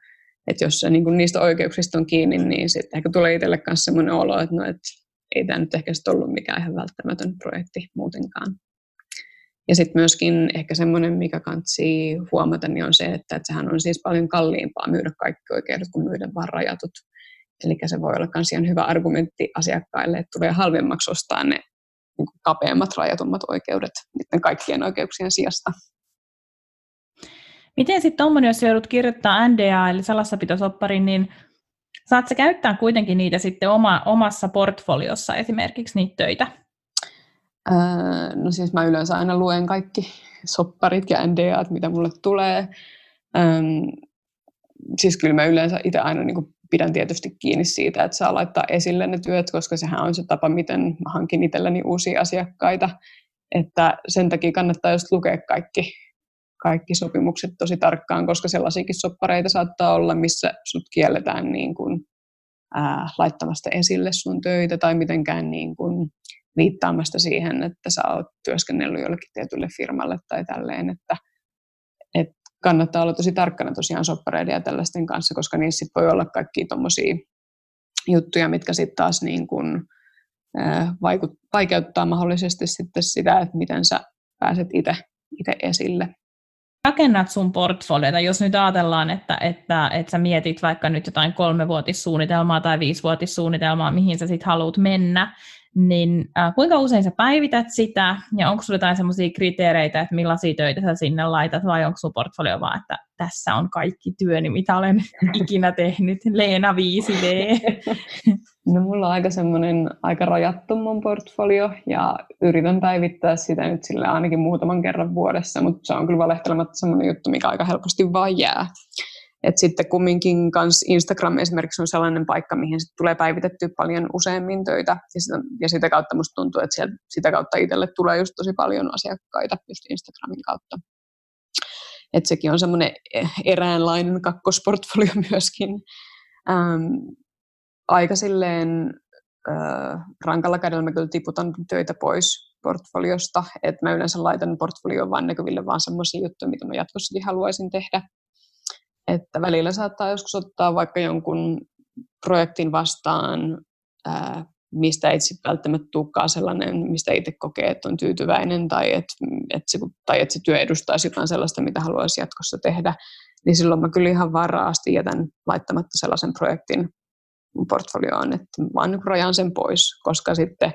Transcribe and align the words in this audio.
että 0.46 0.64
jos 0.64 0.80
se 0.80 0.90
niin 0.90 1.04
kuin 1.04 1.16
niistä 1.16 1.40
oikeuksista 1.40 1.98
on 1.98 2.06
kiinni, 2.06 2.38
niin 2.38 2.68
sitten 2.68 2.98
ehkä 2.98 3.10
tulee 3.12 3.34
itselle 3.34 3.62
myös 3.66 3.84
sellainen 3.84 4.14
olo, 4.14 4.40
että, 4.40 4.56
no, 4.56 4.64
että 4.64 4.88
ei 5.34 5.46
tämä 5.46 5.58
nyt 5.58 5.74
ehkä 5.74 5.92
ollut 6.08 6.32
mikään 6.32 6.60
ihan 6.60 6.74
välttämätön 6.74 7.38
projekti 7.38 7.88
muutenkaan. 7.96 8.54
Ja 9.68 9.74
sitten 9.74 10.00
myöskin 10.00 10.50
ehkä 10.54 10.74
semmoinen, 10.74 11.12
mikä 11.12 11.40
kansi 11.40 12.16
huomata, 12.32 12.68
niin 12.68 12.84
on 12.84 12.94
se, 12.94 13.04
että, 13.04 13.36
että 13.36 13.46
sehän 13.46 13.72
on 13.72 13.80
siis 13.80 14.00
paljon 14.04 14.28
kalliimpaa 14.28 14.90
myydä 14.90 15.10
kaikki 15.18 15.52
oikeudet 15.52 15.88
kuin 15.92 16.08
myydä 16.08 16.28
vain 16.34 16.48
rajatut. 16.48 16.90
Eli 17.64 17.76
se 17.86 18.00
voi 18.00 18.12
olla 18.16 18.28
myös 18.34 18.52
ihan 18.52 18.68
hyvä 18.68 18.82
argumentti 18.82 19.48
asiakkaille, 19.56 20.18
että 20.18 20.38
tulee 20.38 20.50
halvemmaksi 20.50 21.10
ostaa 21.10 21.44
ne 21.44 21.60
niin 22.18 22.26
kapeammat, 22.42 22.96
rajatummat 22.96 23.40
oikeudet 23.48 23.90
niiden 24.18 24.40
kaikkien 24.40 24.82
oikeuksien 24.82 25.30
sijasta. 25.30 25.70
Miten 27.76 28.02
sitten 28.02 28.24
tuommoinen, 28.24 28.48
jos 28.48 28.62
joudut 28.62 28.86
kirjoittaa 28.86 29.48
NDA 29.48 29.90
eli 29.90 30.02
salassapitosopparin, 30.02 31.04
niin 31.06 31.28
saat 32.06 32.28
sä 32.28 32.34
käyttää 32.34 32.76
kuitenkin 32.76 33.18
niitä 33.18 33.38
sitten 33.38 33.70
oma, 33.70 34.02
omassa 34.06 34.48
portfoliossa 34.48 35.34
esimerkiksi 35.34 35.98
niitä 35.98 36.14
töitä? 36.16 36.46
Öö, 37.70 37.76
no 38.36 38.50
siis 38.50 38.72
mä 38.72 38.84
yleensä 38.84 39.18
aina 39.18 39.38
luen 39.38 39.66
kaikki 39.66 40.06
sopparit 40.44 41.10
ja 41.10 41.26
NDAt, 41.26 41.70
mitä 41.70 41.88
mulle 41.88 42.08
tulee. 42.22 42.68
Siis 45.00 45.16
kyllä 45.16 45.34
mä 45.34 45.44
yleensä 45.44 45.80
itse 45.84 45.98
aina 45.98 46.24
niin 46.24 46.54
pidän 46.70 46.92
tietysti 46.92 47.36
kiinni 47.40 47.64
siitä, 47.64 48.04
että 48.04 48.16
saa 48.16 48.34
laittaa 48.34 48.64
esille 48.68 49.06
ne 49.06 49.18
työt, 49.18 49.50
koska 49.50 49.76
sehän 49.76 50.02
on 50.02 50.14
se 50.14 50.22
tapa, 50.26 50.48
miten 50.48 50.80
mä 50.80 51.12
hankin 51.14 51.42
itselleni 51.42 51.82
uusia 51.84 52.20
asiakkaita. 52.20 52.90
Että 53.54 53.98
sen 54.08 54.28
takia 54.28 54.52
kannattaa 54.52 54.92
just 54.92 55.12
lukea 55.12 55.38
kaikki 55.48 55.92
kaikki 56.62 56.94
sopimukset 56.94 57.50
tosi 57.58 57.76
tarkkaan, 57.76 58.26
koska 58.26 58.48
sellaisiakin 58.48 59.00
soppareita 59.00 59.48
saattaa 59.48 59.94
olla, 59.94 60.14
missä 60.14 60.54
sut 60.64 60.82
kielletään 60.94 61.52
niin 61.52 61.74
kuin, 61.74 62.00
ää, 62.74 63.06
laittamasta 63.18 63.70
esille 63.70 64.10
sun 64.12 64.40
töitä 64.40 64.78
tai 64.78 64.94
mitenkään 64.94 65.50
niin 65.50 65.76
kuin, 65.76 66.10
viittaamasta 66.58 67.18
siihen, 67.18 67.62
että 67.62 67.90
sä 67.90 68.02
oot 68.08 68.26
työskennellyt 68.44 69.02
jollekin 69.02 69.30
tietylle 69.34 69.68
firmalle 69.76 70.18
tai 70.28 70.44
tälleen, 70.44 70.90
että 70.90 71.16
et 72.14 72.28
kannattaa 72.62 73.02
olla 73.02 73.14
tosi 73.14 73.32
tarkkana 73.32 73.72
tosiaan 73.74 74.04
soppareiden 74.04 74.52
ja 74.52 74.60
tällaisten 74.60 75.06
kanssa, 75.06 75.34
koska 75.34 75.58
niissä 75.58 75.78
sit 75.78 75.92
voi 75.96 76.08
olla 76.08 76.24
kaikki 76.24 76.64
tommosia 76.64 77.16
juttuja, 78.08 78.48
mitkä 78.48 78.72
sitten 78.72 78.96
taas 78.96 79.22
niin 79.22 79.46
kuin, 79.46 79.82
ää, 80.56 80.94
vaikut, 81.02 81.30
vaikeuttaa 81.52 82.06
mahdollisesti 82.06 82.66
sitten 82.66 83.02
sitä, 83.02 83.40
että 83.40 83.56
miten 83.56 83.84
sä 83.84 84.00
pääset 84.38 84.68
itse 84.72 85.56
esille. 85.62 86.08
Rakennat 86.84 87.30
sun 87.30 87.52
portfoliota, 87.52 88.20
jos 88.20 88.40
nyt 88.40 88.54
ajatellaan, 88.54 89.10
että, 89.10 89.38
että, 89.40 89.88
että 89.88 90.10
sä 90.10 90.18
mietit 90.18 90.62
vaikka 90.62 90.88
nyt 90.88 91.06
jotain 91.06 91.32
kolmevuotissuunnitelmaa 91.32 92.60
tai 92.60 92.78
viisivuotissuunnitelmaa, 92.78 93.90
mihin 93.90 94.18
sä 94.18 94.26
sitten 94.26 94.46
haluat 94.46 94.76
mennä, 94.76 95.36
niin 95.74 96.28
äh, 96.38 96.54
kuinka 96.54 96.78
usein 96.78 97.04
sä 97.04 97.10
päivität 97.16 97.66
sitä, 97.68 98.16
ja 98.36 98.50
onko 98.50 98.62
sulla 98.62 98.74
jotain 98.74 98.96
sellaisia 98.96 99.30
kriteereitä, 99.30 100.00
että 100.00 100.14
millaisia 100.14 100.54
töitä 100.56 100.80
sä 100.80 100.94
sinne 100.94 101.26
laitat, 101.26 101.64
vai 101.64 101.84
onko 101.84 101.96
sun 101.96 102.12
portfolio 102.14 102.60
vaan, 102.60 102.80
että 102.80 102.98
tässä 103.16 103.54
on 103.54 103.70
kaikki 103.70 104.12
työni, 104.18 104.50
mitä 104.50 104.76
olen 104.76 104.98
ikinä 105.42 105.72
tehnyt, 105.72 106.18
Leena 106.32 106.72
5V. 106.72 107.24
No 108.74 108.80
mulla 108.80 109.06
on 109.06 109.12
aika 109.12 109.30
semmoinen 109.30 109.90
aika 110.02 110.24
rajattu 110.24 110.76
mun 110.76 111.00
portfolio 111.00 111.70
ja 111.86 112.18
yritän 112.42 112.80
päivittää 112.80 113.36
sitä 113.36 113.68
nyt 113.68 113.84
sille 113.84 114.06
ainakin 114.06 114.38
muutaman 114.38 114.82
kerran 114.82 115.14
vuodessa, 115.14 115.60
mutta 115.60 115.80
se 115.82 115.94
on 115.94 116.06
kyllä 116.06 116.18
valehtelematta 116.18 116.74
semmoinen 116.74 117.08
juttu, 117.08 117.30
mikä 117.30 117.48
aika 117.48 117.64
helposti 117.64 118.12
vaan 118.12 118.38
jää. 118.38 118.66
Et 119.42 119.58
sitten 119.58 119.88
kumminkin 119.88 120.50
kans 120.50 120.84
Instagram 120.88 121.38
esimerkiksi 121.38 121.82
on 121.82 121.88
sellainen 121.88 122.26
paikka, 122.26 122.56
mihin 122.56 122.80
sit 122.80 122.96
tulee 122.96 123.14
päivitettyä 123.14 123.68
paljon 123.76 124.06
useammin 124.12 124.64
töitä 124.64 124.92
ja 124.92 125.20
sitä, 125.20 125.38
ja 125.60 125.68
sitä 125.68 125.90
kautta 125.90 126.16
musta 126.16 126.34
tuntuu, 126.34 126.60
että 126.60 126.74
sieltä, 126.74 126.94
sitä 127.08 127.30
kautta 127.30 127.58
itselle 127.58 127.88
tulee 127.96 128.18
just 128.18 128.32
tosi 128.36 128.52
paljon 128.56 128.94
asiakkaita 128.94 129.56
just 129.68 129.82
Instagramin 129.90 130.42
kautta. 130.42 130.76
Et 132.12 132.26
sekin 132.26 132.52
on 132.52 132.58
semmoinen 132.58 132.90
eräänlainen 133.44 134.22
kakkosportfolio 134.22 135.12
myöskin. 135.30 135.70
Ähm, 136.50 136.82
aika 137.88 138.16
silleen 138.16 138.94
äh, 139.48 140.00
rankalla 140.24 140.58
kädellä 140.58 140.82
mä 140.82 140.92
kyllä 140.92 141.08
tiputan 141.10 141.54
töitä 141.68 141.94
pois 142.00 142.48
portfoliosta, 142.62 143.44
että 143.62 143.86
mä 143.86 143.92
yleensä 143.92 144.22
laitan 144.22 144.58
portfolioon 144.58 145.10
vain 145.10 145.26
näkyville 145.26 145.66
vaan 145.66 145.80
semmoisia 145.80 146.20
juttuja, 146.20 146.48
mitä 146.48 146.66
mä 146.66 146.74
jatkossakin 146.74 147.24
haluaisin 147.24 147.70
tehdä. 147.70 148.02
Että 149.08 149.40
välillä 149.40 149.72
saattaa 149.72 150.10
joskus 150.10 150.34
ottaa 150.34 150.74
vaikka 150.74 151.00
jonkun 151.00 151.60
projektin 152.26 152.72
vastaan, 152.72 153.40
mistä 154.72 155.10
ei 155.10 155.18
välttämättä 155.48 155.88
tulekaan 155.92 156.28
sellainen, 156.28 156.76
mistä 156.90 157.12
itse 157.12 157.32
kokee, 157.38 157.70
että 157.70 157.88
on 157.88 157.96
tyytyväinen 157.96 158.68
tai 158.68 158.92
että, 158.92 159.14
että 159.54 159.64
se, 159.66 159.78
tai 160.06 160.20
että 160.20 160.32
se 160.32 160.40
työ 160.44 160.58
edustaisi 160.58 161.06
jotain 161.06 161.28
sellaista, 161.28 161.62
mitä 161.62 161.80
haluaisi 161.80 162.20
jatkossa 162.20 162.58
tehdä, 162.62 162.94
niin 163.46 163.56
silloin 163.56 163.80
mä 163.80 163.88
kyllä 163.88 164.10
ihan 164.10 164.32
varaasti 164.32 164.92
jätän 164.92 165.28
laittamatta 165.46 165.98
sellaisen 165.98 166.32
projektin 166.38 166.88
portfolioon, 167.68 168.32
että 168.32 168.62
vaan 168.74 168.90
niin 168.90 169.04
rajan 169.04 169.34
sen 169.34 169.54
pois, 169.54 170.00
koska 170.02 170.34
sitten, 170.34 170.72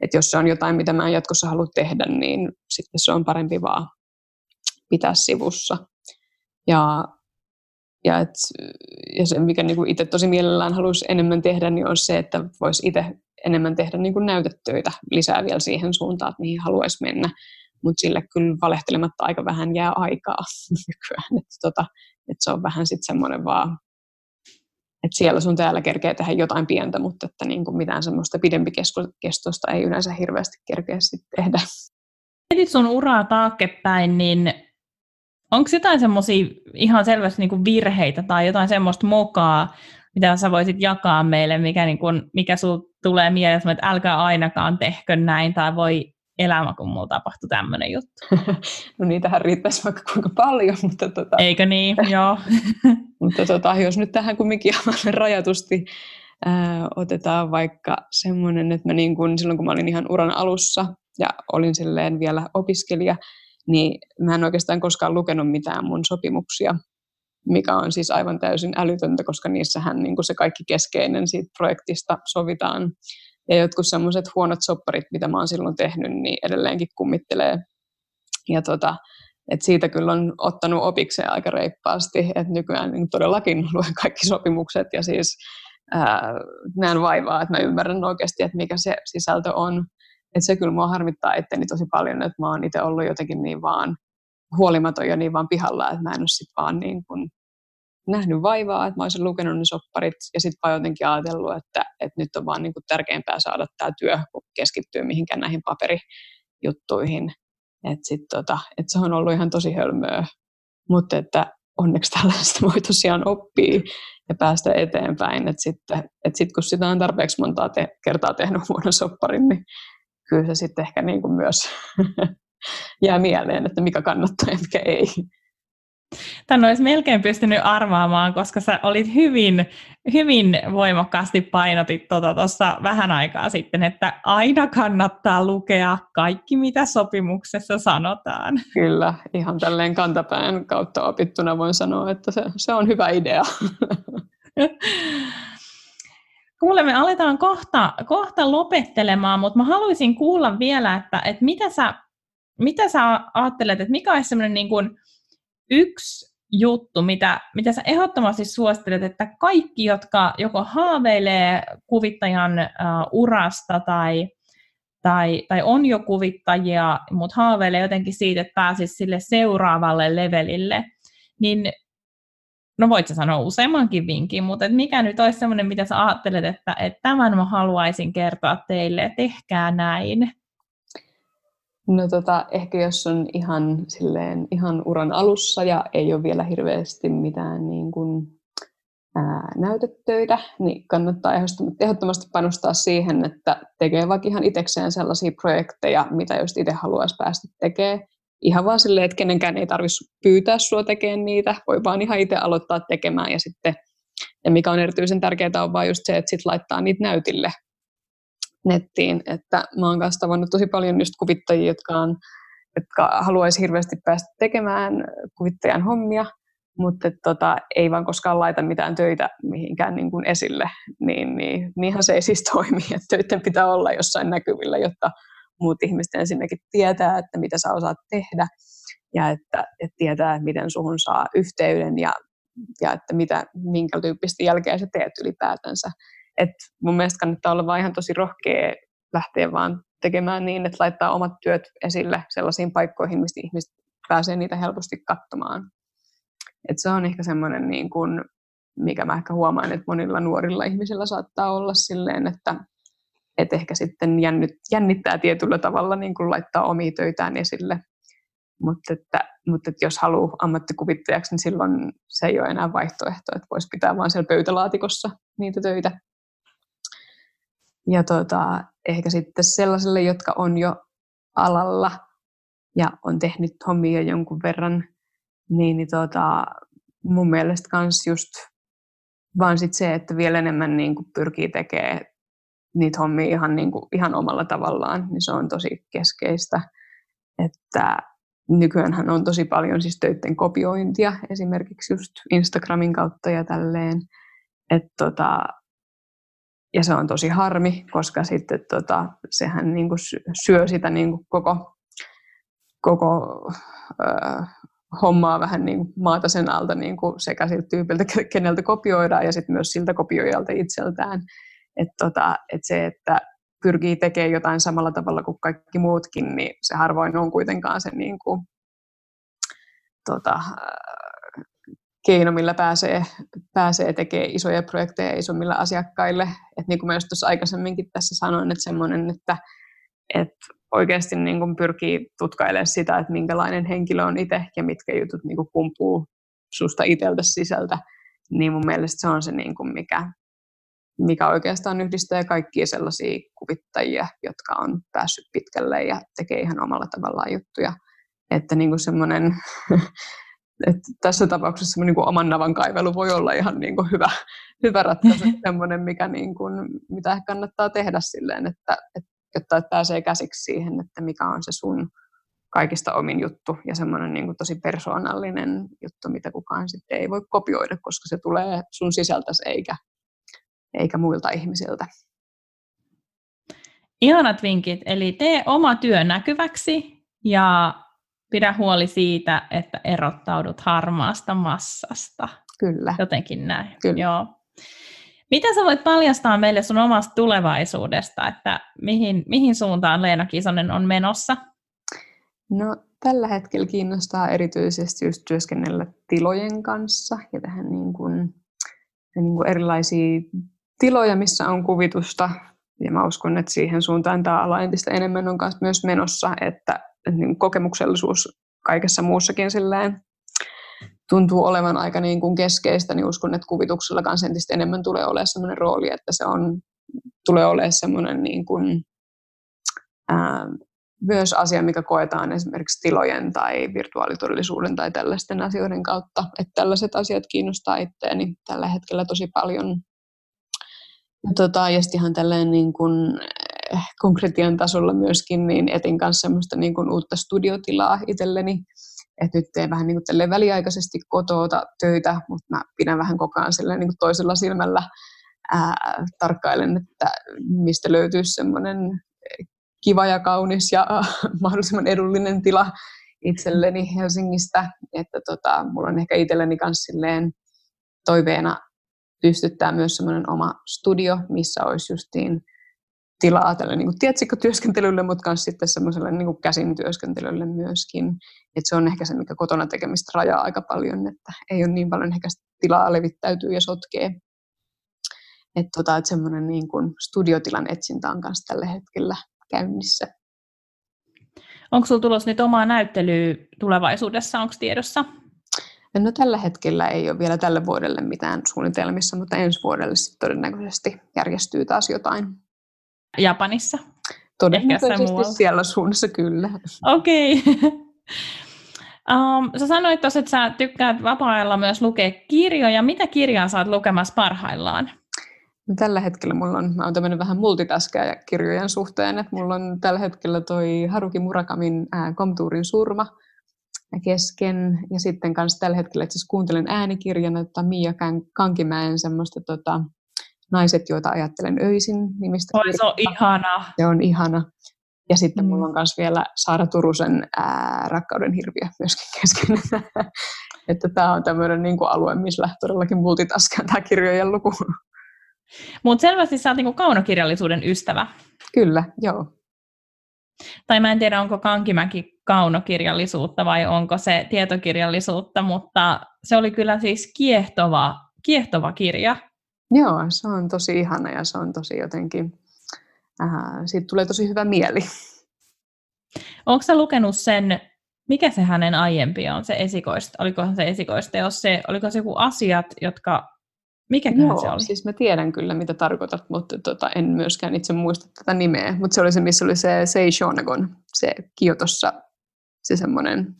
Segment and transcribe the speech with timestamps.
[0.00, 3.24] että jos se on jotain, mitä mä en jatkossa halua tehdä, niin sitten se on
[3.24, 3.88] parempi vaan
[4.88, 5.76] pitää sivussa.
[6.66, 7.04] Ja,
[8.04, 8.30] ja, et,
[9.18, 12.88] ja se, mikä niin itse tosi mielellään haluaisi enemmän tehdä, niin on se, että voisi
[12.88, 13.04] itse
[13.44, 17.30] enemmän tehdä niin kuin näytetöitä lisää vielä siihen suuntaan, että mihin haluaisi mennä.
[17.82, 20.36] Mutta sille kyllä valehtelematta aika vähän jää aikaa
[20.88, 21.38] nykyään.
[21.38, 21.86] Että tota,
[22.30, 23.78] et se on vähän sitten semmoinen vaan
[25.04, 29.72] että siellä sun täällä kerkeä tehdä jotain pientä, mutta että niin kuin mitään semmoista pidempikestosta
[29.72, 31.58] ei yleensä hirveästi kerkeä sitten tehdä.
[32.54, 34.54] Mietit sun uraa taakkepäin, niin
[35.50, 39.74] onko jotain semmoisia ihan selvästi niin kuin virheitä tai jotain semmoista mokaa,
[40.14, 44.78] mitä sä voisit jakaa meille, mikä, niin kuin, mikä sul tulee mieleen, että älkää ainakaan
[44.78, 48.50] tehkö näin, tai voi elämä, kun mulla tapahtui tämmöinen juttu.
[48.98, 51.08] no niitähän riittäisi vaikka kuinka paljon, mutta...
[51.08, 51.36] Tota...
[51.38, 52.38] Eikö niin, joo.
[53.20, 54.72] mutta tota, jos nyt tähän kumminkin
[55.10, 55.84] rajatusti
[56.46, 60.86] ää, otetaan vaikka semmoinen, että mä niin kun, silloin kun mä olin ihan uran alussa
[61.18, 63.16] ja olin silleen vielä opiskelija,
[63.68, 66.74] niin mä en oikeastaan koskaan lukenut mitään mun sopimuksia,
[67.48, 72.18] mikä on siis aivan täysin älytöntä, koska niissähän niin kuin se kaikki keskeinen siitä projektista
[72.26, 72.92] sovitaan
[73.48, 77.58] ja jotkut semmoiset huonot sopparit, mitä mä oon silloin tehnyt, niin edelleenkin kummittelee.
[78.48, 78.96] Ja tota,
[79.50, 84.86] et siitä kyllä on ottanut opikseen aika reippaasti, että nykyään niin todellakin luen kaikki sopimukset
[84.92, 85.36] ja siis
[85.92, 86.22] ää,
[86.76, 89.84] näen vaivaa, että mä ymmärrän oikeasti, että mikä se sisältö on.
[90.34, 93.62] Että se kyllä mua harmittaa etteni tosi paljon, että mä oon itse ollut jotenkin niin
[93.62, 93.96] vaan
[94.56, 97.28] huolimaton ja niin vaan pihalla, että mä en ole sit vaan niin kuin
[98.08, 102.20] nähnyt vaivaa, että mä olisin lukenut ne sopparit ja sitten vaan jotenkin ajatellut, että, että
[102.20, 107.32] nyt on vaan niin kuin tärkeämpää saada tämä työ, kun keskittyy mihinkään näihin paperijuttuihin.
[107.84, 110.24] Että sit tota, et se on ollut ihan tosi hölmöä,
[110.88, 113.80] mutta että onneksi tällaista voi tosiaan oppia
[114.28, 115.48] ja päästä eteenpäin.
[115.48, 119.64] Että sitten et sit, kun sitä on tarpeeksi montaa te- kertaa tehnyt huonon sopparin, niin
[120.28, 121.56] kyllä se sitten ehkä niin kuin myös
[123.06, 125.06] jää mieleen, että mikä kannattaa ja mikä ei.
[126.46, 129.66] Tän olisi melkein pystynyt arvaamaan, koska sä olit hyvin,
[130.12, 137.78] hyvin voimakkaasti painotit tuota tuossa vähän aikaa sitten, että aina kannattaa lukea kaikki, mitä sopimuksessa
[137.78, 138.54] sanotaan.
[138.74, 143.42] Kyllä, ihan tälleen kantapään kautta opittuna voin sanoa, että se, se on hyvä idea.
[146.64, 151.94] Kuule, me aletaan kohta, kohta lopettelemaan, mutta mä haluaisin kuulla vielä, että, että mitä, sä,
[152.58, 154.90] mitä sä ajattelet, että mikä olisi semmoinen niin kuin
[155.70, 163.80] yksi juttu, mitä, mitä sä ehdottomasti suosittelet, että kaikki, jotka joko haaveilee kuvittajan uh, urasta
[163.80, 164.28] tai,
[165.02, 170.84] tai, tai on jo kuvittajia, mutta haaveilee jotenkin siitä, että pääsisi sille seuraavalle levelille,
[171.40, 171.72] niin
[172.78, 176.44] no voit sä sanoa useammankin vinkin, mutta et mikä nyt olisi sellainen, mitä sä ajattelet,
[176.44, 180.32] että, että tämän mä haluaisin kertoa teille, tehkää näin?
[181.88, 187.08] No tota, ehkä jos on ihan, silleen, ihan uran alussa ja ei ole vielä hirveästi
[187.08, 188.26] mitään niin kuin,
[189.16, 191.32] ää, näytetöitä, niin kannattaa
[191.80, 197.48] ehdottomasti panostaa siihen, että tekee vaikka ihan itsekseen sellaisia projekteja, mitä just itse haluaisi päästä
[197.60, 198.00] tekemään
[198.44, 202.36] ihan vaan silleen, että kenenkään ei tarvitsisi pyytää sua tekemään niitä, voi vaan ihan itse
[202.36, 203.32] aloittaa tekemään.
[203.32, 203.74] Ja sitten,
[204.44, 207.50] ja mikä on erityisen tärkeää on vaan just se, että sit laittaa niitä näytille
[208.64, 212.16] nettiin, että mä oon kanssa tavannut tosi paljon just kuvittajia, jotka, on,
[212.76, 215.04] jotka haluaisi hirveästi päästä tekemään
[215.38, 216.24] kuvittajan hommia,
[216.78, 220.70] mutta et, tota, ei vaan koskaan laita mitään töitä mihinkään niin kuin esille,
[221.00, 225.10] niin, niin niinhän se ei siis toimi, että töiden pitää olla jossain näkyvillä, jotta
[225.60, 228.46] muut ihmiset ensinnäkin tietää, että mitä sä osaat tehdä
[229.14, 232.12] ja että, että tietää, että miten suhun saa yhteyden ja,
[232.80, 235.90] ja että mitä, minkä tyyppistä jälkeä sä teet ylipäätänsä.
[236.38, 238.74] Et mun mielestä kannattaa olla vaan ihan tosi rohkea
[239.12, 243.72] lähteä vaan tekemään niin, että laittaa omat työt esille sellaisiin paikkoihin, mistä ihmiset
[244.08, 245.70] pääsee niitä helposti katsomaan.
[246.68, 247.90] Et se on ehkä semmoinen, niin
[248.76, 252.54] mikä mä ehkä huomaan, että monilla nuorilla ihmisillä saattaa olla silleen, että
[253.38, 254.10] et ehkä sitten
[254.72, 257.80] jännittää tietyllä tavalla niin kuin laittaa omia töitään esille.
[258.62, 263.46] Mutta, että, mutta että jos haluaa ammattikuvittajaksi, niin silloin se ei ole enää vaihtoehto, että
[263.50, 266.00] voisi pitää vain siellä pöytälaatikossa niitä töitä.
[267.90, 270.76] Ja tota, ehkä sitten sellaisille, jotka on jo
[271.36, 271.90] alalla
[272.76, 274.84] ja on tehnyt hommia jonkun verran,
[275.50, 276.44] niin, niin tota,
[277.04, 278.30] mun mielestä myös just
[279.38, 282.00] vaan sit se, että vielä enemmän niin kuin pyrkii tekemään
[282.74, 286.60] niitä hommia ihan, niin kuin, ihan omalla tavallaan, niin se on tosi keskeistä.
[287.44, 287.96] Että
[288.48, 294.00] nykyään on tosi paljon siis töiden kopiointia, esimerkiksi just Instagramin kautta ja tälleen.
[294.70, 295.38] Et tota,
[296.74, 299.98] ja se on tosi harmi, koska sitten tota, sehän niin kuin
[300.44, 301.76] syö sitä niin kuin koko,
[302.80, 303.40] koko
[304.00, 304.42] ö,
[305.02, 309.32] hommaa vähän niin kuin maata sen alta niin kuin sekä siltä tyypiltä, keneltä kopioidaan, ja
[309.32, 311.20] sitten myös siltä kopioijalta itseltään.
[311.76, 313.18] Että tota, et se, että
[313.62, 318.18] pyrkii tekemään jotain samalla tavalla kuin kaikki muutkin, niin se harvoin on kuitenkaan se niin
[318.18, 318.40] kuin,
[320.04, 320.40] tota,
[322.06, 323.02] keino, millä pääsee,
[323.52, 326.28] pääsee tekemään isoja projekteja isommilla asiakkaille.
[326.56, 329.36] Et niin kuin just tuossa aikaisemminkin tässä sanoin, että semmoinen, että,
[330.14, 330.36] että
[330.72, 335.36] oikeasti niin kuin pyrkii tutkailemaan sitä, että minkälainen henkilö on itse ja mitkä jutut niin
[335.36, 336.06] kuin kumpuu
[336.54, 337.78] susta itseltä sisältä,
[338.30, 340.12] niin mun mielestä se on se, niin kuin mikä,
[340.98, 347.32] mikä oikeastaan yhdistää kaikkia sellaisia kuvittajia, jotka on päässyt pitkälle ja tekee ihan omalla tavallaan
[347.32, 347.72] juttuja.
[348.30, 349.34] Että niin kuin semmoinen,
[350.66, 354.10] että tässä tapauksessa niin kuin oman navan kaivelu voi olla ihan niin kuin hyvä,
[354.62, 356.52] hyvä ratkaisu, semmoinen, mikä niin kuin,
[356.90, 361.88] mitä kannattaa tehdä silleen, että, että, jotta pääsee käsiksi siihen, että mikä on se sun
[362.50, 367.20] kaikista omin juttu ja semmoinen niin kuin tosi persoonallinen juttu, mitä kukaan sitten ei voi
[367.28, 369.76] kopioida, koska se tulee sun sisältäsi eikä
[370.74, 371.86] eikä muilta ihmisiltä.
[374.00, 377.74] Ihanat vinkit, eli tee oma työ näkyväksi ja
[378.30, 382.28] pidä huoli siitä, että erottaudut harmaasta massasta.
[382.58, 382.94] Kyllä.
[382.98, 383.76] Jotenkin näin.
[383.82, 384.00] Kyllä.
[384.00, 384.26] Joo.
[385.30, 390.84] Mitä sä voit paljastaa meille sun omasta tulevaisuudesta, että mihin, mihin suuntaan Leena Kisonen on
[390.84, 391.36] menossa?
[392.50, 398.34] No tällä hetkellä kiinnostaa erityisesti just työskennellä tilojen kanssa ja tähän niin kuin,
[399.16, 400.20] niin kuin erilaisia
[400.78, 402.30] tiloja, missä on kuvitusta.
[402.80, 407.38] Ja mä uskon, että siihen suuntaan tämä ala entistä enemmän on myös menossa, että, niin
[407.38, 410.00] kokemuksellisuus kaikessa muussakin silleen
[411.08, 415.26] tuntuu olevan aika niin kuin keskeistä, niin uskon, että kuvituksella kanssa entistä enemmän tulee olemaan
[415.26, 416.60] sellainen rooli, että se on,
[417.26, 418.82] tulee olemaan sellainen niin kuin,
[420.08, 420.46] ää,
[421.00, 426.24] myös asia, mikä koetaan esimerkiksi tilojen tai virtuaalitodellisuuden tai tällaisten asioiden kautta.
[426.38, 429.80] Että tällaiset asiat kiinnostaa itseäni tällä hetkellä tosi paljon.
[431.24, 433.20] Ja, tota, ja sitten ihan tälleen niin kuin
[433.72, 438.64] eh, konkretian tasolla myöskin, niin etin kanssa semmoista niin kuin uutta studiotilaa itselleni.
[439.20, 443.78] Että nyt teen vähän niin kuin väliaikaisesti kotoota töitä, mutta mä pidän vähän koko ajan
[443.78, 444.82] niin kuin toisella silmällä
[445.52, 447.12] ää, tarkkailen, että
[447.48, 448.76] mistä löytyisi semmoinen
[449.84, 450.86] kiva ja kaunis ja
[451.42, 452.72] mahdollisimman edullinen tila
[453.24, 454.70] itselleni Helsingistä.
[454.92, 456.86] Että tota, mulla on ehkä itselleni myös
[458.04, 458.60] toiveena
[459.24, 462.40] pystyttää myös semmoinen oma studio, missä olisi justiin
[463.20, 468.16] tilaa tälle niin tietsikkotyöskentelylle, mutta myös sitten semmoiselle niin käsin työskentelylle myöskin.
[468.56, 471.90] Et se on ehkä se, mikä kotona tekemistä rajaa aika paljon, että ei ole niin
[471.90, 472.28] paljon ehkä
[472.60, 474.10] tilaa levittäytyy ja sotkee.
[475.56, 479.16] Että tota, et semmoinen niin kuin studiotilan etsintä on kanssa tällä hetkellä
[479.50, 480.06] käynnissä.
[481.70, 485.04] Onko sinulla tulossa nyt omaa näyttelyä tulevaisuudessa, onko tiedossa?
[485.98, 491.00] No tällä hetkellä ei ole vielä tälle vuodelle mitään suunnitelmissa, mutta ensi vuodelle sitten todennäköisesti
[491.16, 492.26] järjestyy taas jotain.
[493.18, 493.78] Japanissa?
[494.38, 496.50] Todennäköisesti siellä suunnassa kyllä.
[496.82, 497.42] Okei.
[497.46, 497.70] Okay.
[499.12, 502.82] um, sä sanoit tuossa, että sä tykkäät vapaa-ajalla myös lukea kirjoja.
[502.82, 504.90] Mitä kirjaa sä oot lukemassa parhaillaan?
[505.76, 509.98] Tällä hetkellä mulla on, mä oon tämmöinen vähän multitaskaaja kirjojen suhteen, että mulla on tällä
[509.98, 513.06] hetkellä toi Haruki Murakamin ää, Komtuurin surma
[514.04, 517.94] kesken, ja sitten kanssa tällä hetkellä itse kuuntelen äänikirjana että Mia
[518.34, 519.80] Kankimäen semmoista tota,
[520.52, 522.58] Naiset, joita ajattelen öisin nimistä.
[522.58, 523.64] Oi, se on ihana.
[523.76, 524.44] Se on ihana.
[525.08, 525.48] Ja sitten mm.
[525.48, 529.80] mulla on myös vielä Saara Turusen ää, Rakkauden hirviö myöskin kesken.
[530.68, 534.52] että tämä on tämmöinen niin kuin alue, missä todellakin multitaskaa tämä kirjojen luku.
[535.82, 538.06] Mutta selvästi sä oot niinku kaunokirjallisuuden ystävä.
[538.54, 539.33] Kyllä, joo.
[540.66, 546.80] Tai mä en tiedä, onko Kankimäki kaunokirjallisuutta vai onko se tietokirjallisuutta, mutta se oli kyllä
[546.80, 549.16] siis kiehtova, kiehtova kirja.
[549.70, 552.38] Joo, se on tosi ihana ja se on tosi jotenkin,
[553.22, 553.28] äh,
[553.66, 554.80] siitä tulee tosi hyvä mieli.
[556.46, 557.60] Onko sä lukenut sen,
[558.08, 562.14] mikä se hänen aiempi on, se esikoista, olikohan se esikoista, jos se, oliko se joku
[562.16, 563.33] asiat, jotka
[563.90, 564.60] mikä Joo, se oli?
[564.60, 568.76] siis mä tiedän kyllä, mitä tarkoitat, mutta tota, en myöskään itse muista tätä nimeä.
[568.78, 571.92] Mutta se oli se, missä oli se Sei Shonagon, se Kiotossa,
[572.62, 573.36] se semmoinen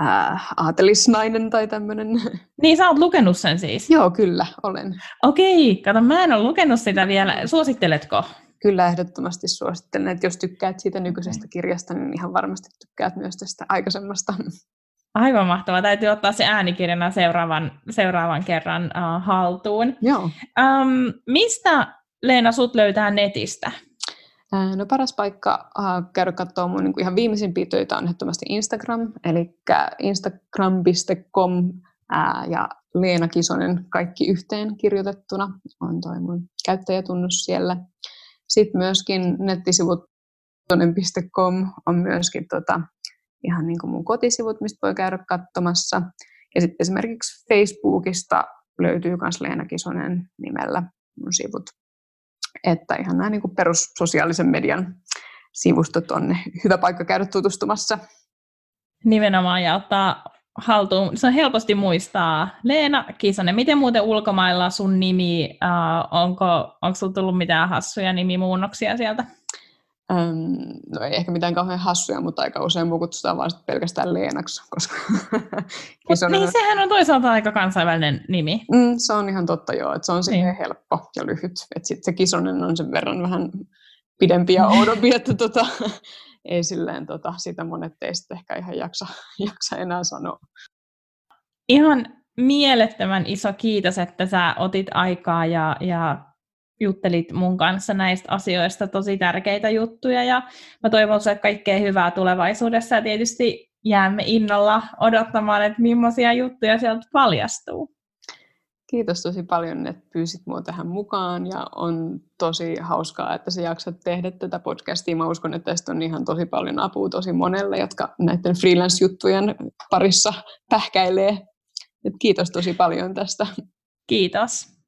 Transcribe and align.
äh, 0.00 0.52
aatelisnainen 0.56 1.50
tai 1.50 1.68
tämmöinen. 1.68 2.08
Niin, 2.62 2.76
sä 2.76 2.88
oot 2.88 2.98
lukenut 2.98 3.38
sen 3.38 3.58
siis? 3.58 3.90
Joo, 3.90 4.10
kyllä, 4.10 4.46
olen. 4.62 4.94
Okei, 5.22 5.76
kato, 5.76 6.00
mä 6.00 6.24
en 6.24 6.32
ole 6.32 6.42
lukenut 6.42 6.80
sitä 6.80 7.08
vielä. 7.08 7.46
Suositteletko? 7.46 8.24
Kyllä, 8.62 8.86
ehdottomasti 8.86 9.48
suosittelen, 9.48 10.08
että 10.08 10.26
jos 10.26 10.36
tykkäät 10.36 10.80
siitä 10.80 11.00
nykyisestä 11.00 11.48
kirjasta, 11.48 11.94
niin 11.94 12.14
ihan 12.14 12.32
varmasti 12.32 12.68
tykkäät 12.86 13.16
myös 13.16 13.36
tästä 13.36 13.66
aikaisemmasta. 13.68 14.34
Aivan 15.14 15.46
mahtavaa. 15.46 15.82
Täytyy 15.82 16.08
ottaa 16.08 16.32
se 16.32 16.44
äänikirjana 16.44 17.10
seuraavan, 17.10 17.72
seuraavan 17.90 18.44
kerran 18.44 18.84
uh, 18.84 19.22
haltuun. 19.24 19.96
Joo. 20.02 20.22
Um, 20.22 21.12
mistä 21.26 21.94
Leena 22.22 22.52
sut 22.52 22.74
löytää 22.74 23.10
netistä? 23.10 23.72
No 24.76 24.86
paras 24.86 25.14
paikka 25.16 25.70
uh, 25.78 26.12
käydä 26.12 26.32
katsoa 26.32 26.68
mun 26.68 26.84
niin 26.84 27.00
ihan 27.00 27.16
viimeisimpiä 27.16 27.66
töitä 27.66 27.96
on 27.96 28.04
ehdottomasti 28.04 28.46
Instagram, 28.48 29.12
eli 29.24 29.58
instagram.com 29.98 31.68
uh, 31.68 32.50
ja 32.50 32.68
Leena 32.94 33.28
Kisonen 33.28 33.86
kaikki 33.88 34.30
yhteen 34.30 34.76
kirjoitettuna 34.76 35.58
on 35.80 36.00
toi 36.00 36.20
mun 36.20 36.42
käyttäjätunnus 36.66 37.44
siellä. 37.44 37.76
Sitten 38.48 38.78
myöskin 38.78 39.36
nettisivut 39.38 40.04
on 41.86 41.94
myöskin 41.94 42.46
tota, 42.48 42.80
ihan 43.44 43.66
niin 43.66 43.78
kuin 43.78 43.90
mun 43.90 44.04
kotisivut, 44.04 44.60
mistä 44.60 44.86
voi 44.86 44.94
käydä 44.94 45.18
katsomassa. 45.28 46.02
Ja 46.54 46.60
sitten 46.60 46.76
esimerkiksi 46.80 47.46
Facebookista 47.48 48.44
löytyy 48.78 49.16
myös 49.16 49.40
Leena 49.40 49.64
Kisonen 49.66 50.28
nimellä 50.38 50.82
mun 51.20 51.32
sivut. 51.32 51.70
Että 52.64 52.94
ihan 52.94 53.18
nämä 53.18 53.30
niin 53.30 53.40
kuin 53.40 53.54
perus 53.54 53.92
sosiaalisen 53.98 54.46
median 54.46 54.94
sivustot 55.52 56.10
on 56.10 56.36
hyvä 56.64 56.78
paikka 56.78 57.04
käydä 57.04 57.26
tutustumassa. 57.26 57.98
Nimenomaan 59.04 59.62
ja 59.62 59.76
ottaa 59.76 60.24
haltuun. 60.58 61.16
Se 61.16 61.26
on 61.26 61.32
helposti 61.32 61.74
muistaa. 61.74 62.48
Leena 62.62 63.04
Kisonen, 63.18 63.54
miten 63.54 63.78
muuten 63.78 64.02
ulkomailla 64.02 64.70
sun 64.70 65.00
nimi, 65.00 65.58
uh, 65.64 66.18
onko, 66.20 66.78
onko 66.82 66.94
sulla 66.94 67.12
tullut 67.12 67.38
mitään 67.38 67.68
hassuja 67.68 68.12
nimimuunnoksia 68.12 68.96
sieltä? 68.96 69.24
No 70.94 71.00
ei 71.00 71.16
ehkä 71.16 71.32
mitään 71.32 71.54
kauhean 71.54 71.78
hassuja, 71.78 72.20
mutta 72.20 72.42
aika 72.42 72.64
usein 72.64 72.86
muu 72.86 72.98
kutsutaan 72.98 73.36
vaan 73.36 73.50
pelkästään 73.66 74.14
Leenaksi. 74.14 74.62
Koska 74.70 74.94
Kisonen... 76.08 76.40
Niin, 76.40 76.52
sehän 76.52 76.78
on 76.78 76.88
toisaalta 76.88 77.30
aika 77.30 77.52
kansainvälinen 77.52 78.24
nimi. 78.28 78.64
Mm, 78.72 78.94
se 78.96 79.12
on 79.12 79.28
ihan 79.28 79.46
totta 79.46 79.74
joo, 79.74 79.94
että 79.94 80.06
se 80.06 80.12
on 80.12 80.22
niin. 80.30 80.56
helppo 80.56 81.10
ja 81.16 81.26
lyhyt. 81.26 81.66
Että 81.76 81.88
sitten 81.88 82.04
se 82.04 82.12
Kisonen 82.12 82.62
on 82.62 82.76
sen 82.76 82.92
verran 82.92 83.22
vähän 83.22 83.50
pidempi 84.18 84.54
ja 84.54 84.66
oudompi, 84.66 85.14
että 85.14 85.34
tota, 85.34 85.66
ei 86.50 86.64
silleen 86.64 87.06
tota, 87.06 87.34
sitä 87.36 87.64
monet 87.64 87.92
teistä 88.00 88.34
ehkä 88.34 88.56
ihan 88.56 88.76
jaksa, 88.76 89.06
jaksa 89.46 89.76
enää 89.76 90.04
sanoa. 90.04 90.38
Ihan 91.68 92.06
mielettömän 92.36 93.26
iso 93.26 93.52
kiitos, 93.52 93.98
että 93.98 94.26
sä 94.26 94.54
otit 94.58 94.86
aikaa 94.94 95.46
ja, 95.46 95.76
ja 95.80 96.29
juttelit 96.80 97.32
mun 97.32 97.56
kanssa 97.56 97.94
näistä 97.94 98.32
asioista 98.32 98.88
tosi 98.88 99.18
tärkeitä 99.18 99.70
juttuja 99.70 100.24
ja 100.24 100.42
mä 100.82 100.90
toivon 100.90 101.20
sinulle 101.20 101.40
kaikkea 101.40 101.78
hyvää 101.78 102.10
tulevaisuudessa 102.10 102.94
ja 102.96 103.02
tietysti 103.02 103.70
jäämme 103.84 104.22
innolla 104.26 104.82
odottamaan, 105.00 105.62
että 105.62 105.82
millaisia 105.82 106.32
juttuja 106.32 106.78
sieltä 106.78 107.06
paljastuu. 107.12 107.94
Kiitos 108.90 109.22
tosi 109.22 109.42
paljon, 109.42 109.86
että 109.86 110.02
pyysit 110.12 110.40
mua 110.46 110.62
tähän 110.62 110.86
mukaan 110.86 111.46
ja 111.46 111.66
on 111.74 112.20
tosi 112.38 112.76
hauskaa, 112.80 113.34
että 113.34 113.50
sä 113.50 113.62
jaksat 113.62 114.00
tehdä 114.04 114.30
tätä 114.30 114.58
podcastia. 114.58 115.16
Mä 115.16 115.28
uskon, 115.28 115.54
että 115.54 115.70
tästä 115.70 115.92
on 115.92 116.02
ihan 116.02 116.24
tosi 116.24 116.46
paljon 116.46 116.78
apua 116.78 117.08
tosi 117.08 117.32
monelle, 117.32 117.78
jotka 117.78 118.14
näiden 118.18 118.56
freelance-juttujen 118.56 119.54
parissa 119.90 120.32
pähkäilee. 120.70 121.30
Et 122.04 122.12
kiitos 122.20 122.50
tosi 122.50 122.74
paljon 122.74 123.14
tästä. 123.14 123.46
Kiitos. 124.06 124.79